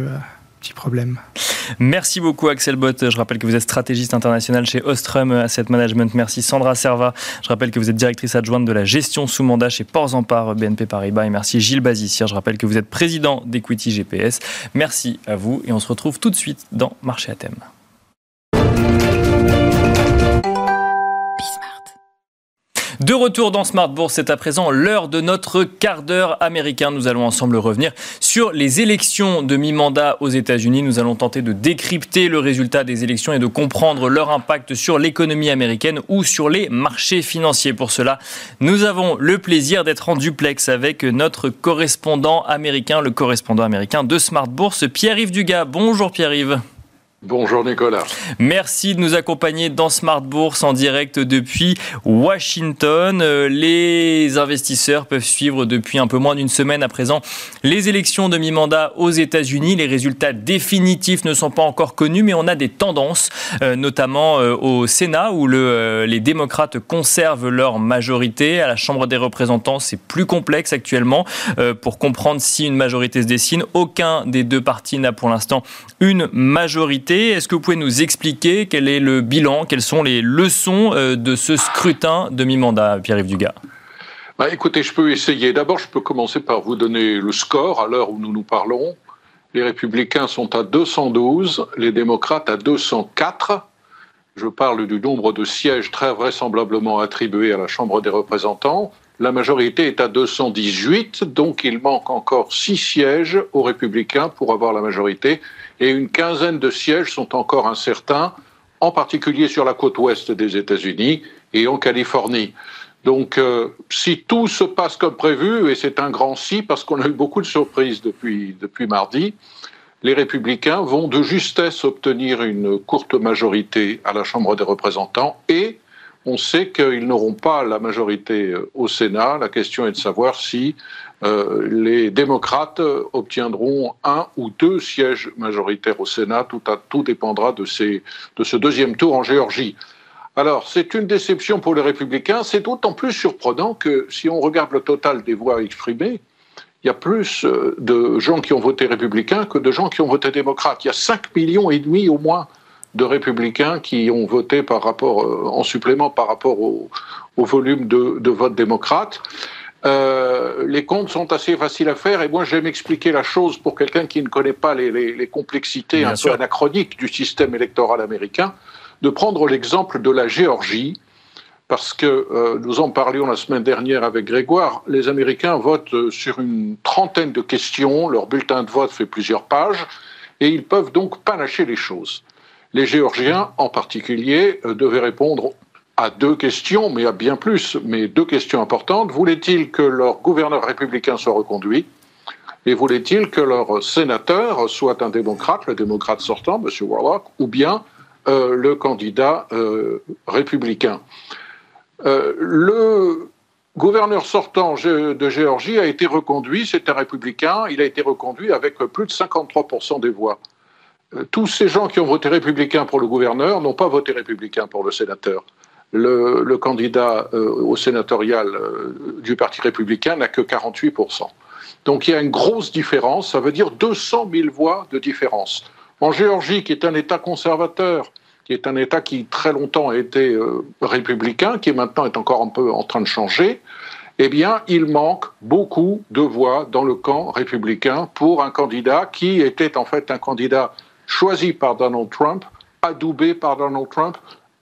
Merci 1.79 2.19
beaucoup 2.19 2.47
Axel 2.47 2.75
Bott. 2.75 3.09
Je 3.09 3.17
rappelle 3.17 3.37
que 3.37 3.47
vous 3.47 3.55
êtes 3.55 3.61
stratégiste 3.61 4.13
international 4.13 4.65
chez 4.65 4.81
Ostrom 4.83 5.31
Asset 5.31 5.65
Management. 5.69 6.13
Merci 6.13 6.41
Sandra 6.41 6.75
Serva. 6.75 7.13
Je 7.41 7.49
rappelle 7.49 7.71
que 7.71 7.79
vous 7.79 7.89
êtes 7.89 7.95
directrice 7.95 8.35
adjointe 8.35 8.65
de 8.65 8.71
la 8.71 8.85
gestion 8.85 9.27
sous 9.27 9.43
mandat 9.43 9.69
chez 9.69 9.83
Ports 9.83 10.15
en 10.15 10.21
BNP 10.21 10.85
Paribas. 10.85 11.25
Et 11.25 11.29
merci 11.29 11.59
Gilles 11.59 11.81
Bazissier. 11.81 12.27
Je 12.27 12.33
rappelle 12.33 12.57
que 12.57 12.65
vous 12.65 12.77
êtes 12.77 12.89
président 12.89 13.43
d'Equity 13.45 13.91
GPS. 13.91 14.39
Merci 14.73 15.19
à 15.27 15.35
vous 15.35 15.61
et 15.65 15.71
on 15.71 15.79
se 15.79 15.87
retrouve 15.87 16.19
tout 16.19 16.29
de 16.29 16.35
suite 16.35 16.65
dans 16.71 16.95
Marché 17.01 17.31
à 17.31 17.35
thème. 17.35 17.55
De 23.01 23.13
retour 23.13 23.51
dans 23.51 23.65
Smart 23.65 23.89
Bourse, 23.89 24.13
c'est 24.13 24.29
à 24.29 24.37
présent 24.37 24.71
l'heure 24.71 25.09
de 25.09 25.19
notre 25.19 25.65
quart 25.65 26.01
d'heure 26.01 26.41
américain. 26.41 26.91
Nous 26.91 27.09
allons 27.09 27.25
ensemble 27.25 27.57
revenir 27.57 27.91
sur 28.21 28.53
les 28.53 28.79
élections 28.79 29.43
de 29.43 29.57
mi-mandat 29.57 30.15
aux 30.21 30.29
États-Unis. 30.29 30.81
Nous 30.81 30.97
allons 30.97 31.15
tenter 31.15 31.41
de 31.41 31.51
décrypter 31.51 32.29
le 32.29 32.39
résultat 32.39 32.85
des 32.85 33.03
élections 33.03 33.33
et 33.33 33.39
de 33.39 33.47
comprendre 33.47 34.07
leur 34.07 34.29
impact 34.29 34.75
sur 34.75 34.97
l'économie 34.97 35.49
américaine 35.49 35.99
ou 36.07 36.23
sur 36.23 36.47
les 36.47 36.69
marchés 36.69 37.21
financiers. 37.21 37.73
Pour 37.73 37.91
cela, 37.91 38.17
nous 38.61 38.83
avons 38.83 39.17
le 39.19 39.39
plaisir 39.39 39.83
d'être 39.83 40.07
en 40.07 40.15
duplex 40.15 40.69
avec 40.69 41.03
notre 41.03 41.49
correspondant 41.49 42.43
américain, 42.43 43.01
le 43.01 43.11
correspondant 43.11 43.63
américain 43.63 44.05
de 44.05 44.17
Smart 44.17 44.47
Bourse, 44.47 44.85
Pierre-Yves 44.87 45.31
Dugas. 45.31 45.65
Bonjour 45.65 46.11
Pierre-Yves. 46.11 46.59
Bonjour 47.27 47.65
Nicolas. 47.65 48.03
Merci 48.37 48.93
de 48.93 48.99
nous 48.99 49.15
accompagner 49.15 49.69
dans 49.69 49.89
Smart 49.89 50.21
Bourse 50.21 50.61
en 50.61 50.73
direct 50.73 51.17
depuis 51.17 51.73
Washington. 52.05 53.19
Euh, 53.19 53.49
les 53.49 54.37
investisseurs 54.37 55.07
peuvent 55.07 55.23
suivre 55.23 55.65
depuis 55.65 55.97
un 55.97 56.05
peu 56.05 56.19
moins 56.19 56.35
d'une 56.35 56.49
semaine 56.49 56.83
à 56.83 56.87
présent 56.87 57.21
les 57.63 57.89
élections 57.89 58.29
de 58.29 58.37
mi-mandat 58.37 58.93
aux 58.95 59.09
États-Unis. 59.09 59.75
Les 59.75 59.87
résultats 59.87 60.33
définitifs 60.33 61.25
ne 61.25 61.33
sont 61.33 61.49
pas 61.49 61.63
encore 61.63 61.95
connus, 61.95 62.21
mais 62.21 62.35
on 62.35 62.47
a 62.47 62.53
des 62.53 62.69
tendances, 62.69 63.29
euh, 63.63 63.75
notamment 63.75 64.39
euh, 64.39 64.55
au 64.55 64.85
Sénat 64.85 65.31
où 65.31 65.47
les 65.47 66.19
démocrates 66.19 66.77
conservent 66.77 67.49
leur 67.49 67.79
majorité. 67.79 68.61
À 68.61 68.67
la 68.67 68.75
Chambre 68.75 69.07
des 69.07 69.17
représentants, 69.17 69.79
c'est 69.79 69.99
plus 69.99 70.27
complexe 70.27 70.73
actuellement 70.73 71.25
pour 71.81 71.97
comprendre 71.97 72.39
si 72.39 72.67
une 72.67 72.75
majorité 72.75 73.23
se 73.23 73.27
dessine. 73.27 73.63
Aucun 73.73 74.27
des 74.27 74.43
deux 74.43 74.61
partis 74.61 74.99
n'a 74.99 75.11
pour 75.11 75.29
l'instant 75.29 75.63
une 75.99 76.29
majorité. 76.31 77.14
Est-ce 77.15 77.47
que 77.47 77.55
vous 77.55 77.61
pouvez 77.61 77.77
nous 77.77 78.01
expliquer 78.01 78.65
quel 78.65 78.89
est 78.89 78.99
le 78.99 79.21
bilan, 79.21 79.63
quelles 79.63 79.81
sont 79.81 80.03
les 80.03 80.21
leçons 80.21 80.91
euh, 80.93 81.15
de 81.15 81.37
ce 81.37 81.55
scrutin 81.55 82.27
de 82.29 82.43
mi-mandat, 82.43 82.99
Pierre-Yves 83.01 83.27
Dugas? 83.27 83.53
Bah, 84.37 84.49
Écoutez, 84.49 84.83
je 84.83 84.93
peux 84.93 85.11
essayer. 85.11 85.53
D'abord, 85.53 85.79
je 85.79 85.87
peux 85.87 86.01
commencer 86.01 86.41
par 86.41 86.59
vous 86.59 86.75
donner 86.75 87.15
le 87.15 87.31
score 87.31 87.79
à 87.79 87.87
l'heure 87.87 88.09
où 88.09 88.19
nous 88.19 88.33
nous 88.33 88.43
parlons. 88.43 88.97
Les 89.53 89.63
républicains 89.63 90.27
sont 90.27 90.53
à 90.55 90.63
212, 90.63 91.67
les 91.77 91.93
démocrates 91.93 92.49
à 92.49 92.57
204. 92.57 93.65
Je 94.35 94.47
parle 94.47 94.85
du 94.85 94.99
nombre 94.99 95.31
de 95.31 95.45
sièges 95.45 95.91
très 95.91 96.13
vraisemblablement 96.13 96.99
attribués 96.99 97.53
à 97.53 97.57
la 97.57 97.67
Chambre 97.67 98.01
des 98.01 98.09
représentants. 98.09 98.91
La 99.19 99.31
majorité 99.31 99.87
est 99.87 100.01
à 100.01 100.09
218, 100.09 101.23
donc 101.23 101.63
il 101.63 101.79
manque 101.79 102.09
encore 102.09 102.51
six 102.51 102.75
sièges 102.75 103.41
aux 103.53 103.61
républicains 103.61 104.27
pour 104.27 104.51
avoir 104.51 104.73
la 104.73 104.81
majorité 104.81 105.39
et 105.79 105.89
une 105.89 106.09
quinzaine 106.09 106.59
de 106.59 106.69
sièges 106.69 107.13
sont 107.13 107.33
encore 107.33 107.67
incertains, 107.67 108.33
en 108.81 108.91
particulier 108.91 109.47
sur 109.47 109.63
la 109.63 109.73
côte 109.73 109.97
ouest 109.97 110.31
des 110.31 110.57
États-Unis 110.57 111.21
et 111.53 111.67
en 111.67 111.77
Californie. 111.77 112.53
Donc, 113.05 113.37
euh, 113.37 113.69
si 113.89 114.23
tout 114.27 114.47
se 114.47 114.63
passe 114.63 114.97
comme 114.97 115.15
prévu, 115.15 115.69
et 115.69 115.75
c'est 115.75 115.99
un 115.99 116.09
grand 116.09 116.35
si 116.35 116.61
parce 116.61 116.83
qu'on 116.83 117.01
a 117.01 117.07
eu 117.07 117.11
beaucoup 117.11 117.39
de 117.39 117.45
surprises 117.45 118.01
depuis, 118.01 118.57
depuis 118.59 118.87
mardi, 118.87 119.33
les 120.03 120.13
républicains 120.13 120.81
vont 120.81 121.07
de 121.07 121.21
justesse 121.21 121.85
obtenir 121.85 122.43
une 122.43 122.79
courte 122.79 123.13
majorité 123.13 124.01
à 124.03 124.11
la 124.11 124.23
Chambre 124.23 124.55
des 124.55 124.63
représentants 124.63 125.37
et 125.47 125.79
on 126.25 126.37
sait 126.37 126.69
qu'ils 126.69 127.05
n'auront 127.05 127.33
pas 127.33 127.63
la 127.63 127.79
majorité 127.79 128.51
euh, 128.51 128.69
au 128.73 128.87
Sénat. 128.87 129.37
La 129.39 129.49
question 129.49 129.85
est 129.85 129.91
de 129.91 129.97
savoir 129.97 130.35
si 130.35 130.75
euh, 131.23 131.67
les 131.69 132.11
démocrates 132.11 132.81
obtiendront 133.13 133.95
un 134.03 134.27
ou 134.37 134.49
deux 134.49 134.79
sièges 134.79 135.31
majoritaires 135.37 135.99
au 135.99 136.05
Sénat. 136.05 136.45
Tout, 136.45 136.61
tout 136.89 137.03
dépendra 137.03 137.51
de 137.53 137.65
ce 137.65 138.57
deuxième 138.57 138.95
tour 138.95 139.15
en 139.15 139.23
Géorgie. 139.23 139.75
Alors, 140.37 140.67
c'est 140.67 140.93
une 140.93 141.07
déception 141.07 141.59
pour 141.59 141.75
les 141.75 141.81
républicains. 141.81 142.43
C'est 142.43 142.59
d'autant 142.59 142.91
plus 142.93 143.13
surprenant 143.13 143.73
que 143.73 144.05
si 144.09 144.27
on 144.29 144.41
regarde 144.41 144.73
le 144.73 144.81
total 144.81 145.23
des 145.23 145.33
voix 145.33 145.63
exprimées, 145.63 146.19
il 146.83 146.87
y 146.87 146.89
a 146.89 146.93
plus 146.93 147.45
euh, 147.45 147.75
de 147.79 148.19
gens 148.19 148.41
qui 148.41 148.53
ont 148.53 148.59
voté 148.59 148.85
républicain 148.85 149.45
que 149.45 149.57
de 149.57 149.71
gens 149.71 149.89
qui 149.89 150.01
ont 150.01 150.07
voté 150.07 150.31
démocrate. 150.31 150.83
Il 150.83 150.87
y 150.87 150.91
a 150.91 150.93
5 150.93 151.35
millions 151.35 151.71
et 151.71 151.79
demi 151.79 152.09
au 152.09 152.17
moins 152.17 152.47
de 152.95 153.03
républicains 153.03 153.79
qui 153.79 154.09
ont 154.09 154.25
voté 154.25 154.63
par 154.63 154.81
rapport, 154.81 155.23
euh, 155.23 155.45
en 155.45 155.63
supplément 155.63 156.09
par 156.09 156.27
rapport 156.27 156.59
au, 156.59 156.89
volume 157.37 157.87
de, 157.87 158.17
de 158.19 158.29
vote 158.31 158.55
démocrate. 158.55 159.21
Euh, 159.85 160.65
les 160.65 160.85
comptes 160.85 161.09
sont 161.09 161.31
assez 161.31 161.55
faciles 161.57 161.89
à 161.89 161.95
faire 161.95 162.23
et 162.23 162.27
moi 162.27 162.43
j'aime 162.43 162.65
expliquer 162.65 163.11
la 163.11 163.21
chose 163.21 163.57
pour 163.57 163.75
quelqu'un 163.75 164.07
qui 164.07 164.23
ne 164.23 164.29
connaît 164.29 164.53
pas 164.53 164.73
les, 164.73 165.27
complexités 165.27 166.03
un 166.03 166.13
peu 166.15 166.31
anachroniques 166.31 166.97
du 166.97 167.07
système 167.07 167.53
électoral 167.53 168.01
américain 168.01 168.55
de 169.03 169.09
prendre 169.09 169.45
l'exemple 169.47 170.01
de 170.01 170.09
la 170.09 170.27
Géorgie, 170.27 170.99
parce 171.67 171.93
que 171.93 172.05
euh, 172.05 172.57
nous 172.59 172.79
en 172.79 172.89
parlions 172.89 173.27
la 173.27 173.35
semaine 173.35 173.61
dernière 173.61 174.03
avec 174.03 174.25
Grégoire, 174.25 174.81
les 174.87 175.07
Américains 175.09 175.57
votent 175.57 176.09
sur 176.09 176.39
une 176.39 176.77
trentaine 176.81 177.33
de 177.33 177.41
questions, 177.41 178.07
leur 178.07 178.27
bulletin 178.27 178.63
de 178.63 178.71
vote 178.71 178.91
fait 178.91 179.05
plusieurs 179.05 179.43
pages, 179.43 179.85
et 180.39 180.47
ils 180.47 180.63
peuvent 180.63 180.91
donc 180.91 181.19
panacher 181.19 181.65
les 181.65 181.75
choses. 181.75 182.23
Les 182.75 182.85
Géorgiens, 182.85 183.51
en 183.57 183.69
particulier, 183.69 184.59
euh, 184.65 184.73
devaient 184.73 184.99
répondre 184.99 185.51
à 185.95 186.09
deux 186.09 186.35
questions, 186.35 186.89
mais 186.89 187.05
à 187.05 187.13
bien 187.13 187.37
plus, 187.37 187.77
mais 187.85 188.09
deux 188.09 188.25
questions 188.25 188.61
importantes. 188.61 189.13
Voulaient-ils 189.13 189.71
que 189.71 189.81
leur 189.81 190.19
gouverneur 190.19 190.61
républicain 190.61 191.15
soit 191.15 191.31
reconduit 191.31 191.85
et 192.65 192.73
voulaient-ils 192.73 193.29
que 193.29 193.39
leur 193.39 193.81
sénateur 193.81 194.69
soit 194.69 195.01
un 195.01 195.09
démocrate, 195.09 195.65
le 195.67 195.75
démocrate 195.75 196.19
sortant, 196.19 196.61
M. 196.61 196.69
Warlock, 196.81 197.23
ou 197.39 197.47
bien 197.47 197.85
euh, 198.27 198.53
le 198.55 198.75
candidat 198.75 199.47
euh, 199.53 200.03
républicain? 200.27 200.99
Le 202.03 203.29
gouverneur 203.77 204.25
sortant 204.25 204.73
de 204.73 205.29
Géorgie 205.29 205.79
a 205.79 205.85
été 205.85 206.07
reconduit, 206.07 206.67
c'est 206.67 206.89
un 206.89 206.93
républicain, 206.93 207.67
il 207.69 207.79
a 207.79 207.85
été 207.85 208.01
reconduit 208.01 208.51
avec 208.51 208.79
plus 208.79 209.05
de 209.05 209.11
53% 209.11 210.01
des 210.01 210.09
voix. 210.09 210.39
Tous 211.31 211.47
ces 211.47 211.67
gens 211.67 211.87
qui 211.87 211.99
ont 211.99 212.05
voté 212.05 212.29
républicain 212.29 212.85
pour 212.85 212.99
le 212.99 213.07
gouverneur 213.07 213.61
n'ont 213.61 213.73
pas 213.73 213.87
voté 213.87 214.11
républicain 214.11 214.67
pour 214.67 214.83
le 214.83 214.91
sénateur. 214.91 215.43
Le, 215.91 216.57
candidat 216.57 217.29
au 217.31 217.75
sénatorial 217.77 218.47
du 219.21 219.37
Parti 219.37 219.61
républicain 219.61 220.17
n'a 220.17 220.27
que 220.27 220.41
48%. 220.41 221.27
Donc 221.85 222.07
il 222.07 222.11
y 222.11 222.13
a 222.15 222.21
une 222.21 222.31
grosse 222.31 222.71
différence, 222.71 223.31
ça 223.31 223.39
veut 223.39 223.51
dire 223.51 223.71
200 223.71 224.29
000 224.33 224.49
voix 224.51 224.87
de 224.91 224.99
différence. 224.99 225.63
En 226.01 226.11
Géorgie, 226.11 226.63
qui 226.63 226.73
est 226.73 226.83
un 226.83 226.93
État 226.95 227.17
conservateur, 227.19 228.11
qui 228.43 228.53
est 228.53 228.67
un 228.67 228.75
État 228.75 229.01
qui 229.01 229.25
très 229.25 229.53
longtemps 229.53 229.89
a 229.89 229.97
été 229.97 230.33
euh, 230.33 230.65
républicain, 230.81 231.57
qui 231.57 231.71
maintenant 231.71 232.05
est 232.05 232.17
encore 232.17 232.41
un 232.41 232.49
peu 232.49 232.71
en 232.71 232.83
train 232.83 233.01
de 233.01 233.07
changer, 233.07 233.61
eh 234.17 234.29
bien, 234.29 234.61
il 234.67 234.85
manque 234.85 235.25
beaucoup 235.41 236.01
de 236.11 236.21
voix 236.21 236.67
dans 236.71 236.83
le 236.83 236.95
camp 236.95 237.31
républicain 237.31 238.09
pour 238.13 238.43
un 238.43 238.51
candidat 238.51 239.09
qui 239.11 239.41
était 239.41 239.77
en 239.77 239.83
fait 239.83 240.09
un 240.09 240.17
candidat 240.17 240.73
choisi 241.07 241.53
par 241.53 241.75
Donald 241.75 242.09
Trump, 242.09 242.45
adoubé 242.81 243.33
par 243.33 243.57
Donald 243.57 243.89
Trump, 243.89 244.17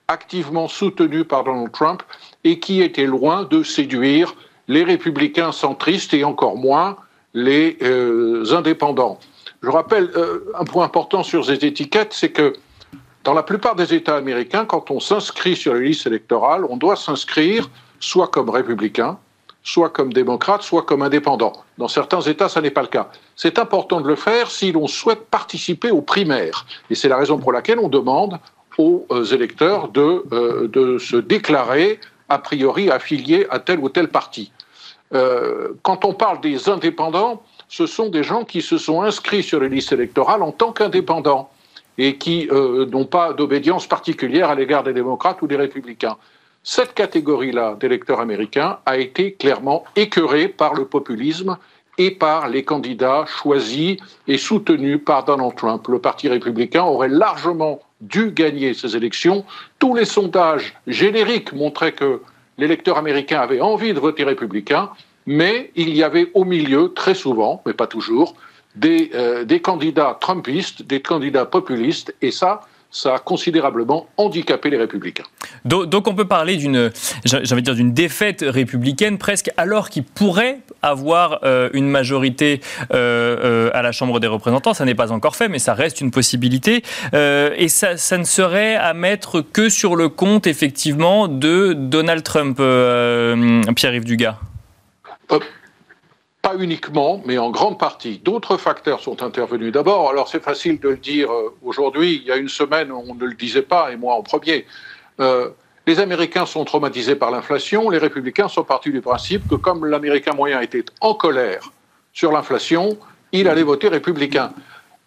activement 0.07 0.67
soutenu 0.67 1.23
par 1.23 1.43
Donald 1.43 1.71
Trump, 1.71 2.03
et 2.43 2.59
qui 2.59 2.81
était 2.81 3.05
loin 3.05 3.43
de 3.43 3.63
séduire 3.63 4.35
les 4.67 4.83
républicains 4.83 5.51
centristes 5.51 6.13
et 6.13 6.23
encore 6.23 6.57
moins 6.57 6.97
les 7.33 7.77
euh, 7.81 8.45
indépendants. 8.53 9.19
Je 9.61 9.69
rappelle 9.69 10.11
euh, 10.15 10.51
un 10.59 10.65
point 10.65 10.85
important 10.85 11.23
sur 11.23 11.45
ces 11.45 11.65
étiquettes, 11.65 12.13
c'est 12.13 12.31
que 12.31 12.53
dans 13.23 13.33
la 13.33 13.43
plupart 13.43 13.75
des 13.75 13.93
États 13.93 14.17
américains, 14.17 14.65
quand 14.65 14.91
on 14.91 14.99
s'inscrit 14.99 15.55
sur 15.55 15.73
les 15.73 15.87
listes 15.87 16.05
électorales, 16.05 16.65
on 16.69 16.75
doit 16.75 16.97
s'inscrire 16.97 17.69
soit 17.99 18.27
comme 18.27 18.49
républicain, 18.49 19.17
soit 19.63 19.89
comme 19.89 20.11
démocrate, 20.11 20.61
soit 20.61 20.83
comme 20.83 21.01
indépendant. 21.01 21.53
Dans 21.77 21.87
certains 21.87 22.21
États, 22.21 22.49
ça 22.49 22.61
n'est 22.61 22.71
pas 22.71 22.81
le 22.81 22.87
cas. 22.87 23.09
C'est 23.35 23.57
important 23.59 24.01
de 24.01 24.07
le 24.07 24.15
faire 24.15 24.51
si 24.51 24.71
l'on 24.71 24.87
souhaite 24.87 25.25
participer 25.25 25.89
aux 25.89 26.01
primaires. 26.01 26.65
Et 26.89 26.95
c'est 26.95 27.07
la 27.07 27.17
raison 27.17 27.37
pour 27.37 27.51
laquelle 27.51 27.79
on 27.79 27.89
demande 27.89 28.39
aux 28.77 29.05
euh, 29.11 29.23
électeurs 29.25 29.87
de, 29.87 30.23
euh, 30.31 30.67
de 30.67 30.97
se 30.97 31.15
déclarer 31.15 31.99
a 32.29 32.39
priori 32.39 32.89
affiliés 32.89 33.45
à 33.49 33.59
tel 33.59 33.79
ou 33.79 33.89
tel 33.89 34.07
parti. 34.07 34.51
quand 35.83 36.05
on 36.05 36.13
parle 36.13 36.41
des 36.41 36.69
indépendants, 36.69 37.43
ce 37.67 37.85
sont 37.87 38.09
des 38.09 38.23
gens 38.23 38.43
qui 38.45 38.61
se 38.61 38.77
sont 38.77 39.01
inscrits 39.01 39.43
sur 39.43 39.59
les 39.59 39.69
listes 39.69 39.91
électorales 39.91 40.41
en 40.41 40.51
tant 40.51 40.71
qu'indépendants 40.71 41.49
et 41.97 42.17
qui 42.17 42.47
euh, 42.51 42.85
n'ont 42.85 43.05
pas 43.05 43.33
d'obédience 43.33 43.87
particulière 43.87 44.49
à 44.49 44.55
l'égard 44.55 44.83
des 44.83 44.93
démocrates 44.93 45.41
ou 45.41 45.47
des 45.47 45.55
républicains. 45.55 46.17
Cette 46.63 46.93
catégorie-là 46.93 47.75
d'électeurs 47.79 48.19
américains 48.19 48.79
a 48.85 48.97
été 48.97 49.33
clairement 49.33 49.83
écœurée 49.95 50.47
par 50.47 50.73
le 50.73 50.85
populisme 50.85 51.57
et 51.97 52.11
par 52.11 52.47
les 52.47 52.63
candidats 52.63 53.25
choisis 53.27 53.97
et 54.27 54.37
soutenus 54.37 54.99
par 55.05 55.25
Donald 55.25 55.55
Trump. 55.55 55.87
Le 55.87 55.99
Parti 55.99 56.27
républicain 56.29 56.83
aurait 56.83 57.09
largement 57.09 57.81
dû 58.01 58.31
gagner 58.31 58.73
ces 58.73 58.95
élections. 58.95 59.45
Tous 59.77 59.93
les 59.93 60.05
sondages 60.05 60.73
génériques 60.87 61.53
montraient 61.53 61.91
que 61.91 62.21
l'électeur 62.57 62.97
américain 62.97 63.41
avait 63.41 63.61
envie 63.61 63.93
de 63.93 63.99
voter 63.99 64.23
républicain 64.23 64.89
mais 65.25 65.71
il 65.75 65.95
y 65.95 66.03
avait 66.03 66.29
au 66.33 66.45
milieu, 66.45 66.93
très 66.93 67.13
souvent, 67.13 67.61
mais 67.65 67.73
pas 67.73 67.87
toujours, 67.87 68.35
des, 68.75 69.11
euh, 69.13 69.45
des 69.45 69.61
candidats 69.61 70.17
trumpistes, 70.19 70.83
des 70.83 71.01
candidats 71.01 71.45
populistes, 71.45 72.15
et 72.21 72.31
ça, 72.31 72.61
ça 72.93 73.15
a 73.15 73.19
considérablement 73.19 74.07
handicapé 74.17 74.69
les 74.69 74.77
républicains. 74.77 75.25
Donc, 75.65 76.07
on 76.07 76.15
peut 76.15 76.27
parler 76.27 76.55
d'une, 76.55 76.91
dire 77.25 77.75
d'une 77.75 77.93
défaite 77.93 78.45
républicaine 78.47 79.17
presque, 79.17 79.49
alors 79.57 79.89
qu'il 79.89 80.03
pourrait 80.03 80.59
avoir 80.81 81.39
euh, 81.43 81.69
une 81.73 81.89
majorité 81.89 82.61
euh, 82.93 83.69
à 83.73 83.81
la 83.81 83.91
Chambre 83.91 84.19
des 84.19 84.27
représentants. 84.27 84.73
Ça 84.73 84.85
n'est 84.85 84.95
pas 84.95 85.11
encore 85.11 85.35
fait, 85.35 85.49
mais 85.49 85.59
ça 85.59 85.73
reste 85.73 86.01
une 86.01 86.11
possibilité. 86.11 86.83
et 87.13 87.67
ça, 87.67 87.97
ça, 87.97 88.17
ne 88.17 88.23
serait 88.23 88.75
à 88.75 88.93
mettre 88.93 89.41
que 89.41 89.69
sur 89.69 89.95
le 89.95 90.07
compte 90.07 90.47
effectivement 90.47 91.27
de 91.27 91.73
Donald 91.73 92.23
Trump, 92.23 92.57
Pierre-Yves 93.75 94.05
Dugas. 94.05 94.37
Euh, 95.31 95.39
pas 96.43 96.55
uniquement, 96.59 97.23
mais 97.25 97.37
en 97.37 97.49
grande 97.51 97.79
partie. 97.79 98.19
D'autres 98.19 98.57
facteurs 98.57 98.99
sont 98.99 99.23
intervenus. 99.23 99.71
D'abord, 99.71 100.09
alors 100.09 100.27
c'est 100.27 100.43
facile 100.43 100.77
de 100.77 100.89
le 100.89 100.97
dire 100.97 101.31
euh, 101.31 101.55
aujourd'hui, 101.63 102.21
il 102.21 102.27
y 102.27 102.31
a 102.31 102.35
une 102.35 102.49
semaine, 102.49 102.91
on 102.91 103.15
ne 103.15 103.25
le 103.25 103.33
disait 103.33 103.61
pas, 103.61 103.91
et 103.93 103.95
moi 103.95 104.13
en 104.15 104.23
premier. 104.23 104.65
Euh, 105.21 105.49
les 105.87 106.01
Américains 106.01 106.45
sont 106.45 106.65
traumatisés 106.65 107.15
par 107.15 107.31
l'inflation, 107.31 107.89
les 107.89 107.97
républicains 107.97 108.49
sont 108.49 108.65
partis 108.65 108.91
du 108.91 108.99
principe 108.99 109.47
que 109.47 109.55
comme 109.55 109.85
l'Américain 109.85 110.33
moyen 110.33 110.59
était 110.59 110.83
en 110.99 111.13
colère 111.13 111.71
sur 112.11 112.33
l'inflation, 112.33 112.97
il 113.31 113.47
allait 113.47 113.63
voter 113.63 113.87
républicain. 113.87 114.51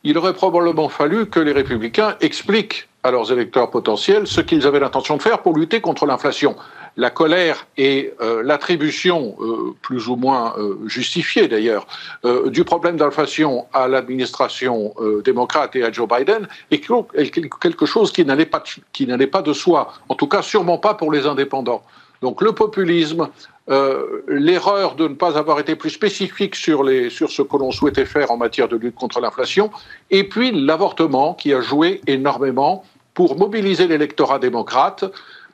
Il 0.04 0.16
aurait 0.16 0.34
probablement 0.34 0.88
fallu 0.88 1.26
que 1.26 1.40
les 1.40 1.52
républicains 1.52 2.16
expliquent 2.22 2.88
à 3.02 3.10
leurs 3.10 3.30
électeurs 3.30 3.70
potentiels 3.70 4.26
ce 4.26 4.40
qu'ils 4.40 4.66
avaient 4.66 4.80
l'intention 4.80 5.18
de 5.18 5.22
faire 5.22 5.42
pour 5.42 5.54
lutter 5.54 5.82
contre 5.82 6.06
l'inflation 6.06 6.56
la 6.96 7.10
colère 7.10 7.66
et 7.76 8.14
euh, 8.20 8.42
l'attribution, 8.42 9.36
euh, 9.40 9.74
plus 9.82 10.08
ou 10.08 10.16
moins 10.16 10.54
euh, 10.58 10.78
justifiée 10.86 11.46
d'ailleurs, 11.48 11.86
du 12.46 12.64
problème 12.64 12.96
d'inflation 12.96 13.66
à 13.72 13.86
l'administration 13.88 14.94
démocrate 15.24 15.76
et 15.76 15.84
à 15.84 15.92
Joe 15.92 16.08
Biden 16.08 16.48
est 16.70 16.80
quelque 17.60 17.86
chose 17.86 18.12
qui 18.12 18.24
n'allait 18.24 18.46
pas, 18.46 18.62
pas 19.30 19.42
de 19.42 19.52
soi. 19.52 19.92
En 20.08 20.14
tout 20.14 20.26
cas, 20.26 20.42
sûrement 20.42 20.78
pas 20.78 20.94
pour 20.94 21.12
les 21.12 21.26
indépendants. 21.26 21.82
Donc 22.22 22.42
le 22.42 22.52
populisme, 22.52 23.28
l'erreur 24.28 24.94
de 24.94 25.08
ne 25.08 25.14
pas 25.14 25.38
avoir 25.38 25.60
été 25.60 25.76
plus 25.76 25.90
spécifique 25.90 26.54
sur, 26.54 26.84
sur 27.10 27.30
ce 27.30 27.42
que 27.42 27.56
l'on 27.56 27.70
souhaitait 27.70 28.06
faire 28.06 28.30
en 28.30 28.36
matière 28.36 28.68
de 28.68 28.76
lutte 28.76 28.96
contre 28.96 29.20
l'inflation, 29.20 29.70
et 30.10 30.24
puis 30.24 30.50
l'avortement 30.52 31.34
qui 31.34 31.52
a 31.52 31.60
joué 31.60 32.00
énormément 32.06 32.84
pour 33.14 33.38
mobiliser 33.38 33.86
l'électorat 33.86 34.38
démocrate 34.38 35.04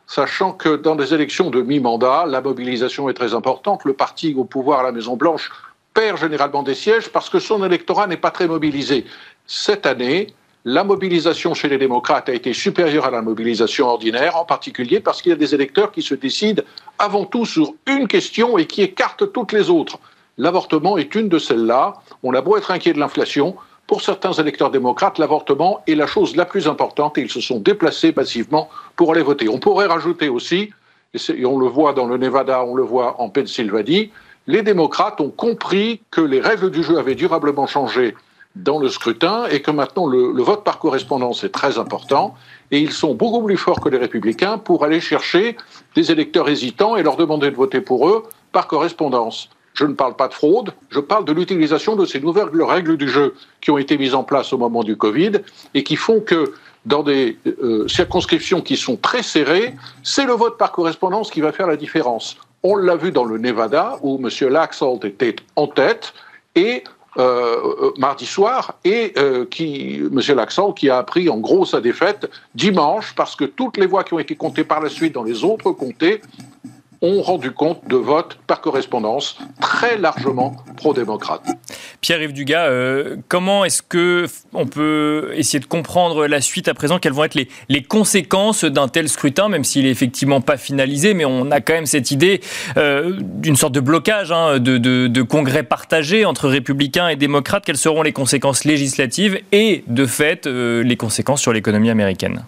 sachant 0.07 0.53
que 0.53 0.77
dans 0.77 0.97
des 0.97 1.15
élections 1.15 1.51
de 1.51 1.63
mi-mandat, 1.63 2.27
la 2.27 2.41
mobilisation 2.41 3.09
est 3.09 3.15
très 3.15 3.35
importante. 3.35 3.85
Le 3.85 3.93
parti 3.93 4.35
au 4.37 4.45
pouvoir 4.45 4.81
à 4.81 4.83
la 4.83 4.93
Maison-Blanche 4.93 5.51
perd 5.95 6.19
généralement 6.19 6.63
des 6.63 6.75
sièges 6.75 7.09
parce 7.09 7.29
que 7.31 7.39
son 7.39 7.65
électorat 7.65 8.07
n'est 8.07 8.17
pas 8.17 8.31
très 8.31 8.47
mobilisé. 8.47 9.05
Cette 9.47 9.87
année, 9.87 10.29
la 10.65 10.85
mobilisation 10.85 11.55
chez 11.55 11.69
les 11.69 11.79
démocrates 11.79 12.29
a 12.29 12.35
été 12.35 12.53
supérieure 12.53 13.07
à 13.07 13.11
la 13.11 13.21
mobilisation 13.21 13.89
ordinaire, 13.89 14.37
en 14.37 14.45
particulier 14.45 15.01
parce 15.01 15.21
qu'il 15.21 15.31
y 15.31 15.33
a 15.33 15.37
des 15.37 15.55
électeurs 15.55 15.91
qui 15.91 16.03
se 16.03 16.15
décident 16.15 16.63
avant 16.99 17.25
tout 17.25 17.45
sur 17.45 17.75
une 17.87 18.07
question 18.07 18.59
et 18.59 18.67
qui 18.67 18.83
écartent 18.83 19.33
toutes 19.33 19.53
les 19.53 19.71
autres. 19.71 19.99
L'avortement 20.39 20.97
est 20.97 21.15
une 21.15 21.29
de 21.29 21.39
celles-là. 21.39 21.95
On 22.23 22.33
a 22.35 22.41
beau 22.41 22.57
être 22.57 22.71
inquiet 22.71 22.93
de 22.93 23.01
l'inflation, 23.01 23.57
pour 23.93 24.01
certains 24.01 24.33
électeurs 24.33 24.71
démocrates, 24.71 25.19
l'avortement 25.19 25.83
est 25.87 25.95
la 25.95 26.07
chose 26.07 26.35
la 26.35 26.47
plus 26.47 26.67
importante 26.67 27.19
et 27.19 27.21
ils 27.21 27.31
se 27.31 27.43
sont 27.43 27.59
déplacés 27.61 28.15
massivement 28.17 28.71
pour 28.97 29.13
aller 29.13 29.21
voter. 29.21 29.51
On 29.51 29.59
pourrait 29.59 29.85
rajouter 29.85 30.31
aussi, 30.31 30.71
et 31.13 31.45
on 31.45 31.59
le 31.59 31.67
voit 31.67 31.93
dans 31.93 32.07
le 32.07 32.17
Nevada, 32.17 32.65
on 32.65 32.75
le 32.75 32.83
voit 32.83 33.21
en 33.21 33.29
Pennsylvanie, 33.29 34.11
les 34.47 34.63
démocrates 34.63 35.21
ont 35.21 35.29
compris 35.29 36.01
que 36.11 36.23
les 36.23 36.41
règles 36.41 36.71
du 36.71 36.83
jeu 36.83 36.97
avaient 36.97 37.15
durablement 37.15 37.67
changé 37.67 38.15
dans 38.57 38.79
le 38.79 38.89
scrutin 38.89 39.45
et 39.51 39.61
que 39.61 39.71
maintenant 39.71 40.07
le, 40.07 40.33
le, 40.33 40.43
vote 40.43 40.65
par 40.65 40.79
correspondance 40.79 41.45
est 41.45 41.53
très 41.53 41.77
important 41.77 42.35
et 42.71 42.79
ils 42.81 42.93
sont 42.93 43.13
beaucoup 43.13 43.43
plus 43.43 43.59
forts 43.59 43.83
que 43.83 43.91
les 43.91 43.99
républicains 43.99 44.57
pour 44.57 44.85
aller 44.85 45.01
chercher 45.01 45.55
des 45.95 46.11
électeurs 46.11 46.49
hésitants 46.49 46.97
et 46.97 47.03
leur 47.03 47.19
demander 47.19 47.51
de 47.51 47.57
voter 47.57 47.83
pour 47.83 48.09
eux 48.09 48.23
par 48.53 48.69
correspondance. 48.69 49.51
Je 49.75 49.85
ne 49.85 49.95
parle 49.95 50.17
pas 50.17 50.29
de 50.29 50.35
fraude, 50.35 50.73
je 50.91 51.01
parle 51.01 51.25
de 51.25 51.33
l'utilisation 51.33 51.97
de 51.97 52.05
ces 52.05 52.21
nouvelles 52.21 52.51
règles 52.63 52.97
du 52.97 53.09
jeu 53.09 53.35
qui 53.61 53.71
ont 53.71 53.79
été 53.79 53.97
mises 53.97 54.15
en 54.15 54.23
place 54.23 54.53
au 54.53 54.59
moment 54.59 54.85
du 54.85 54.97
Covid 54.97 55.33
et 55.75 55.83
qui 55.83 55.97
font 55.97 56.21
que 56.21 56.53
dans 56.85 57.03
des 57.03 57.39
euh, 57.47 57.87
circonscriptions 57.89 58.61
qui 58.61 58.77
sont 58.77 58.97
très 58.97 59.23
serrées, 59.23 59.75
c'est 60.03 60.27
le 60.27 60.33
vote 60.33 60.59
par 60.59 60.73
correspondance 60.73 61.31
qui 61.31 61.41
va 61.41 61.53
faire 61.53 61.67
la 61.67 61.77
différence. 61.77 62.37
On 62.63 62.77
l'a 62.77 62.97
vu 62.97 63.13
dans 63.13 63.25
le 63.25 63.39
Nevada 63.39 63.99
où 64.03 64.21
M. 64.23 64.49
Laxalt 64.51 65.05
était 65.05 65.37
en 65.57 65.69
tête 65.69 66.13
et 66.55 66.85
euh, 67.19 67.91
mardi 67.99 68.25
soir 68.25 68.79
et 68.85 69.13
euh, 69.19 69.45
qui, 69.45 69.97
M. 69.97 70.21
Laxalt 70.35 70.75
qui 70.75 70.89
a 70.89 70.99
appris 70.99 71.29
en 71.29 71.39
gros 71.39 71.65
sa 71.65 71.81
défaite 71.81 72.31
dimanche 72.55 73.15
parce 73.15 73.37
que 73.37 73.45
toutes 73.45 73.77
les 73.77 73.87
voix 73.87 74.03
qui 74.03 74.15
ont 74.15 74.19
été 74.19 74.35
comptées 74.35 74.65
par 74.65 74.81
la 74.81 74.89
suite 74.89 75.13
dans 75.13 75.23
les 75.23 75.45
autres 75.45 75.73
comtés 75.73 76.21
ont 77.03 77.21
rendu 77.21 77.51
compte 77.51 77.87
de 77.89 77.97
votes 77.97 78.39
par 78.47 78.61
correspondance 78.61 79.37
très 79.61 79.99
largement 79.99 80.57
pro-démocrates. 80.77 81.47
Pierre-Yves 82.01 82.33
Dugas, 82.33 82.67
euh, 82.67 83.17
comment 83.29 83.65
est-ce 83.65 83.83
que 83.83 84.27
on 84.55 84.67
peut 84.67 85.33
essayer 85.35 85.59
de 85.59 85.67
comprendre 85.67 86.27
la 86.27 86.41
suite 86.41 86.69
à 86.69 86.75
présent? 86.75 86.99
Quelles 86.99 87.13
vont 87.13 87.25
être 87.25 87.35
les, 87.35 87.83
conséquences 87.83 88.65
d'un 88.65 88.89
tel 88.89 89.09
scrutin, 89.09 89.49
même 89.49 89.65
s'il 89.65 89.87
est 89.87 89.91
effectivement 89.91 90.41
pas 90.41 90.57
finalisé, 90.57 91.15
mais 91.15 91.25
on 91.25 91.51
a 91.51 91.61
quand 91.61 91.75
même 91.75 91.87
cette 91.87 92.11
idée 92.13 92.41
euh, 92.77 93.19
d'une 93.21 93.57
sorte 93.57 93.75
de 93.75 93.81
blocage, 93.81 94.31
hein, 94.31 94.59
de, 94.59 95.23
congrès 95.23 95.63
partagé 95.63 96.25
entre 96.25 96.49
républicains 96.49 97.09
et 97.09 97.17
démocrates. 97.17 97.65
Quelles 97.65 97.77
seront 97.77 98.03
les 98.03 98.13
conséquences 98.13 98.65
législatives 98.65 99.41
et, 99.51 99.85
de 99.89 100.07
fait, 100.07 100.47
euh, 100.47 100.83
les 100.83 100.97
conséquences 100.97 101.41
sur 101.41 101.53
l'économie 101.53 101.91
américaine? 101.91 102.45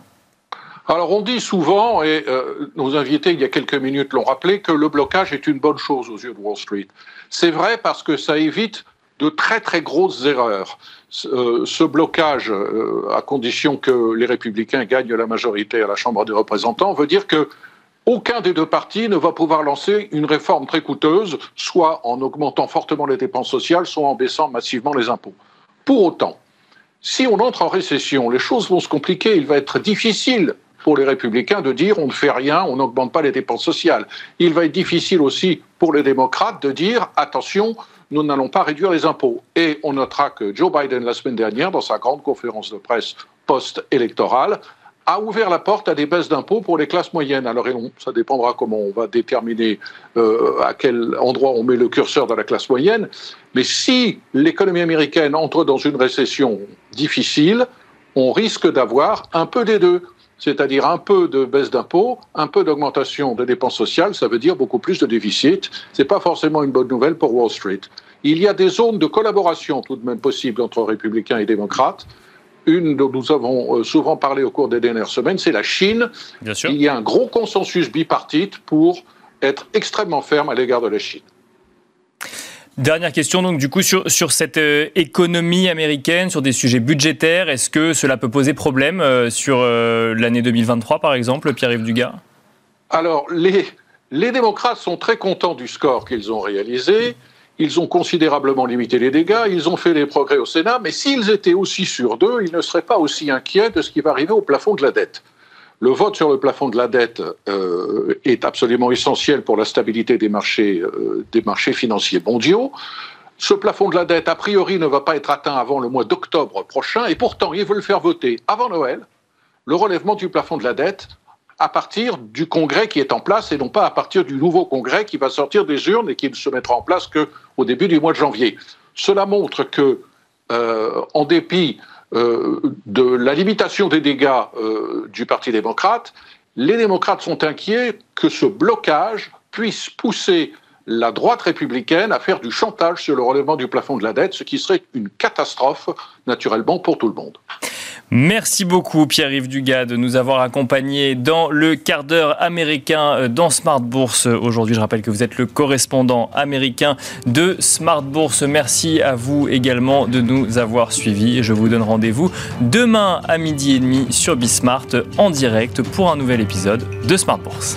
Alors 0.87 1.11
on 1.13 1.23
dit 1.23 1.41
souvent, 1.41 2.03
et 2.03 2.25
euh, 2.29 2.71
nos 2.77 2.95
invités 2.97 3.33
il 3.33 3.41
y 3.41 3.45
a 3.45 3.49
quelques 3.49 3.75
minutes 3.75 4.13
l'ont 4.13 4.25
rappelé, 4.25 4.61
que 4.61 4.73
le 4.73 4.89
blocage 4.89 5.33
est 5.33 5.47
une 5.47 5.59
bonne 5.59 5.79
chose 5.79 6.11
aux 6.11 6.19
yeux 6.19 6.35
de 6.35 6.39
Wall 6.39 6.57
Street. 6.57 6.89
C'est 7.31 7.51
vrai 7.51 7.79
parce 7.79 8.03
que 8.03 8.17
ça 8.17 8.37
évite 8.37 8.85
de 9.19 9.31
très 9.31 9.61
très 9.61 9.81
grosses 9.81 10.25
erreurs. 10.27 10.79
Euh, 11.27 11.65
ce 11.65 11.85
blocage, 11.85 12.51
euh, 12.51 13.09
à 13.15 13.23
condition 13.23 13.77
que 13.77 14.13
les 14.15 14.27
républicains 14.27 14.85
gagnent 14.85 15.15
la 15.15 15.27
majorité 15.27 15.83
à 15.83 15.87
la 15.87 15.97
Chambre 15.97 16.25
des 16.25 16.33
représentants, 16.33 16.93
veut 16.93 17.07
dire 17.07 17.27
que 17.27 17.49
aucun 18.07 18.43
des 18.43 18.53
deux 18.53 18.67
partis 18.67 19.09
ne 19.09 19.17
va 19.17 19.33
pouvoir 19.33 19.63
lancer 19.63 20.09
une 20.13 20.27
réforme 20.27 20.67
très 20.67 20.83
coûteuse, 20.83 21.39
soit 21.57 22.07
en 22.07 22.21
augmentant 22.21 22.67
fortement 22.67 23.07
les 23.07 23.17
dépenses 23.17 23.49
sociales, 23.49 23.87
soit 23.87 24.07
en 24.07 24.15
baissant 24.15 24.51
massivement 24.51 24.93
les 24.93 25.09
impôts. 25.09 25.35
Pour 25.87 26.03
autant, 26.03 26.39
si 27.01 27.27
on 27.27 27.35
entre 27.35 27.63
en 27.63 27.69
récession, 27.69 28.29
les 28.29 28.39
choses 28.39 28.69
vont 28.69 28.81
se 28.81 28.89
compliquer. 28.89 29.37
Il 29.37 29.47
va 29.47 29.57
être 29.57 29.79
difficile 29.79 30.55
pour 30.85 30.99
les 30.99 31.05
républicains 31.05 31.63
de 31.63 31.73
dire 31.73 31.99
on 31.99 32.07
ne 32.07 32.13
fait 32.13 32.31
rien, 32.31 32.63
on 32.63 32.77
n'augmente 32.77 33.11
pas 33.11 33.23
les 33.23 33.33
dépenses 33.33 33.65
sociales. 33.65 34.07
Il 34.39 34.53
va 34.53 34.67
être 34.67 34.73
difficile 34.73 35.23
aussi 35.23 35.63
pour 35.79 35.95
les 35.95 36.03
démocrates 36.03 36.63
de 36.63 36.71
dire 36.71 37.09
attention, 37.17 37.75
nous 38.11 38.23
n'allons 38.23 38.51
pas 38.51 38.63
réduire 38.63 38.91
les 38.91 39.07
impôts. 39.07 39.43
Et 39.57 39.81
on 39.83 39.95
notera 39.95 40.29
que 40.29 40.55
Joe 40.55 40.71
Biden, 40.71 41.03
la 41.03 41.15
semaine 41.15 41.37
dernière, 41.37 41.71
dans 41.71 41.81
sa 41.81 41.97
grande 41.97 42.23
conférence 42.23 42.71
de 42.71 42.77
presse 42.77 43.17
post-électorale, 43.47 44.61
a 45.07 45.21
ouvert 45.21 45.49
la 45.49 45.59
porte 45.59 45.89
à 45.89 45.95
des 45.95 46.05
baisses 46.05 46.29
d'impôts 46.29 46.61
pour 46.61 46.77
les 46.77 46.87
classes 46.87 47.13
moyennes. 47.15 47.47
Alors, 47.47 47.67
ça 47.99 48.13
dépendra 48.13 48.55
comment 48.57 48.79
on 48.79 48.93
va 48.93 49.07
déterminer 49.07 49.79
euh, 50.19 50.61
à 50.63 50.75
quel 50.75 51.17
endroit 51.19 51.53
on 51.53 51.63
met 51.63 51.77
le 51.77 51.89
curseur 51.89 52.27
dans 52.27 52.37
la 52.37 52.45
classe 52.45 52.69
moyenne. 52.69 53.09
Mais 53.55 53.65
si 53.65 54.19
l'économie 54.35 54.83
américaine 54.83 55.35
entre 55.35 55.65
dans 55.65 55.79
une 55.79 55.97
récession 55.97 56.61
difficile, 56.93 57.67
on 58.17 58.33
risque 58.33 58.71
d'avoir 58.71 59.25
un 59.33 59.47
peu 59.47 59.65
des 59.65 59.79
deux 59.79 60.03
c'est-à-dire 60.45 60.87
un 60.87 60.99
peu 60.99 61.27
de 61.27 61.47
baisse 61.47 61.71
d'impôts, 61.71 62.19
un 62.35 62.49
peu 62.49 62.65
d'augmentation 62.65 63.35
des 63.35 63.47
dépenses 63.47 63.77
sociales, 63.77 64.15
ça 64.15 64.29
veut 64.29 64.39
dire 64.39 64.57
beaucoup 64.57 64.79
plus 64.79 64.99
de 64.99 65.07
déficit. 65.07 65.71
Ce 65.95 66.03
n'est 66.03 66.07
pas 66.07 66.21
forcément 66.21 66.63
une 66.63 66.71
bonne 66.71 66.89
nouvelle 66.89 67.15
pour 67.15 67.35
Wall 67.35 67.49
Street. 67.49 67.81
Il 68.25 68.39
y 68.39 68.47
a 68.47 68.53
des 68.53 68.69
zones 68.69 68.99
de 68.99 69.07
collaboration 69.07 69.81
tout 69.81 69.97
de 69.97 70.05
même 70.05 70.19
possibles 70.19 70.61
entre 70.61 70.83
républicains 70.83 71.39
et 71.39 71.47
démocrates. 71.47 72.07
Une 72.67 72.95
dont 72.95 73.11
nous 73.11 73.33
avons 73.33 73.79
euh, 73.79 73.85
souvent 73.85 74.19
parlé 74.19 74.43
au 74.43 74.51
cours 74.51 74.69
des 74.69 74.81
dernières 74.81 75.09
semaines, 75.09 75.39
c'est 75.39 75.53
la 75.53 75.63
Chine. 75.63 76.11
Bien 76.43 76.53
sûr. 76.53 76.71
Il 76.71 76.77
y 76.77 76.89
a 76.89 76.95
un 76.95 77.03
gros 77.03 77.27
consensus 77.27 77.91
bipartite 77.91 78.59
pour 78.59 79.03
être 79.41 79.67
extrêmement 79.73 80.21
ferme 80.21 80.51
à 80.51 80.55
l'égard 80.55 80.83
de 80.83 80.89
la 80.89 80.99
Chine. 80.99 81.23
Dernière 82.77 83.13
question, 83.13 83.41
donc, 83.41 83.59
du 83.59 83.69
coup, 83.69 83.83
sur, 83.83 84.11
sur 84.11 84.33
cette 84.33 84.57
euh, 84.57 84.89
économie 84.97 85.69
américaine, 85.69 86.29
sur 86.29 86.43
des 86.43 86.51
sujets 86.51 86.81
budgétaires, 86.81 87.49
est-ce 87.49 87.71
que 87.71 87.93
cela 87.93 88.17
peut 88.17 88.29
poser 88.29 88.53
problème 88.53 89.01
euh, 89.01 89.31
sur 89.31 89.59
euh, 89.61 90.13
l'année 90.15 90.43
2023, 90.43 90.99
par 90.99 91.15
exemple, 91.15 91.55
Pierre-Yves 91.55 91.85
Dugas? 91.85 92.15
Alors, 92.91 93.27
les, 93.31 93.67
les 94.11 94.33
démocrates 94.33 94.79
sont 94.79 94.97
très 94.97 95.17
contents 95.19 95.55
du 95.55 95.69
score 95.69 96.05
qu'ils 96.05 96.33
ont 96.33 96.41
réalisé. 96.41 97.15
Ils 97.61 97.79
ont 97.79 97.87
considérablement 97.87 98.67
limité 98.67 98.99
les 98.99 99.13
dégâts, 99.13 99.45
ils 99.49 99.69
ont 99.69 99.77
fait 99.77 99.95
des 99.95 100.07
progrès 100.07 100.39
au 100.39 100.47
Sénat, 100.47 100.81
mais 100.83 100.91
s'ils 100.91 101.31
étaient 101.31 101.55
aussi 101.55 101.85
sûrs 101.85 102.17
d'eux, 102.17 102.41
ils 102.45 102.53
ne 102.53 102.61
seraient 102.61 102.83
pas 102.83 102.99
aussi 102.99 103.31
inquiets 103.31 103.71
de 103.71 103.81
ce 103.81 103.93
qui 103.93 104.01
va 104.01 104.11
arriver 104.11 104.33
au 104.33 104.41
plafond 104.41 104.75
de 104.75 104.83
la 104.83 104.91
dette. 104.91 105.23
Le 105.81 105.91
vote 105.91 106.17
sur 106.17 106.31
le 106.31 106.39
plafond 106.39 106.69
de 106.69 106.77
la 106.77 106.89
dette 106.89 107.23
euh, 107.49 108.19
est 108.25 108.45
absolument 108.45 108.91
essentiel 108.91 109.43
pour 109.43 109.57
la 109.57 109.65
stabilité 109.65 110.19
des 110.19 110.29
marchés, 110.29 110.81
euh, 110.81 111.27
des 111.33 111.43
marchés 111.43 111.73
financiers 111.73 112.23
mondiaux. 112.25 112.73
Ce 113.39 113.53
plafond 113.55 113.89
de 113.89 113.97
la 113.97 114.05
dette, 114.05 114.29
a 114.29 114.37
priori, 114.37 114.79
ne 114.79 114.87
va 114.87 115.01
pas 115.01 115.17
être 115.17 115.31
atteint 115.31 115.57
avant 115.57 115.81
le 115.81 115.89
mois 115.89 116.05
d'octobre 116.05 116.65
prochain, 116.65 117.07
et 117.07 117.17
pourtant, 117.17 117.53
ils 117.53 117.65
veulent 117.65 117.83
faire 117.83 118.01
voter 118.01 118.39
avant 118.47 118.69
Noël 118.69 119.01
le 119.67 119.75
relèvement 119.75 120.15
du 120.15 120.29
plafond 120.29 120.57
de 120.57 120.65
la 120.65 120.75
dette 120.75 121.09
à 121.59 121.69
partir 121.69 122.19
du 122.19 122.47
congrès 122.47 122.89
qui 122.89 123.01
est 123.01 123.13
en 123.13 123.21
place 123.21 123.53
et 123.53 123.59
non 123.59 123.69
pas 123.69 123.87
à 123.87 123.91
partir 123.91 124.25
du 124.25 124.35
nouveau 124.35 124.65
congrès 124.65 125.05
qui 125.05 125.17
va 125.17 125.31
sortir 125.31 125.65
des 125.65 125.89
urnes 125.89 126.11
et 126.11 126.17
qui 126.17 126.29
ne 126.29 126.35
se 126.35 126.51
mettra 126.51 126.75
en 126.75 126.83
place 126.83 127.07
qu'au 127.07 127.65
début 127.65 127.89
du 127.89 128.01
mois 128.01 128.13
de 128.13 128.19
janvier. 128.19 128.57
Cela 128.95 129.27
montre 129.27 129.65
que, 129.65 130.01
euh, 130.53 131.03
en 131.15 131.25
dépit 131.25 131.79
euh, 132.15 132.61
de 132.87 133.03
la 133.03 133.35
limitation 133.35 133.89
des 133.89 134.01
dégâts 134.01 134.31
euh, 134.57 135.09
du 135.13 135.27
Parti 135.27 135.51
démocrate, 135.51 136.15
les 136.57 136.77
démocrates 136.77 137.23
sont 137.23 137.43
inquiets 137.43 137.99
que 138.15 138.29
ce 138.29 138.47
blocage 138.47 139.33
puisse 139.51 139.91
pousser 139.91 140.53
la 140.87 141.13
droite 141.13 141.43
républicaine 141.43 142.13
à 142.13 142.21
faire 142.21 142.41
du 142.41 142.51
chantage 142.51 143.03
sur 143.03 143.17
le 143.17 143.23
relèvement 143.23 143.57
du 143.57 143.69
plafond 143.69 143.97
de 143.97 144.05
la 144.05 144.13
dette, 144.13 144.35
ce 144.35 144.45
qui 144.45 144.59
serait 144.59 144.83
une 144.95 145.09
catastrophe, 145.09 145.89
naturellement, 146.27 146.79
pour 146.79 146.99
tout 146.99 147.09
le 147.09 147.15
monde. 147.15 147.39
Merci 148.11 148.65
beaucoup 148.65 149.07
Pierre-Yves 149.07 149.49
Dugas 149.49 149.87
de 149.87 149.97
nous 149.97 150.17
avoir 150.17 150.41
accompagnés 150.41 151.15
dans 151.15 151.51
le 151.51 151.75
quart 151.75 152.05
d'heure 152.05 152.41
américain 152.41 153.17
euh, 153.17 153.29
dans 153.29 153.51
Smart 153.51 153.81
Bourse. 153.81 154.27
Aujourd'hui, 154.27 154.75
je 154.75 154.81
rappelle 154.81 155.03
que 155.03 155.11
vous 155.11 155.23
êtes 155.23 155.39
le 155.39 155.47
correspondant 155.47 156.31
américain 156.35 156.97
de 157.27 157.57
Smart 157.61 158.03
Bourse. 158.03 158.43
Merci 158.43 159.01
à 159.01 159.15
vous 159.15 159.49
également 159.49 160.07
de 160.07 160.21
nous 160.21 160.59
avoir 160.59 160.93
suivis. 160.93 161.43
Je 161.43 161.53
vous 161.55 161.69
donne 161.69 161.83
rendez-vous 161.83 162.31
demain 162.61 163.21
à 163.27 163.39
midi 163.39 163.75
et 163.75 163.81
demi 163.81 164.07
sur 164.13 164.37
Bismart 164.37 164.87
en 165.17 165.31
direct 165.31 165.83
pour 165.83 166.13
un 166.13 166.17
nouvel 166.17 166.41
épisode 166.41 166.85
de 167.07 167.17
Smart 167.17 167.39
Bourse. 167.39 167.77